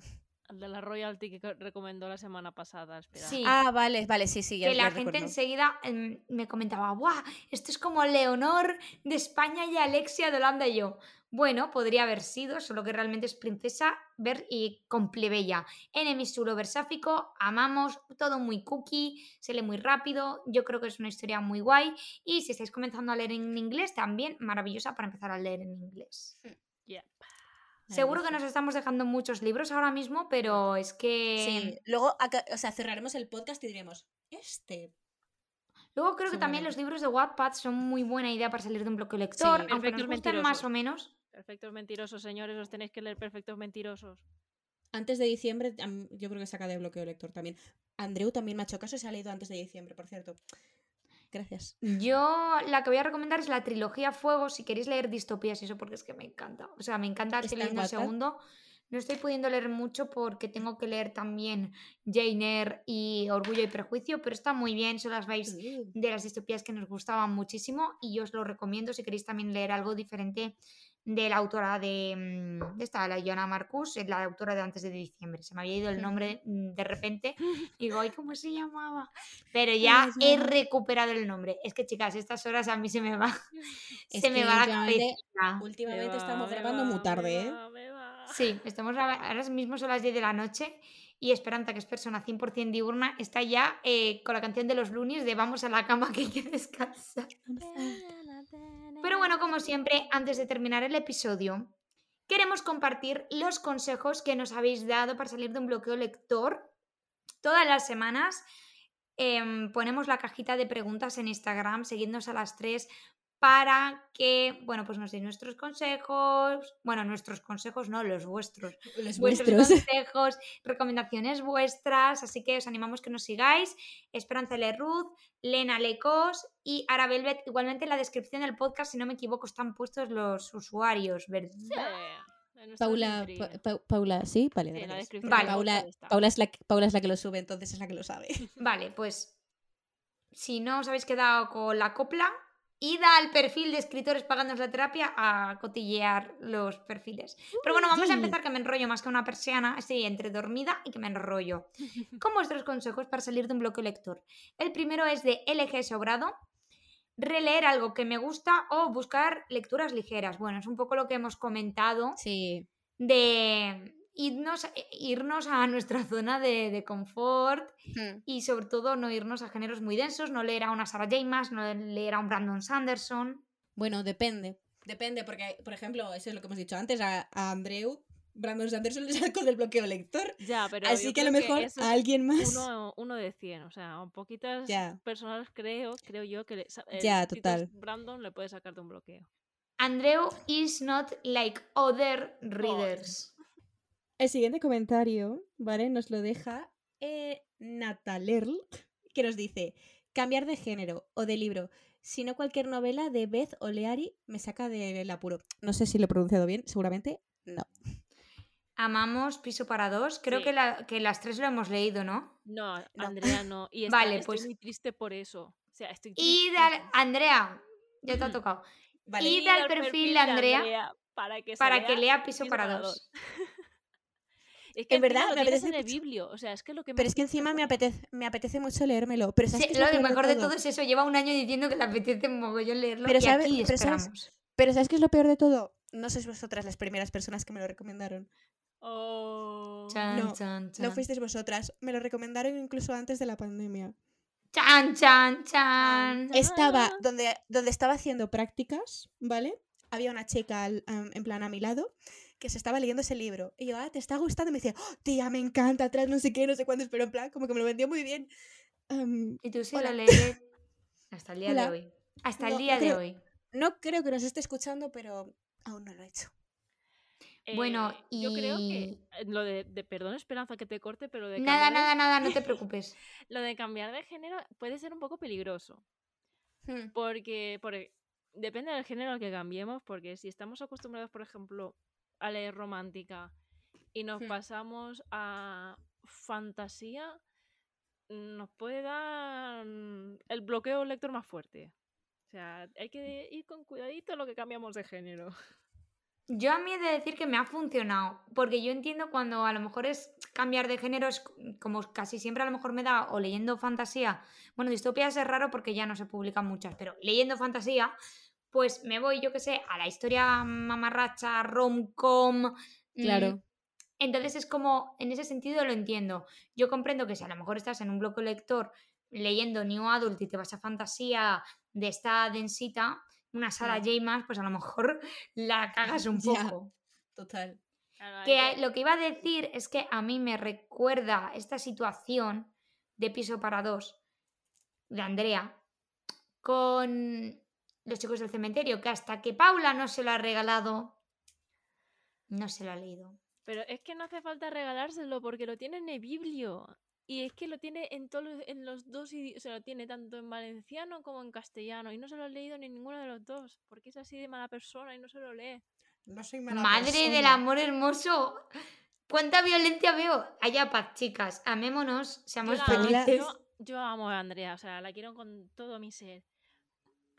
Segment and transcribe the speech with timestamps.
[0.53, 3.27] El de la Royalty que co- recomendó la semana pasada, espera.
[3.27, 3.43] Sí.
[3.47, 5.27] Ah, vale, vale, sí, sí, ya que la gente recuerdo.
[5.27, 7.23] enseguida em, me comentaba, ¡buah!
[7.51, 10.99] Esto es como Leonor de España y Alexia de Holanda y yo.
[11.31, 15.65] Bueno, podría haber sido, solo que realmente es princesa ver y con plebeya.
[15.95, 20.89] Enemies to lovers sáfico, amamos, todo muy cookie, se lee muy rápido, yo creo que
[20.89, 21.95] es una historia muy guay.
[22.27, 25.73] Y si estáis comenzando a leer en inglés, también maravillosa para empezar a leer en
[25.73, 26.39] inglés.
[26.85, 27.05] Yep.
[27.93, 31.45] Seguro que nos estamos dejando muchos libros ahora mismo, pero es que...
[31.47, 32.17] Sí, luego,
[32.53, 34.93] o sea, cerraremos el podcast y diremos, este.
[35.95, 38.89] Luego creo que también los libros de Wattpad son muy buena idea para salir de
[38.89, 39.67] un bloque lector, Sí.
[39.71, 41.15] aunque nos gusten más o menos.
[41.31, 44.19] Perfectos mentirosos, señores, os tenéis que leer perfectos mentirosos.
[44.93, 45.75] Antes de diciembre,
[46.11, 47.57] yo creo que saca de bloqueo lector también.
[47.97, 50.39] Andreu también me ha hecho caso y se ha leído antes de diciembre, por cierto.
[51.33, 51.79] Gracias.
[51.81, 55.65] Yo la que voy a recomendar es la trilogía Fuego, si queréis leer distopías y
[55.65, 56.69] eso, porque es que me encanta.
[56.79, 58.39] O sea, me encanta, estoy ¿Está en leyendo el segundo.
[58.91, 61.73] No estoy pudiendo leer mucho porque tengo que leer también
[62.05, 66.23] Jane Eyre y Orgullo y Prejuicio, pero está muy bien, son las vibes de las
[66.23, 69.95] distopías que nos gustaban muchísimo y yo os lo recomiendo si queréis también leer algo
[69.95, 70.59] diferente
[71.05, 74.91] de la autora de, mm, de esta, la Joana Marcus, la autora de Antes de
[74.91, 75.43] Diciembre.
[75.43, 77.43] Se me había ido el nombre mm, de repente y
[77.87, 79.11] digo, ay, ¿cómo se llamaba?
[79.53, 81.59] Pero ya he recuperado el nombre.
[81.65, 83.35] Es que, chicas, estas horas a mí se me va,
[84.11, 85.61] Es se me va la últimamente- cabeza.
[85.65, 87.51] Últimamente Me estamos grabando va, muy me tarde, ¿eh?
[87.51, 88.27] va, me va.
[88.33, 90.79] Sí, estamos ahora mismo son las 10 de la noche
[91.19, 94.91] y Esperanza, que es persona 100% diurna, está ya eh, con la canción de los
[94.91, 97.29] lunes de vamos a la cama que hay que descansar.
[99.23, 101.69] Bueno, como siempre, antes de terminar el episodio,
[102.27, 106.69] queremos compartir los consejos que nos habéis dado para salir de un bloqueo lector.
[107.41, 108.43] Todas las semanas
[109.17, 112.89] em, ponemos la cajita de preguntas en Instagram, seguidnos a las tres
[113.43, 119.19] para que, bueno, pues nos deis nuestros consejos, bueno, nuestros consejos no, los vuestros, Los
[119.19, 119.69] vuestros vuestros.
[119.85, 123.75] consejos, recomendaciones vuestras, así que os animamos que nos sigáis.
[124.13, 124.77] Esperanza L.
[124.79, 127.41] Ruth, Lena Lecos y Ara Velvet.
[127.45, 131.51] Igualmente en la descripción del podcast, si no me equivoco, están puestos los usuarios, ¿verdad?
[131.51, 133.59] Sí, Paula, Linktree.
[133.59, 134.49] Pa- Pa- Paula, ¿sí?
[134.55, 135.85] Vale, Sí, Paula.
[136.09, 138.05] Paula, es la, que- Paula es la que lo sube, entonces es la que lo
[138.05, 138.29] sabe.
[138.55, 139.37] Vale, pues
[140.31, 142.31] si no os habéis quedado con la copla,
[142.85, 147.37] id al perfil de escritores pagándonos la terapia a cotillear los perfiles.
[147.63, 150.81] Pero bueno, vamos a empezar que me enrollo más que una persiana, estoy entre dormida
[150.85, 151.69] y que me enrollo.
[152.21, 154.25] Con vuestros consejos para salir de un bloque lector.
[154.59, 156.35] El primero es de LG Sobrado.
[157.17, 160.39] Releer algo que me gusta o buscar lecturas ligeras.
[160.39, 162.67] Bueno, es un poco lo que hemos comentado Sí.
[162.99, 168.23] de irnos, irnos a nuestra zona de, de confort Hmm.
[168.27, 171.25] y sobre todo no irnos a géneros muy densos, no leer a una Sarah J.
[171.25, 173.45] Maas, no leer a un Brandon Sanderson.
[173.75, 174.61] Bueno, depende.
[174.85, 178.69] Depende, porque, por ejemplo, eso es lo que hemos dicho antes, a, a Andreu, Brandon
[178.71, 180.35] Sanderson le sacó del bloqueo lector.
[180.39, 182.55] Ya, pero Así que a lo mejor a alguien más.
[182.57, 184.99] uno, uno de 100, o sea, a poquitas Ya.
[185.05, 186.67] personas creo, creo yo que le,
[187.03, 187.69] Ya, total.
[187.73, 189.29] Brandon le puede sacar de un bloqueo.
[189.79, 193.35] Andreu is not like other readers.
[194.23, 195.91] El siguiente comentario, ¿vale?
[195.91, 198.57] Nos lo deja eh, Natalerl,
[199.13, 199.75] que nos dice:
[200.13, 201.71] cambiar de género o de libro.
[202.03, 205.39] Si no, cualquier novela de Beth Oleari me saca del apuro.
[205.61, 207.63] No sé si lo he pronunciado bien, seguramente no.
[208.77, 210.21] Amamos Piso para dos.
[210.21, 210.45] Creo Sí.
[210.45, 212.41] que, la- que las tres lo hemos leído, ¿no?
[212.45, 212.77] No.
[212.97, 213.69] Andrea no.
[213.73, 215.47] Y está- Vale, estoy pues- muy triste por eso.
[215.47, 216.53] O sea, estoy Y triste.
[216.53, 217.61] dale, Andrea,
[218.03, 218.35] ya te ha Ujú.
[218.39, 218.63] tocado.
[219.05, 219.29] Vale.
[219.29, 222.79] Y da el perfil de Andrea para que, Para que lea Piso Piso para para
[222.79, 223.11] dos.
[224.75, 226.29] Es que En verdad, lo me apetece en el mucho- biblio.
[226.31, 228.87] O sea, es que lo que Pero es que encima me apetece, me apetece mucho
[228.87, 229.33] leérmelo.
[229.33, 230.83] Pero ¿sabes Sí, es lo mejor de todo es eso.
[230.83, 234.33] Lleva un año diciendo que le apetece mogollón leerlo Pero y sabe- aquí pero sabes-.
[234.57, 235.75] Pero ¿sabes qué es lo peor de todo?
[235.93, 238.31] No sois vosotras las primeras personas que me lo recomendaron.
[238.81, 239.89] Oh.
[239.93, 241.73] Chan, no, chan, No fuisteis vosotras.
[241.81, 243.95] Me lo recomendaron incluso antes de la pandemia.
[244.53, 246.31] Chan, chan, chan.
[246.35, 249.59] Estaba donde, donde estaba haciendo prácticas, ¿vale?
[249.91, 251.95] Había una chica al- am, en plan a mi lado
[252.43, 253.55] que se estaba leyendo ese libro.
[253.57, 254.51] Y yo, ah, ¿te está gustando?
[254.51, 257.05] Y me decía, "Oh, tía, me encanta, atrás no sé qué, no sé cuántos, pero
[257.05, 258.29] en plan, como que me lo vendió muy bien.
[258.89, 259.91] Am, Y tú sí Hola.
[259.91, 260.43] lo lees
[261.11, 261.63] hasta el día Hola.
[261.63, 261.93] de hoy.
[262.25, 263.17] Hasta el día no de creo- hoy.
[263.53, 265.33] no creo que nos esté escuchando, pero
[265.65, 266.29] aún no lo he hecho.
[267.55, 271.09] Bueno, Eh, Yo creo que y- eh, lo de, de- perdón, Esperanza, que te corte,
[271.09, 272.41] pero de Nada, cambiar nada, nada, no te
[272.83, 272.97] preocupes.
[273.29, 275.83] lo de cambiar de género puede ser un poco peligroso.
[276.67, 276.91] Hmm.
[276.93, 277.93] Porque, porque
[278.35, 281.75] depende del género al que cambiemos, porque si estamos acostumbrados, por ejemplo,
[282.23, 283.33] a leer romántica
[283.93, 284.29] y nos Hmm.
[284.29, 287.21] pasamos a fantasía,
[288.09, 291.73] nos puede dar mm, el bloqueo lector más fuerte.
[292.29, 295.29] O sea, hay que ir con cuidadito lo que cambiamos de género.
[296.29, 299.53] Yo a mí he de decir que me ha funcionado, porque yo entiendo cuando a
[299.53, 301.23] lo mejor es cambiar de género, es
[301.61, 304.23] como casi siempre a lo mejor me da o leyendo fantasía,
[304.57, 307.93] bueno, distopías es raro porque ya no se publican muchas, pero leyendo fantasía,
[308.53, 312.43] pues me voy, yo qué sé, a la historia mamarracha, rom-com.
[312.95, 313.43] mm, Claro.
[313.99, 316.27] Entonces es como, en ese sentido lo entiendo.
[316.55, 318.71] Yo comprendo que si a lo mejor estás en un bloque lector
[319.11, 321.43] leyendo New Adult y te vas a fantasía
[321.73, 323.01] de esta densita,
[323.33, 323.85] una Sarah Mm.
[324.05, 324.25] J.
[324.27, 325.01] Pues a lo mejor
[325.35, 326.45] la cagas un Ya.
[326.51, 326.73] poco.
[327.15, 327.59] Total.
[328.25, 332.53] Que- lo que iba a decir es que a mí me recuerda esta situación
[332.97, 333.97] de piso para dos
[334.89, 335.57] de Andrea,
[336.41, 337.41] con
[337.85, 340.95] Los chicos del cementerio, que hasta que Paula no se lo ha regalado,
[342.29, 343.19] no se lo ha leído.
[343.45, 346.67] Pero es que no hace falta regalárselo porque lo tiene en el biblio.
[347.07, 349.87] Y es que lo tiene en todos los- en los dos idiomas, se lo tiene
[349.89, 351.93] tanto en valenciano como en castellano.
[351.93, 354.29] Y no se lo ha leído ni ninguno de los dos, porque es así de
[354.29, 355.61] mala persona y no se lo lee.
[356.07, 358.37] No soy mala Madre del amor hermoso.
[359.11, 360.25] ¿Cuánta violencia veo?
[360.41, 361.43] Allá paz, chicas.
[361.45, 363.19] Amémonos, Yo, seamos amo, felices.
[363.19, 366.23] yo- yo amo a Andrea, o sea, la quiero con todo mi ser.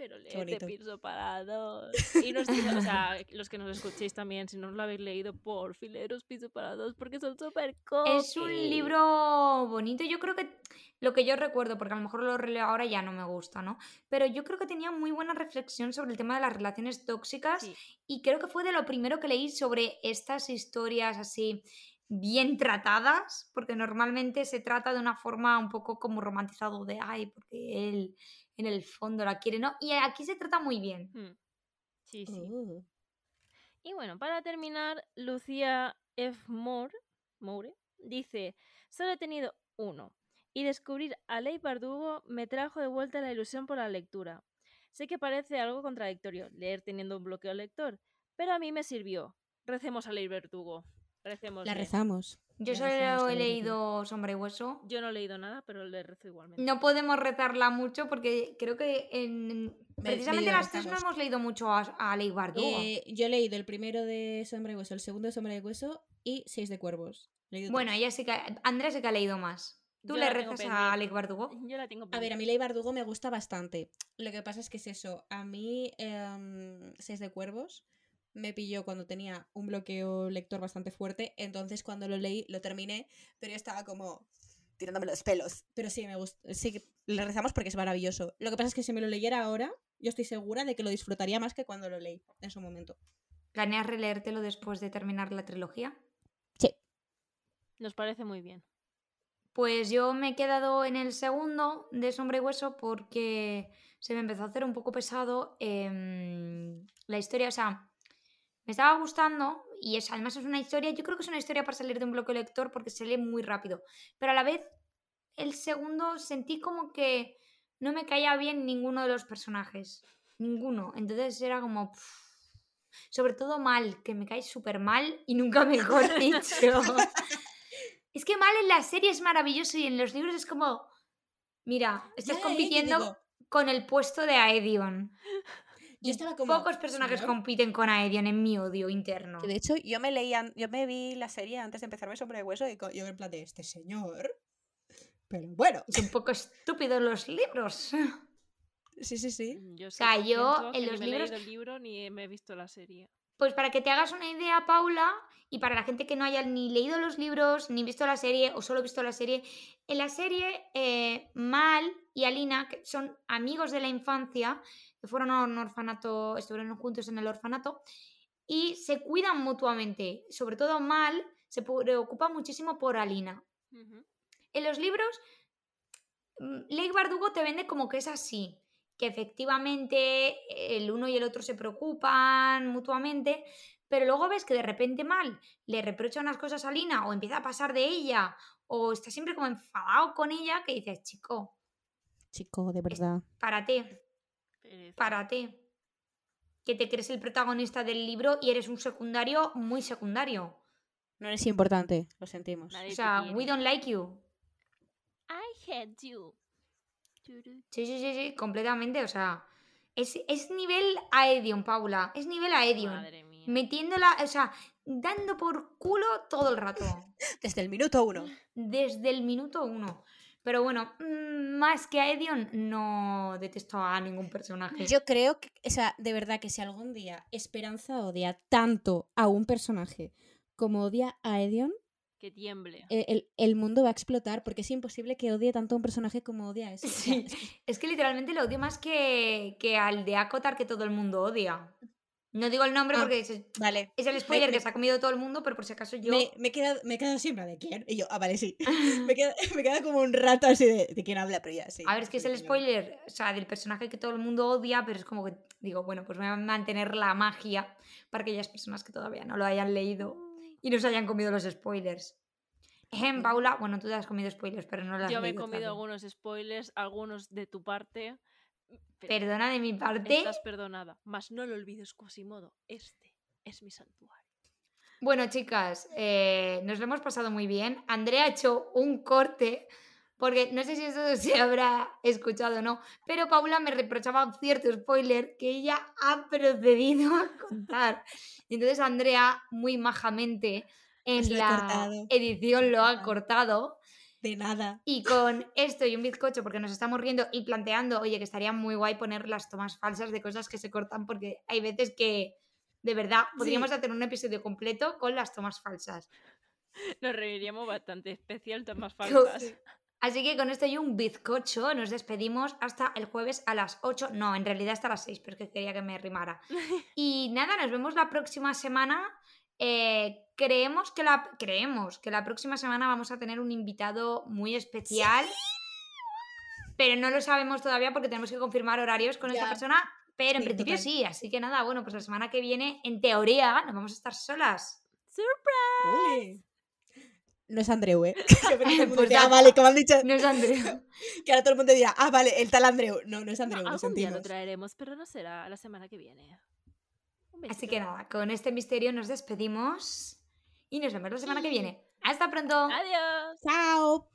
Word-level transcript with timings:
Pero 0.04 0.18
lee 0.18 0.36
bonito. 0.36 0.66
Piso 0.68 0.98
para 1.00 1.44
dos. 1.46 1.92
Y 2.30 2.34
no 2.34 2.42
estoy- 2.42 2.60
o 2.78 2.82
sea, 2.82 3.18
los 3.32 3.48
que 3.48 3.58
nos 3.58 3.78
escuchéis 3.78 4.14
también, 4.14 4.50
si 4.50 4.58
no 4.58 4.70
lo 4.72 4.84
habéis 4.84 5.00
leído, 5.00 5.34
por 5.34 5.76
fileros 5.78 6.24
Piso 6.26 6.50
para 6.50 6.76
dos, 6.76 6.94
porque 6.96 7.20
son 7.20 7.38
súper 7.38 7.76
Es 8.06 8.36
un 8.38 8.52
libro 8.52 9.68
bonito. 9.68 10.04
Yo 10.04 10.20
creo 10.20 10.36
que 10.36 10.50
lo 11.00 11.14
que 11.14 11.26
yo 11.26 11.36
recuerdo, 11.36 11.78
porque 11.78 11.94
a 11.94 11.98
lo 11.98 12.04
mejor 12.04 12.24
lo 12.24 12.38
releo 12.38 12.66
ahora 12.66 12.86
ya 12.86 13.02
no 13.02 13.12
me 13.12 13.24
gusta, 13.26 13.62
¿no? 13.62 13.78
Pero 14.10 14.26
yo 14.26 14.44
creo 14.44 14.58
que 14.58 14.66
tenía 14.66 14.92
muy 14.92 15.12
buena 15.12 15.34
reflexión 15.34 15.94
sobre 15.94 16.12
el 16.12 16.18
tema 16.18 16.36
de 16.36 16.42
las 16.42 16.54
relaciones 16.54 17.06
tóxicas 17.06 17.62
Sí. 17.62 17.76
y 18.08 18.22
creo 18.22 18.40
que 18.40 18.48
fue 18.48 18.64
de 18.64 18.72
lo 18.72 18.86
primero 18.86 19.20
que 19.20 19.28
leí 19.28 19.50
sobre 19.50 20.00
estas 20.04 20.50
historias 20.50 21.18
así 21.18 21.62
bien 22.10 22.58
tratadas, 22.58 23.50
porque 23.54 23.76
normalmente 23.76 24.46
se 24.46 24.60
trata 24.60 24.94
de 24.94 25.00
una 25.00 25.16
forma 25.16 25.58
un 25.58 25.70
poco 25.70 25.98
como 26.00 26.22
romantizado 26.22 26.86
de, 26.86 27.00
ay, 27.02 27.28
porque 27.28 27.90
él 27.90 28.16
en 28.58 28.68
el 28.68 28.84
fondo 28.84 29.26
la 29.26 29.40
quiere, 29.40 29.60
¿no? 29.60 29.76
Y 29.80 29.92
aquí 29.92 30.24
se 30.26 30.36
trata 30.36 30.60
muy 30.60 30.80
bien. 30.80 31.12
Mm. 31.14 31.38
Sí, 32.04 32.26
sí. 32.26 32.40
Uh, 32.40 32.86
Y 33.84 33.94
bueno, 33.94 34.18
para 34.18 34.42
terminar, 34.42 35.04
Lucía 35.16 35.98
F. 36.16 36.44
Moore, 36.48 36.94
Moore 37.40 37.74
dice, 37.98 38.56
solo 38.90 39.12
he 39.12 39.18
tenido 39.18 39.56
uno, 39.78 40.14
y 40.54 40.64
descubrir 40.64 41.16
a 41.28 41.42
Ley 41.42 41.58
Bardugo 41.58 42.24
me 42.28 42.48
trajo 42.48 42.80
de 42.80 42.88
vuelta 42.88 43.22
la 43.22 43.32
ilusión 43.32 43.66
por 43.66 43.78
la 43.78 43.90
lectura. 43.90 44.44
Sé 44.92 45.08
que 45.08 45.18
parece 45.18 45.60
algo 45.60 45.82
contradictorio 45.82 46.50
leer 46.52 46.84
teniendo 46.84 47.18
un 47.18 47.24
bloqueo 47.24 47.54
lector, 47.54 48.00
pero 48.36 48.54
a 48.54 48.60
mí 48.60 48.72
me 48.72 48.84
sirvió. 48.84 49.36
Recemos 49.66 50.06
a 50.06 50.12
Ley 50.12 50.28
Verdugo. 50.28 50.86
Recemos. 51.24 51.66
la 51.66 51.74
rezamos. 51.74 52.40
Yo 52.60 52.74
La 52.74 52.80
solo 52.80 52.90
rezamos, 52.92 53.32
he 53.32 53.36
leído 53.36 54.06
Sombra 54.06 54.32
y 54.32 54.36
Hueso. 54.36 54.82
Yo 54.86 55.02
no 55.02 55.10
he 55.10 55.14
leído 55.14 55.38
nada, 55.38 55.64
pero 55.66 55.86
le 55.86 56.04
rezo 56.04 56.28
igualmente. 56.28 56.62
No 56.64 56.80
podemos 56.80 57.18
rezarla 57.18 57.70
mucho 57.70 58.08
porque 58.10 58.56
creo 58.60 58.78
que 58.78 59.10
en... 59.12 59.76
precisamente 60.02 60.52
las 60.52 60.72
tres 60.72 60.86
no 60.86 60.98
hemos 60.98 61.18
leído 61.18 61.40
mucho 61.40 61.70
a, 61.70 61.82
a 61.82 62.16
Ley 62.18 62.30
Bardugo. 62.32 62.68
Eh, 62.82 63.04
yo 63.08 63.26
he 63.26 63.30
leído 63.30 63.56
el 63.56 63.66
primero 63.66 64.04
de 64.06 64.46
Sombra 64.48 64.74
y 64.74 64.76
Hueso, 64.76 64.94
el 64.94 65.00
segundo 65.00 65.28
de 65.28 65.32
Sombra 65.32 65.56
y 65.56 65.60
Hueso 65.60 66.04
y 66.24 66.44
Seis 66.46 66.70
de 66.70 66.78
Cuervos. 66.78 67.32
Bueno, 67.72 67.92
ella 67.92 68.10
sí 68.12 68.26
que... 68.26 68.34
Andrea 68.64 68.92
sí 68.92 69.02
que 69.02 69.08
ha 69.08 69.12
leído 69.12 69.38
más. 69.38 69.80
¿Tú 70.06 70.16
Yo 70.16 70.18
le 70.18 70.30
rezas 70.30 70.54
a 70.54 70.56
pendiente. 70.58 70.76
Alec 70.78 71.12
Bardugo? 71.12 71.52
Yo 71.66 71.78
la 71.78 71.88
tengo 71.88 72.06
A 72.06 72.08
ver, 72.08 72.16
a 72.16 72.20
pendiente. 72.20 72.38
mí 72.38 72.46
Ley 72.46 72.58
Bardugo 72.58 72.92
me 72.94 73.04
gusta 73.04 73.30
bastante. 73.30 73.90
Lo 74.18 74.32
que 74.32 74.42
pasa 74.44 74.60
es 74.60 74.70
que 74.70 74.78
es 74.78 74.88
eso. 74.88 75.24
A 75.30 75.46
mí, 75.46 75.92
em, 75.98 76.94
Seis 77.00 77.20
de 77.20 77.30
Cuervos 77.32 77.86
me 78.34 78.54
pilló 78.54 78.84
cuando 78.84 79.06
tenía 79.06 79.48
un 79.54 79.68
bloqueo 79.68 80.30
lector 80.30 80.60
bastante 80.60 80.92
fuerte. 80.92 81.34
Entonces, 81.38 81.84
cuando 81.84 82.08
lo 82.08 82.18
leí, 82.18 82.46
lo 82.50 82.62
terminé, 82.62 83.08
pero 83.40 83.52
yo 83.52 83.56
estaba 83.56 83.84
como 83.84 84.26
tirándome 84.78 85.06
los 85.06 85.24
pelos. 85.24 85.66
Pero 85.74 85.90
sí, 85.90 86.06
me 86.08 86.16
gusta. 86.16 86.54
Sí, 86.54 86.74
que 86.74 86.88
le 87.06 87.24
rezamos 87.26 87.54
porque 87.54 87.70
es 87.70 87.76
maravilloso. 87.76 88.36
Lo 88.40 88.50
que 88.50 88.58
pasa 88.58 88.68
es 88.70 88.76
que 88.76 88.84
si 88.84 88.94
me 88.94 89.02
lo 89.02 89.08
leyera 89.08 89.44
ahora, 89.44 89.72
yo 90.00 90.10
estoy 90.10 90.26
segura 90.26 90.66
de 90.66 90.76
que 90.76 90.84
lo 90.84 90.90
disfrutaría 90.90 91.40
más 91.40 91.54
que 91.54 91.66
cuando 91.66 91.90
lo 91.90 92.00
leí 92.00 92.22
en 92.42 92.50
su 92.50 92.60
momento. 92.60 92.98
¿Planeas 93.52 93.86
releértelo 93.86 94.42
después 94.42 94.80
de 94.80 94.90
terminar 94.90 95.32
la 95.32 95.46
trilogía? 95.46 95.96
Nos 97.84 97.94
parece 97.94 98.24
muy 98.24 98.40
bien. 98.40 98.64
Pues 99.52 99.90
yo 99.90 100.14
me 100.14 100.30
he 100.30 100.36
quedado 100.36 100.86
en 100.86 100.96
el 100.96 101.12
segundo 101.12 101.90
de 101.92 102.14
Sombra 102.14 102.38
y 102.38 102.40
Hueso 102.40 102.78
porque 102.78 103.70
se 104.00 104.14
me 104.14 104.22
empezó 104.22 104.44
a 104.44 104.48
hacer 104.48 104.64
un 104.64 104.74
poco 104.74 104.92
pesado 104.92 105.58
em, 105.60 106.88
la 107.08 107.18
historia. 107.18 107.50
O 107.50 107.52
sea, 107.52 107.90
me 108.66 108.72
estaba 108.72 108.98
gustando 109.00 109.64
y 109.82 109.98
es, 109.98 110.12
además 110.12 110.36
es 110.38 110.46
una 110.46 110.60
historia, 110.60 110.92
yo 110.92 111.04
creo 111.04 111.18
que 111.18 111.24
es 111.24 111.28
una 111.28 111.38
historia 111.38 111.64
para 111.64 111.78
salir 111.78 112.00
de 112.00 112.06
un 112.06 112.12
bloque 112.12 112.34
lector 112.34 112.72
porque 112.72 112.90
se 112.90 113.06
lee 113.06 113.18
muy 113.18 113.42
rápido. 113.42 113.84
Pero 114.18 114.32
a 114.32 114.36
la 114.36 114.44
vez, 114.44 114.62
el 115.36 115.54
segundo 115.54 116.18
sentí 116.20 116.60
como 116.60 116.94
que 116.94 117.38
no 117.80 117.92
me 117.92 118.06
caía 118.06 118.36
bien 118.38 118.66
ninguno 118.66 119.02
de 119.02 119.10
los 119.10 119.26
personajes. 119.26 120.06
Ninguno. 120.38 120.94
Entonces 120.96 121.42
era 121.42 121.62
como... 121.62 121.92
pff, 121.92 122.24
sobre 123.10 123.34
todo 123.34 123.60
mal, 123.60 124.02
que 124.04 124.14
me 124.14 124.26
cae 124.26 124.42
súper 124.42 124.80
mal 124.80 125.22
y 125.26 125.36
nunca 125.36 125.66
mejor 125.66 126.04
dicho. 126.20 126.82
Es 128.16 128.26
que 128.26 128.38
mal 128.38 128.56
en 128.62 128.68
la 128.68 128.84
serie 128.84 129.10
es 129.10 129.22
maravilloso 129.22 129.80
y 129.80 129.88
en 129.88 129.98
los 129.98 130.14
libros 130.14 130.36
es 130.36 130.46
como. 130.46 130.88
Mira, 131.66 132.12
estás 132.16 132.38
compitiendo 132.38 133.18
con 133.50 133.70
el 133.70 133.88
puesto 133.88 134.22
de 134.28 134.36
Aedion. 134.36 135.18
Yo 136.04 136.12
estaba 136.12 136.36
como. 136.36 136.54
Pocos 136.58 136.78
personajes 136.78 137.20
"Señor". 137.22 137.34
compiten 137.36 137.72
con 137.72 137.90
Aedion 137.90 138.28
en 138.28 138.44
mi 138.44 138.58
odio 138.58 138.90
interno. 138.90 139.42
Que 139.42 139.48
de 139.48 139.56
hecho, 139.56 139.76
yo 139.78 140.00
me 140.00 140.12
leía, 140.12 140.52
yo 140.56 140.68
me 140.70 140.86
vi 140.86 141.16
la 141.16 141.30
serie 141.30 141.60
antes 141.60 141.82
de 141.82 141.86
empezarme 141.86 142.16
Sombra 142.18 142.38
de 142.38 142.44
Hueso 142.44 142.68
y 142.68 142.78
yo 142.78 143.08
en 143.08 143.18
plan 143.18 143.32
de 143.32 143.42
este 143.42 143.64
señor. 143.64 144.36
Pero 145.28 145.48
bueno. 145.56 145.84
Es 145.88 145.98
un 146.00 146.10
poco 146.10 146.32
estúpido 146.32 147.00
los 147.00 147.28
libros. 147.28 147.92
Sí, 149.02 149.18
sí, 149.18 149.32
sí. 149.32 149.60
Yo 149.76 149.90
sea, 149.90 150.20
yo 150.20 150.72
en 150.74 150.86
los 150.86 151.02
he 151.02 151.06
libros- 151.06 151.30
leído 151.32 151.36
el 151.36 151.46
libro 151.46 151.80
ni 151.80 152.10
me 152.12 152.26
he 152.26 152.28
visto 152.28 152.56
la 152.56 152.68
serie. 152.68 153.10
Pues 153.44 153.54
para 153.54 153.72
que 153.72 153.82
te 153.82 153.90
hagas 153.90 154.14
una 154.14 154.30
idea, 154.30 154.66
Paula, 154.66 155.14
y 155.50 155.60
para 155.60 155.76
la 155.76 155.84
gente 155.84 156.08
que 156.08 156.16
no 156.16 156.24
haya 156.24 156.44
ni 156.44 156.70
leído 156.70 156.98
los 156.98 157.18
libros, 157.18 157.70
ni 157.70 157.84
visto 157.84 158.06
la 158.06 158.16
serie, 158.16 158.54
o 158.56 158.62
solo 158.62 158.82
visto 158.82 159.04
la 159.04 159.12
serie, 159.12 159.44
en 159.86 159.98
la 159.98 160.08
serie 160.08 160.64
eh, 160.74 161.30
Mal 161.34 161.84
y 162.14 162.24
Alina, 162.24 162.70
que 162.70 162.86
son 162.86 163.18
amigos 163.28 163.72
de 163.72 163.82
la 163.82 163.90
infancia, 163.90 164.62
que 165.02 165.08
fueron 165.08 165.30
a 165.30 165.44
un 165.44 165.58
orfanato, 165.58 166.38
estuvieron 166.38 166.74
juntos 166.78 167.10
en 167.10 167.18
el 167.18 167.28
orfanato, 167.28 167.82
y 168.48 168.78
se 168.78 169.02
cuidan 169.02 169.42
mutuamente. 169.42 170.24
Sobre 170.30 170.56
todo 170.56 170.80
Mal 170.80 171.22
se 171.50 171.64
preocupa 171.64 172.30
muchísimo 172.30 172.80
por 172.80 172.96
Alina. 172.96 173.44
En 174.54 174.64
los 174.64 174.78
libros, 174.78 175.20
mm, 176.40 176.60
Lake 176.70 176.94
Bardugo 176.94 177.34
te 177.34 177.44
vende 177.44 177.68
como 177.68 177.90
que 177.90 177.98
es 177.98 178.08
así, 178.08 178.63
que 179.04 179.10
efectivamente 179.10 180.78
el 180.78 180.90
uno 180.90 181.10
y 181.10 181.18
el 181.18 181.24
otro 181.24 181.42
se 181.42 181.56
preocupan 181.56 182.68
mutuamente, 182.70 183.44
pero 183.90 184.06
luego 184.06 184.30
ves 184.30 184.46
que 184.46 184.54
de 184.54 184.62
repente 184.62 185.04
mal 185.04 185.38
le 185.66 185.82
reprocha 185.82 186.22
unas 186.22 186.38
cosas 186.38 186.64
a 186.64 186.72
Lina 186.72 187.06
o 187.06 187.12
empieza 187.12 187.38
a 187.38 187.42
pasar 187.42 187.74
de 187.74 187.84
ella 187.84 188.34
o 188.68 188.94
está 188.94 189.12
siempre 189.12 189.36
como 189.36 189.48
enfadado 189.48 190.14
con 190.14 190.32
ella 190.32 190.64
que 190.66 190.74
dices, 190.76 191.04
chico, 191.04 191.58
Chico, 192.32 192.72
de 192.72 192.82
verdad. 192.82 193.22
párate, 193.40 194.06
párate. 194.96 195.60
Que 196.64 196.76
te 196.76 196.88
crees 196.88 197.10
el 197.10 197.20
protagonista 197.20 197.84
del 197.84 198.08
libro 198.08 198.38
y 198.42 198.52
eres 198.52 198.70
un 198.70 198.78
secundario 198.78 199.52
muy 199.56 199.82
secundario. 199.82 200.56
No 201.20 201.28
eres 201.28 201.46
importante, 201.46 202.08
lo 202.20 202.26
sentimos. 202.26 202.72
Nadie 202.72 202.94
O 202.94 202.96
sea, 202.96 203.26
we 203.34 203.46
don't 203.46 203.64
like 203.64 203.90
you. 203.90 204.18
I 205.30 205.70
hate 205.70 205.98
you. 206.08 206.34
Sí, 207.26 207.86
sí, 207.86 208.00
sí, 208.00 208.14
sí, 208.14 208.36
completamente. 208.36 209.04
O 209.04 209.08
sea, 209.08 209.46
es, 209.96 210.20
es 210.28 210.52
nivel 210.52 210.86
Aedion, 211.12 211.64
Paula. 211.64 212.12
Es 212.16 212.28
nivel 212.28 212.54
Aedion. 212.54 212.96
Madre 212.96 213.24
mía. 213.24 213.46
Metiéndola, 213.48 214.18
o 214.24 214.28
sea, 214.28 214.52
dando 214.86 215.38
por 215.38 215.78
culo 215.78 216.06
todo 216.30 216.50
el 216.50 216.58
rato. 216.58 216.86
Desde 217.42 217.62
el 217.62 217.70
minuto 217.70 218.04
uno. 218.04 218.26
Desde 218.56 219.10
el 219.10 219.24
minuto 219.24 219.64
uno. 219.64 220.04
Pero 220.44 220.62
bueno, 220.62 220.92
mm, 221.00 221.58
más 221.58 221.88
que 221.88 222.02
a 222.02 222.12
Edion, 222.12 222.50
no 222.52 223.38
detesto 223.40 223.78
a 223.78 224.00
ningún 224.02 224.30
personaje. 224.30 224.86
Yo 224.86 225.06
creo 225.06 225.40
que, 225.40 225.50
o 225.66 225.70
sea, 225.70 225.96
de 225.98 226.12
verdad 226.12 226.42
que 226.42 226.50
si 226.50 226.62
algún 226.62 226.94
día 226.94 227.26
Esperanza 227.32 228.00
odia 228.02 228.40
tanto 228.50 229.08
a 229.16 229.28
un 229.28 229.46
personaje 229.46 230.14
como 230.58 230.84
odia 230.84 231.18
a 231.24 231.42
Edion, 231.42 231.72
Que 232.24 232.32
tiemble. 232.32 232.86
eh, 232.90 233.04
el, 233.10 233.28
el 233.36 233.56
mundo 233.58 233.84
va 233.84 233.90
a 233.90 233.92
explotar 233.92 234.46
porque 234.46 234.62
es 234.62 234.72
imposible 234.72 235.18
que 235.18 235.34
odie 235.34 235.52
tanto 235.52 235.76
a 235.76 235.78
un 235.78 235.82
personaje 235.82 236.24
como 236.24 236.48
odia 236.48 236.70
a 236.70 236.74
ese. 236.76 236.88
O 236.88 236.90
sea, 236.90 237.14
Sí. 237.16 237.26
es 237.28 237.36
que- 237.36 237.62
Es 237.68 237.80
que 237.80 237.88
literalmente 237.88 238.34
lo 238.34 238.44
odio 238.46 238.58
más 238.60 238.78
que, 238.78 239.58
que 239.60 239.76
al 239.76 240.06
de 240.06 240.16
Akotar 240.16 240.56
que 240.56 240.64
todo 240.64 240.86
el 240.86 240.90
mundo 240.92 241.22
odia. 241.22 241.70
No 242.32 242.50
digo 242.50 242.64
el 242.64 242.74
nombre 242.74 242.96
Ah, 242.96 243.02
porque 243.02 243.20
es, 243.20 243.42
Vale. 243.60 243.92
es 243.98 244.08
el 244.08 244.18
spoiler 244.22 244.50
me- 244.50 244.54
que 244.56 244.62
se 244.62 244.70
ha 244.70 244.74
comido 244.74 245.02
todo 245.02 245.12
el 245.12 245.18
mundo, 245.18 245.44
pero 245.44 245.58
por 245.58 245.66
si 245.66 245.74
acaso 245.74 245.98
yo... 245.98 246.12
Me, 246.12 246.32
me, 246.38 246.48
he 246.48 246.52
quedado, 246.54 246.80
me 246.86 246.94
he 246.94 246.98
quedado 246.98 247.20
siempre 247.20 247.46
de 247.46 247.58
quién. 247.58 247.84
Y 247.90 247.98
yo, 247.98 248.06
ah, 248.10 248.20
vale, 248.20 248.38
sí. 248.38 248.56
Me 249.06 249.16
queda, 249.16 249.36
me 249.54 249.62
queda 249.62 249.84
como 249.84 250.00
un 250.00 250.14
rato 250.14 250.48
así 250.48 250.66
de, 250.66 250.88
de 250.96 251.04
quién 251.04 251.18
habla, 251.18 251.42
pero 251.42 251.54
ya, 251.58 251.70
sí. 251.70 251.84
A 251.86 251.94
ver, 251.94 252.04
es 252.04 252.10
que 252.10 252.18
es 252.18 252.26
el 252.26 252.38
spoiler, 252.38 253.00
o 253.06 253.10
sea, 253.10 253.34
del 253.34 253.46
personaje 253.46 253.90
que 253.90 253.98
todo 253.98 254.12
el 254.12 254.20
mundo 254.20 254.48
odia, 254.48 254.84
pero 254.86 254.98
es 254.98 255.04
como 255.04 255.26
que 255.26 255.34
digo, 255.60 255.84
bueno, 255.84 256.06
pues 256.06 256.18
voy 256.18 256.26
a 256.28 256.38
mantener 256.38 256.96
la 256.96 257.14
magia 257.14 257.76
para 258.10 258.22
aquellas 258.22 258.48
personas 258.48 258.86
que 258.86 258.94
todavía 258.94 259.26
no 259.26 259.36
lo 259.36 259.44
hayan 259.46 259.74
leído 259.74 260.16
y 260.64 260.72
no 260.72 260.80
se 260.80 260.88
hayan 260.88 261.06
comido 261.06 261.30
los 261.30 261.44
spoilers. 261.44 262.18
Ejem, 262.90 263.22
Paula, 263.22 263.58
bueno, 263.60 263.78
tú 263.80 263.88
te 263.88 263.94
has 263.94 264.08
comido 264.08 264.32
spoilers, 264.32 264.66
pero 264.66 264.84
no 264.84 264.98
lo 264.98 265.06
has 265.06 265.12
Yo 265.12 265.20
me 265.22 265.30
he 265.30 265.36
comido 265.36 265.68
algunos 265.68 266.02
spoilers, 266.04 266.72
algunos 266.76 267.30
de 267.30 267.46
tu 267.46 267.62
parte. 267.62 268.18
Pe- 269.00 269.08
Perdona 269.08 269.52
de 269.52 269.60
mi 269.60 269.74
parte. 269.74 270.18
Estás 270.20 270.40
perdonada, 270.40 270.98
mas 271.04 271.32
no 271.32 271.46
lo 271.46 271.54
olvides, 271.54 271.94
Quasimodo. 271.94 272.54
Este 272.68 273.14
es 273.44 273.62
mi 273.62 273.70
santuario. 273.72 274.24
Bueno, 275.02 275.28
chicas, 275.28 275.90
eh, 275.98 276.62
nos 276.64 276.80
lo 276.80 276.86
hemos 276.86 277.02
pasado 277.02 277.30
muy 277.30 277.46
bien. 277.46 277.84
Andrea 277.88 278.24
ha 278.24 278.28
hecho 278.30 278.72
un 278.74 279.04
corte, 279.04 279.68
porque 280.18 280.52
no 280.54 280.64
sé 280.64 280.76
si 280.76 280.86
eso 280.86 281.16
se 281.18 281.40
habrá 281.40 281.90
escuchado 282.04 282.60
o 282.60 282.62
no, 282.62 282.80
pero 283.08 283.28
Paula 283.28 283.60
me 283.60 283.72
reprochaba 283.72 284.26
un 284.26 284.34
cierto 284.36 284.72
spoiler 284.74 285.36
que 285.38 285.50
ella 285.50 285.94
ha 286.02 286.28
procedido 286.30 287.14
a 287.16 287.30
contar. 287.50 288.04
Y 288.50 288.56
entonces 288.56 288.80
Andrea, 288.80 289.42
muy 289.52 289.78
majamente, 289.78 290.66
en 291.06 291.38
la 291.38 291.50
cortado. 291.58 292.06
edición 292.10 292.72
lo 292.72 292.84
ha 292.84 293.02
Cortado. 293.02 293.78
De 294.22 294.38
nada. 294.38 294.80
Y 294.86 295.04
con 295.04 295.46
esto 295.56 295.86
y 295.86 295.98
un 295.98 296.02
bizcocho, 296.04 296.44
porque 296.44 296.62
nos 296.62 296.72
estamos 296.72 297.02
riendo 297.02 297.28
y 297.34 297.42
planteando, 297.44 298.00
oye, 298.00 298.18
que 298.20 298.24
estaría 298.24 298.54
muy 298.54 298.76
guay 298.76 298.96
poner 298.96 299.28
las 299.28 299.50
tomas 299.50 299.78
falsas 299.80 300.12
de 300.12 300.22
cosas 300.22 300.48
que 300.48 300.58
se 300.58 300.72
cortan, 300.72 301.06
porque 301.06 301.44
hay 301.46 301.60
veces 301.60 301.94
que, 301.98 302.38
de 302.84 302.94
verdad, 302.94 303.24
podríamos 303.38 303.70
Sí. 303.70 303.76
hacer 303.76 303.92
un 303.92 304.02
episodio 304.02 304.42
completo 304.42 304.98
con 304.98 305.14
las 305.14 305.34
tomas 305.34 305.60
falsas. 305.60 306.10
Nos 307.02 307.14
reiríamos 307.14 307.68
bastante, 307.68 308.12
especial 308.12 308.64
tomas 308.64 308.94
falsas. 309.42 309.56
Así 310.06 310.22
que 310.22 310.36
con 310.36 310.50
esto 310.50 310.66
y 310.66 310.78
un 310.78 310.98
bizcocho 310.98 311.74
nos 311.74 311.90
despedimos 311.90 312.58
hasta 312.60 312.92
el 312.96 313.06
jueves 313.06 313.42
a 313.46 313.56
las 313.56 313.80
8. 313.84 314.10
No, 314.12 314.36
en 314.36 314.44
realidad 314.44 314.74
hasta 314.74 314.90
las 314.90 315.06
6, 315.06 315.22
pero 315.22 315.36
es 315.36 315.38
que 315.40 315.50
quería 315.50 315.72
que 315.72 315.82
me 315.82 315.98
rimara. 315.98 316.42
Y 316.96 317.30
nada, 317.32 317.56
nos 317.56 317.72
vemos 317.72 317.96
la 317.96 318.10
próxima 318.10 318.54
semana. 318.54 319.02
Eh, 319.60 320.26
creemos, 320.36 320.92
que 320.92 321.04
la, 321.04 321.30
creemos 321.40 322.00
que 322.00 322.12
la 322.12 322.26
próxima 322.26 322.58
semana 322.58 322.88
vamos 322.88 323.12
a 323.12 323.18
tener 323.18 323.40
un 323.40 323.50
invitado 323.54 324.26
muy 324.28 324.56
especial. 324.56 325.26
Pero 326.76 327.00
no 327.00 327.10
lo 327.10 327.22
sabemos 327.22 327.62
todavía 327.62 327.94
porque 327.94 328.10
tenemos 328.10 328.30
que 328.30 328.40
confirmar 328.40 328.82
horarios 328.82 329.18
con 329.18 329.30
esta 329.32 329.44
Ya. 329.46 329.50
persona. 329.50 329.90
Pero 330.18 330.38
en 330.40 330.44
Sí, 330.44 330.50
principio 330.50 330.74
total. 330.74 330.84
sí, 330.84 331.04
así 331.06 331.30
que 331.32 331.40
nada, 331.40 331.64
bueno, 331.64 331.82
pues 331.84 331.94
la 331.94 332.02
semana 332.02 332.30
que 332.30 332.42
viene, 332.42 332.82
en 332.84 333.00
teoría, 333.00 333.62
nos 333.66 333.74
vamos 333.74 333.92
a 333.94 333.96
estar 333.96 334.14
solas. 334.14 334.84
¡Surprise! 335.08 336.44
No 337.54 337.62
es 337.62 337.70
Andreu, 337.70 338.04
¿eh? 338.04 338.16
Pues 338.96 339.12
ah, 339.16 339.28
vale, 339.28 339.54
como 339.54 339.68
han 339.68 339.76
dicho. 339.76 339.94
No 340.04 340.16
es 340.16 340.24
Andrea. 340.24 340.82
Que 341.26 341.32
ahora 341.32 341.44
todo 341.44 341.52
el 341.54 341.58
mundo 341.58 341.74
dirá, 341.74 341.94
ah, 341.98 342.10
vale, 342.10 342.42
el 342.42 342.50
tal 342.50 342.66
Andreu. 342.66 343.00
No, 343.06 343.24
no 343.24 343.32
es 343.32 343.40
No, 343.40 343.46
Andreu, 343.46 343.64
lo 343.64 343.70
algún 343.70 343.94
día 343.94 344.10
lo 344.10 344.16
sentimos. 344.16 344.22
traeremos, 344.24 344.76
pero 344.76 344.96
no 344.96 345.06
será 345.06 345.48
la 345.50 345.58
semana 345.58 345.88
que 345.88 345.98
viene. 345.98 346.40
Así 347.50 347.68
que 347.68 347.80
nada, 347.80 348.08
con 348.10 348.32
este 348.32 348.52
misterio 348.52 348.92
nos 348.94 349.08
despedimos 349.08 350.18
y 350.70 350.80
nos 350.80 350.94
vemos 350.94 351.12
la 351.12 351.18
semana 351.18 351.42
que 351.42 351.50
viene. 351.50 351.80
Hasta 352.02 352.32
pronto. 352.32 352.56
Adiós. 352.56 353.40
Chao. 353.44 354.10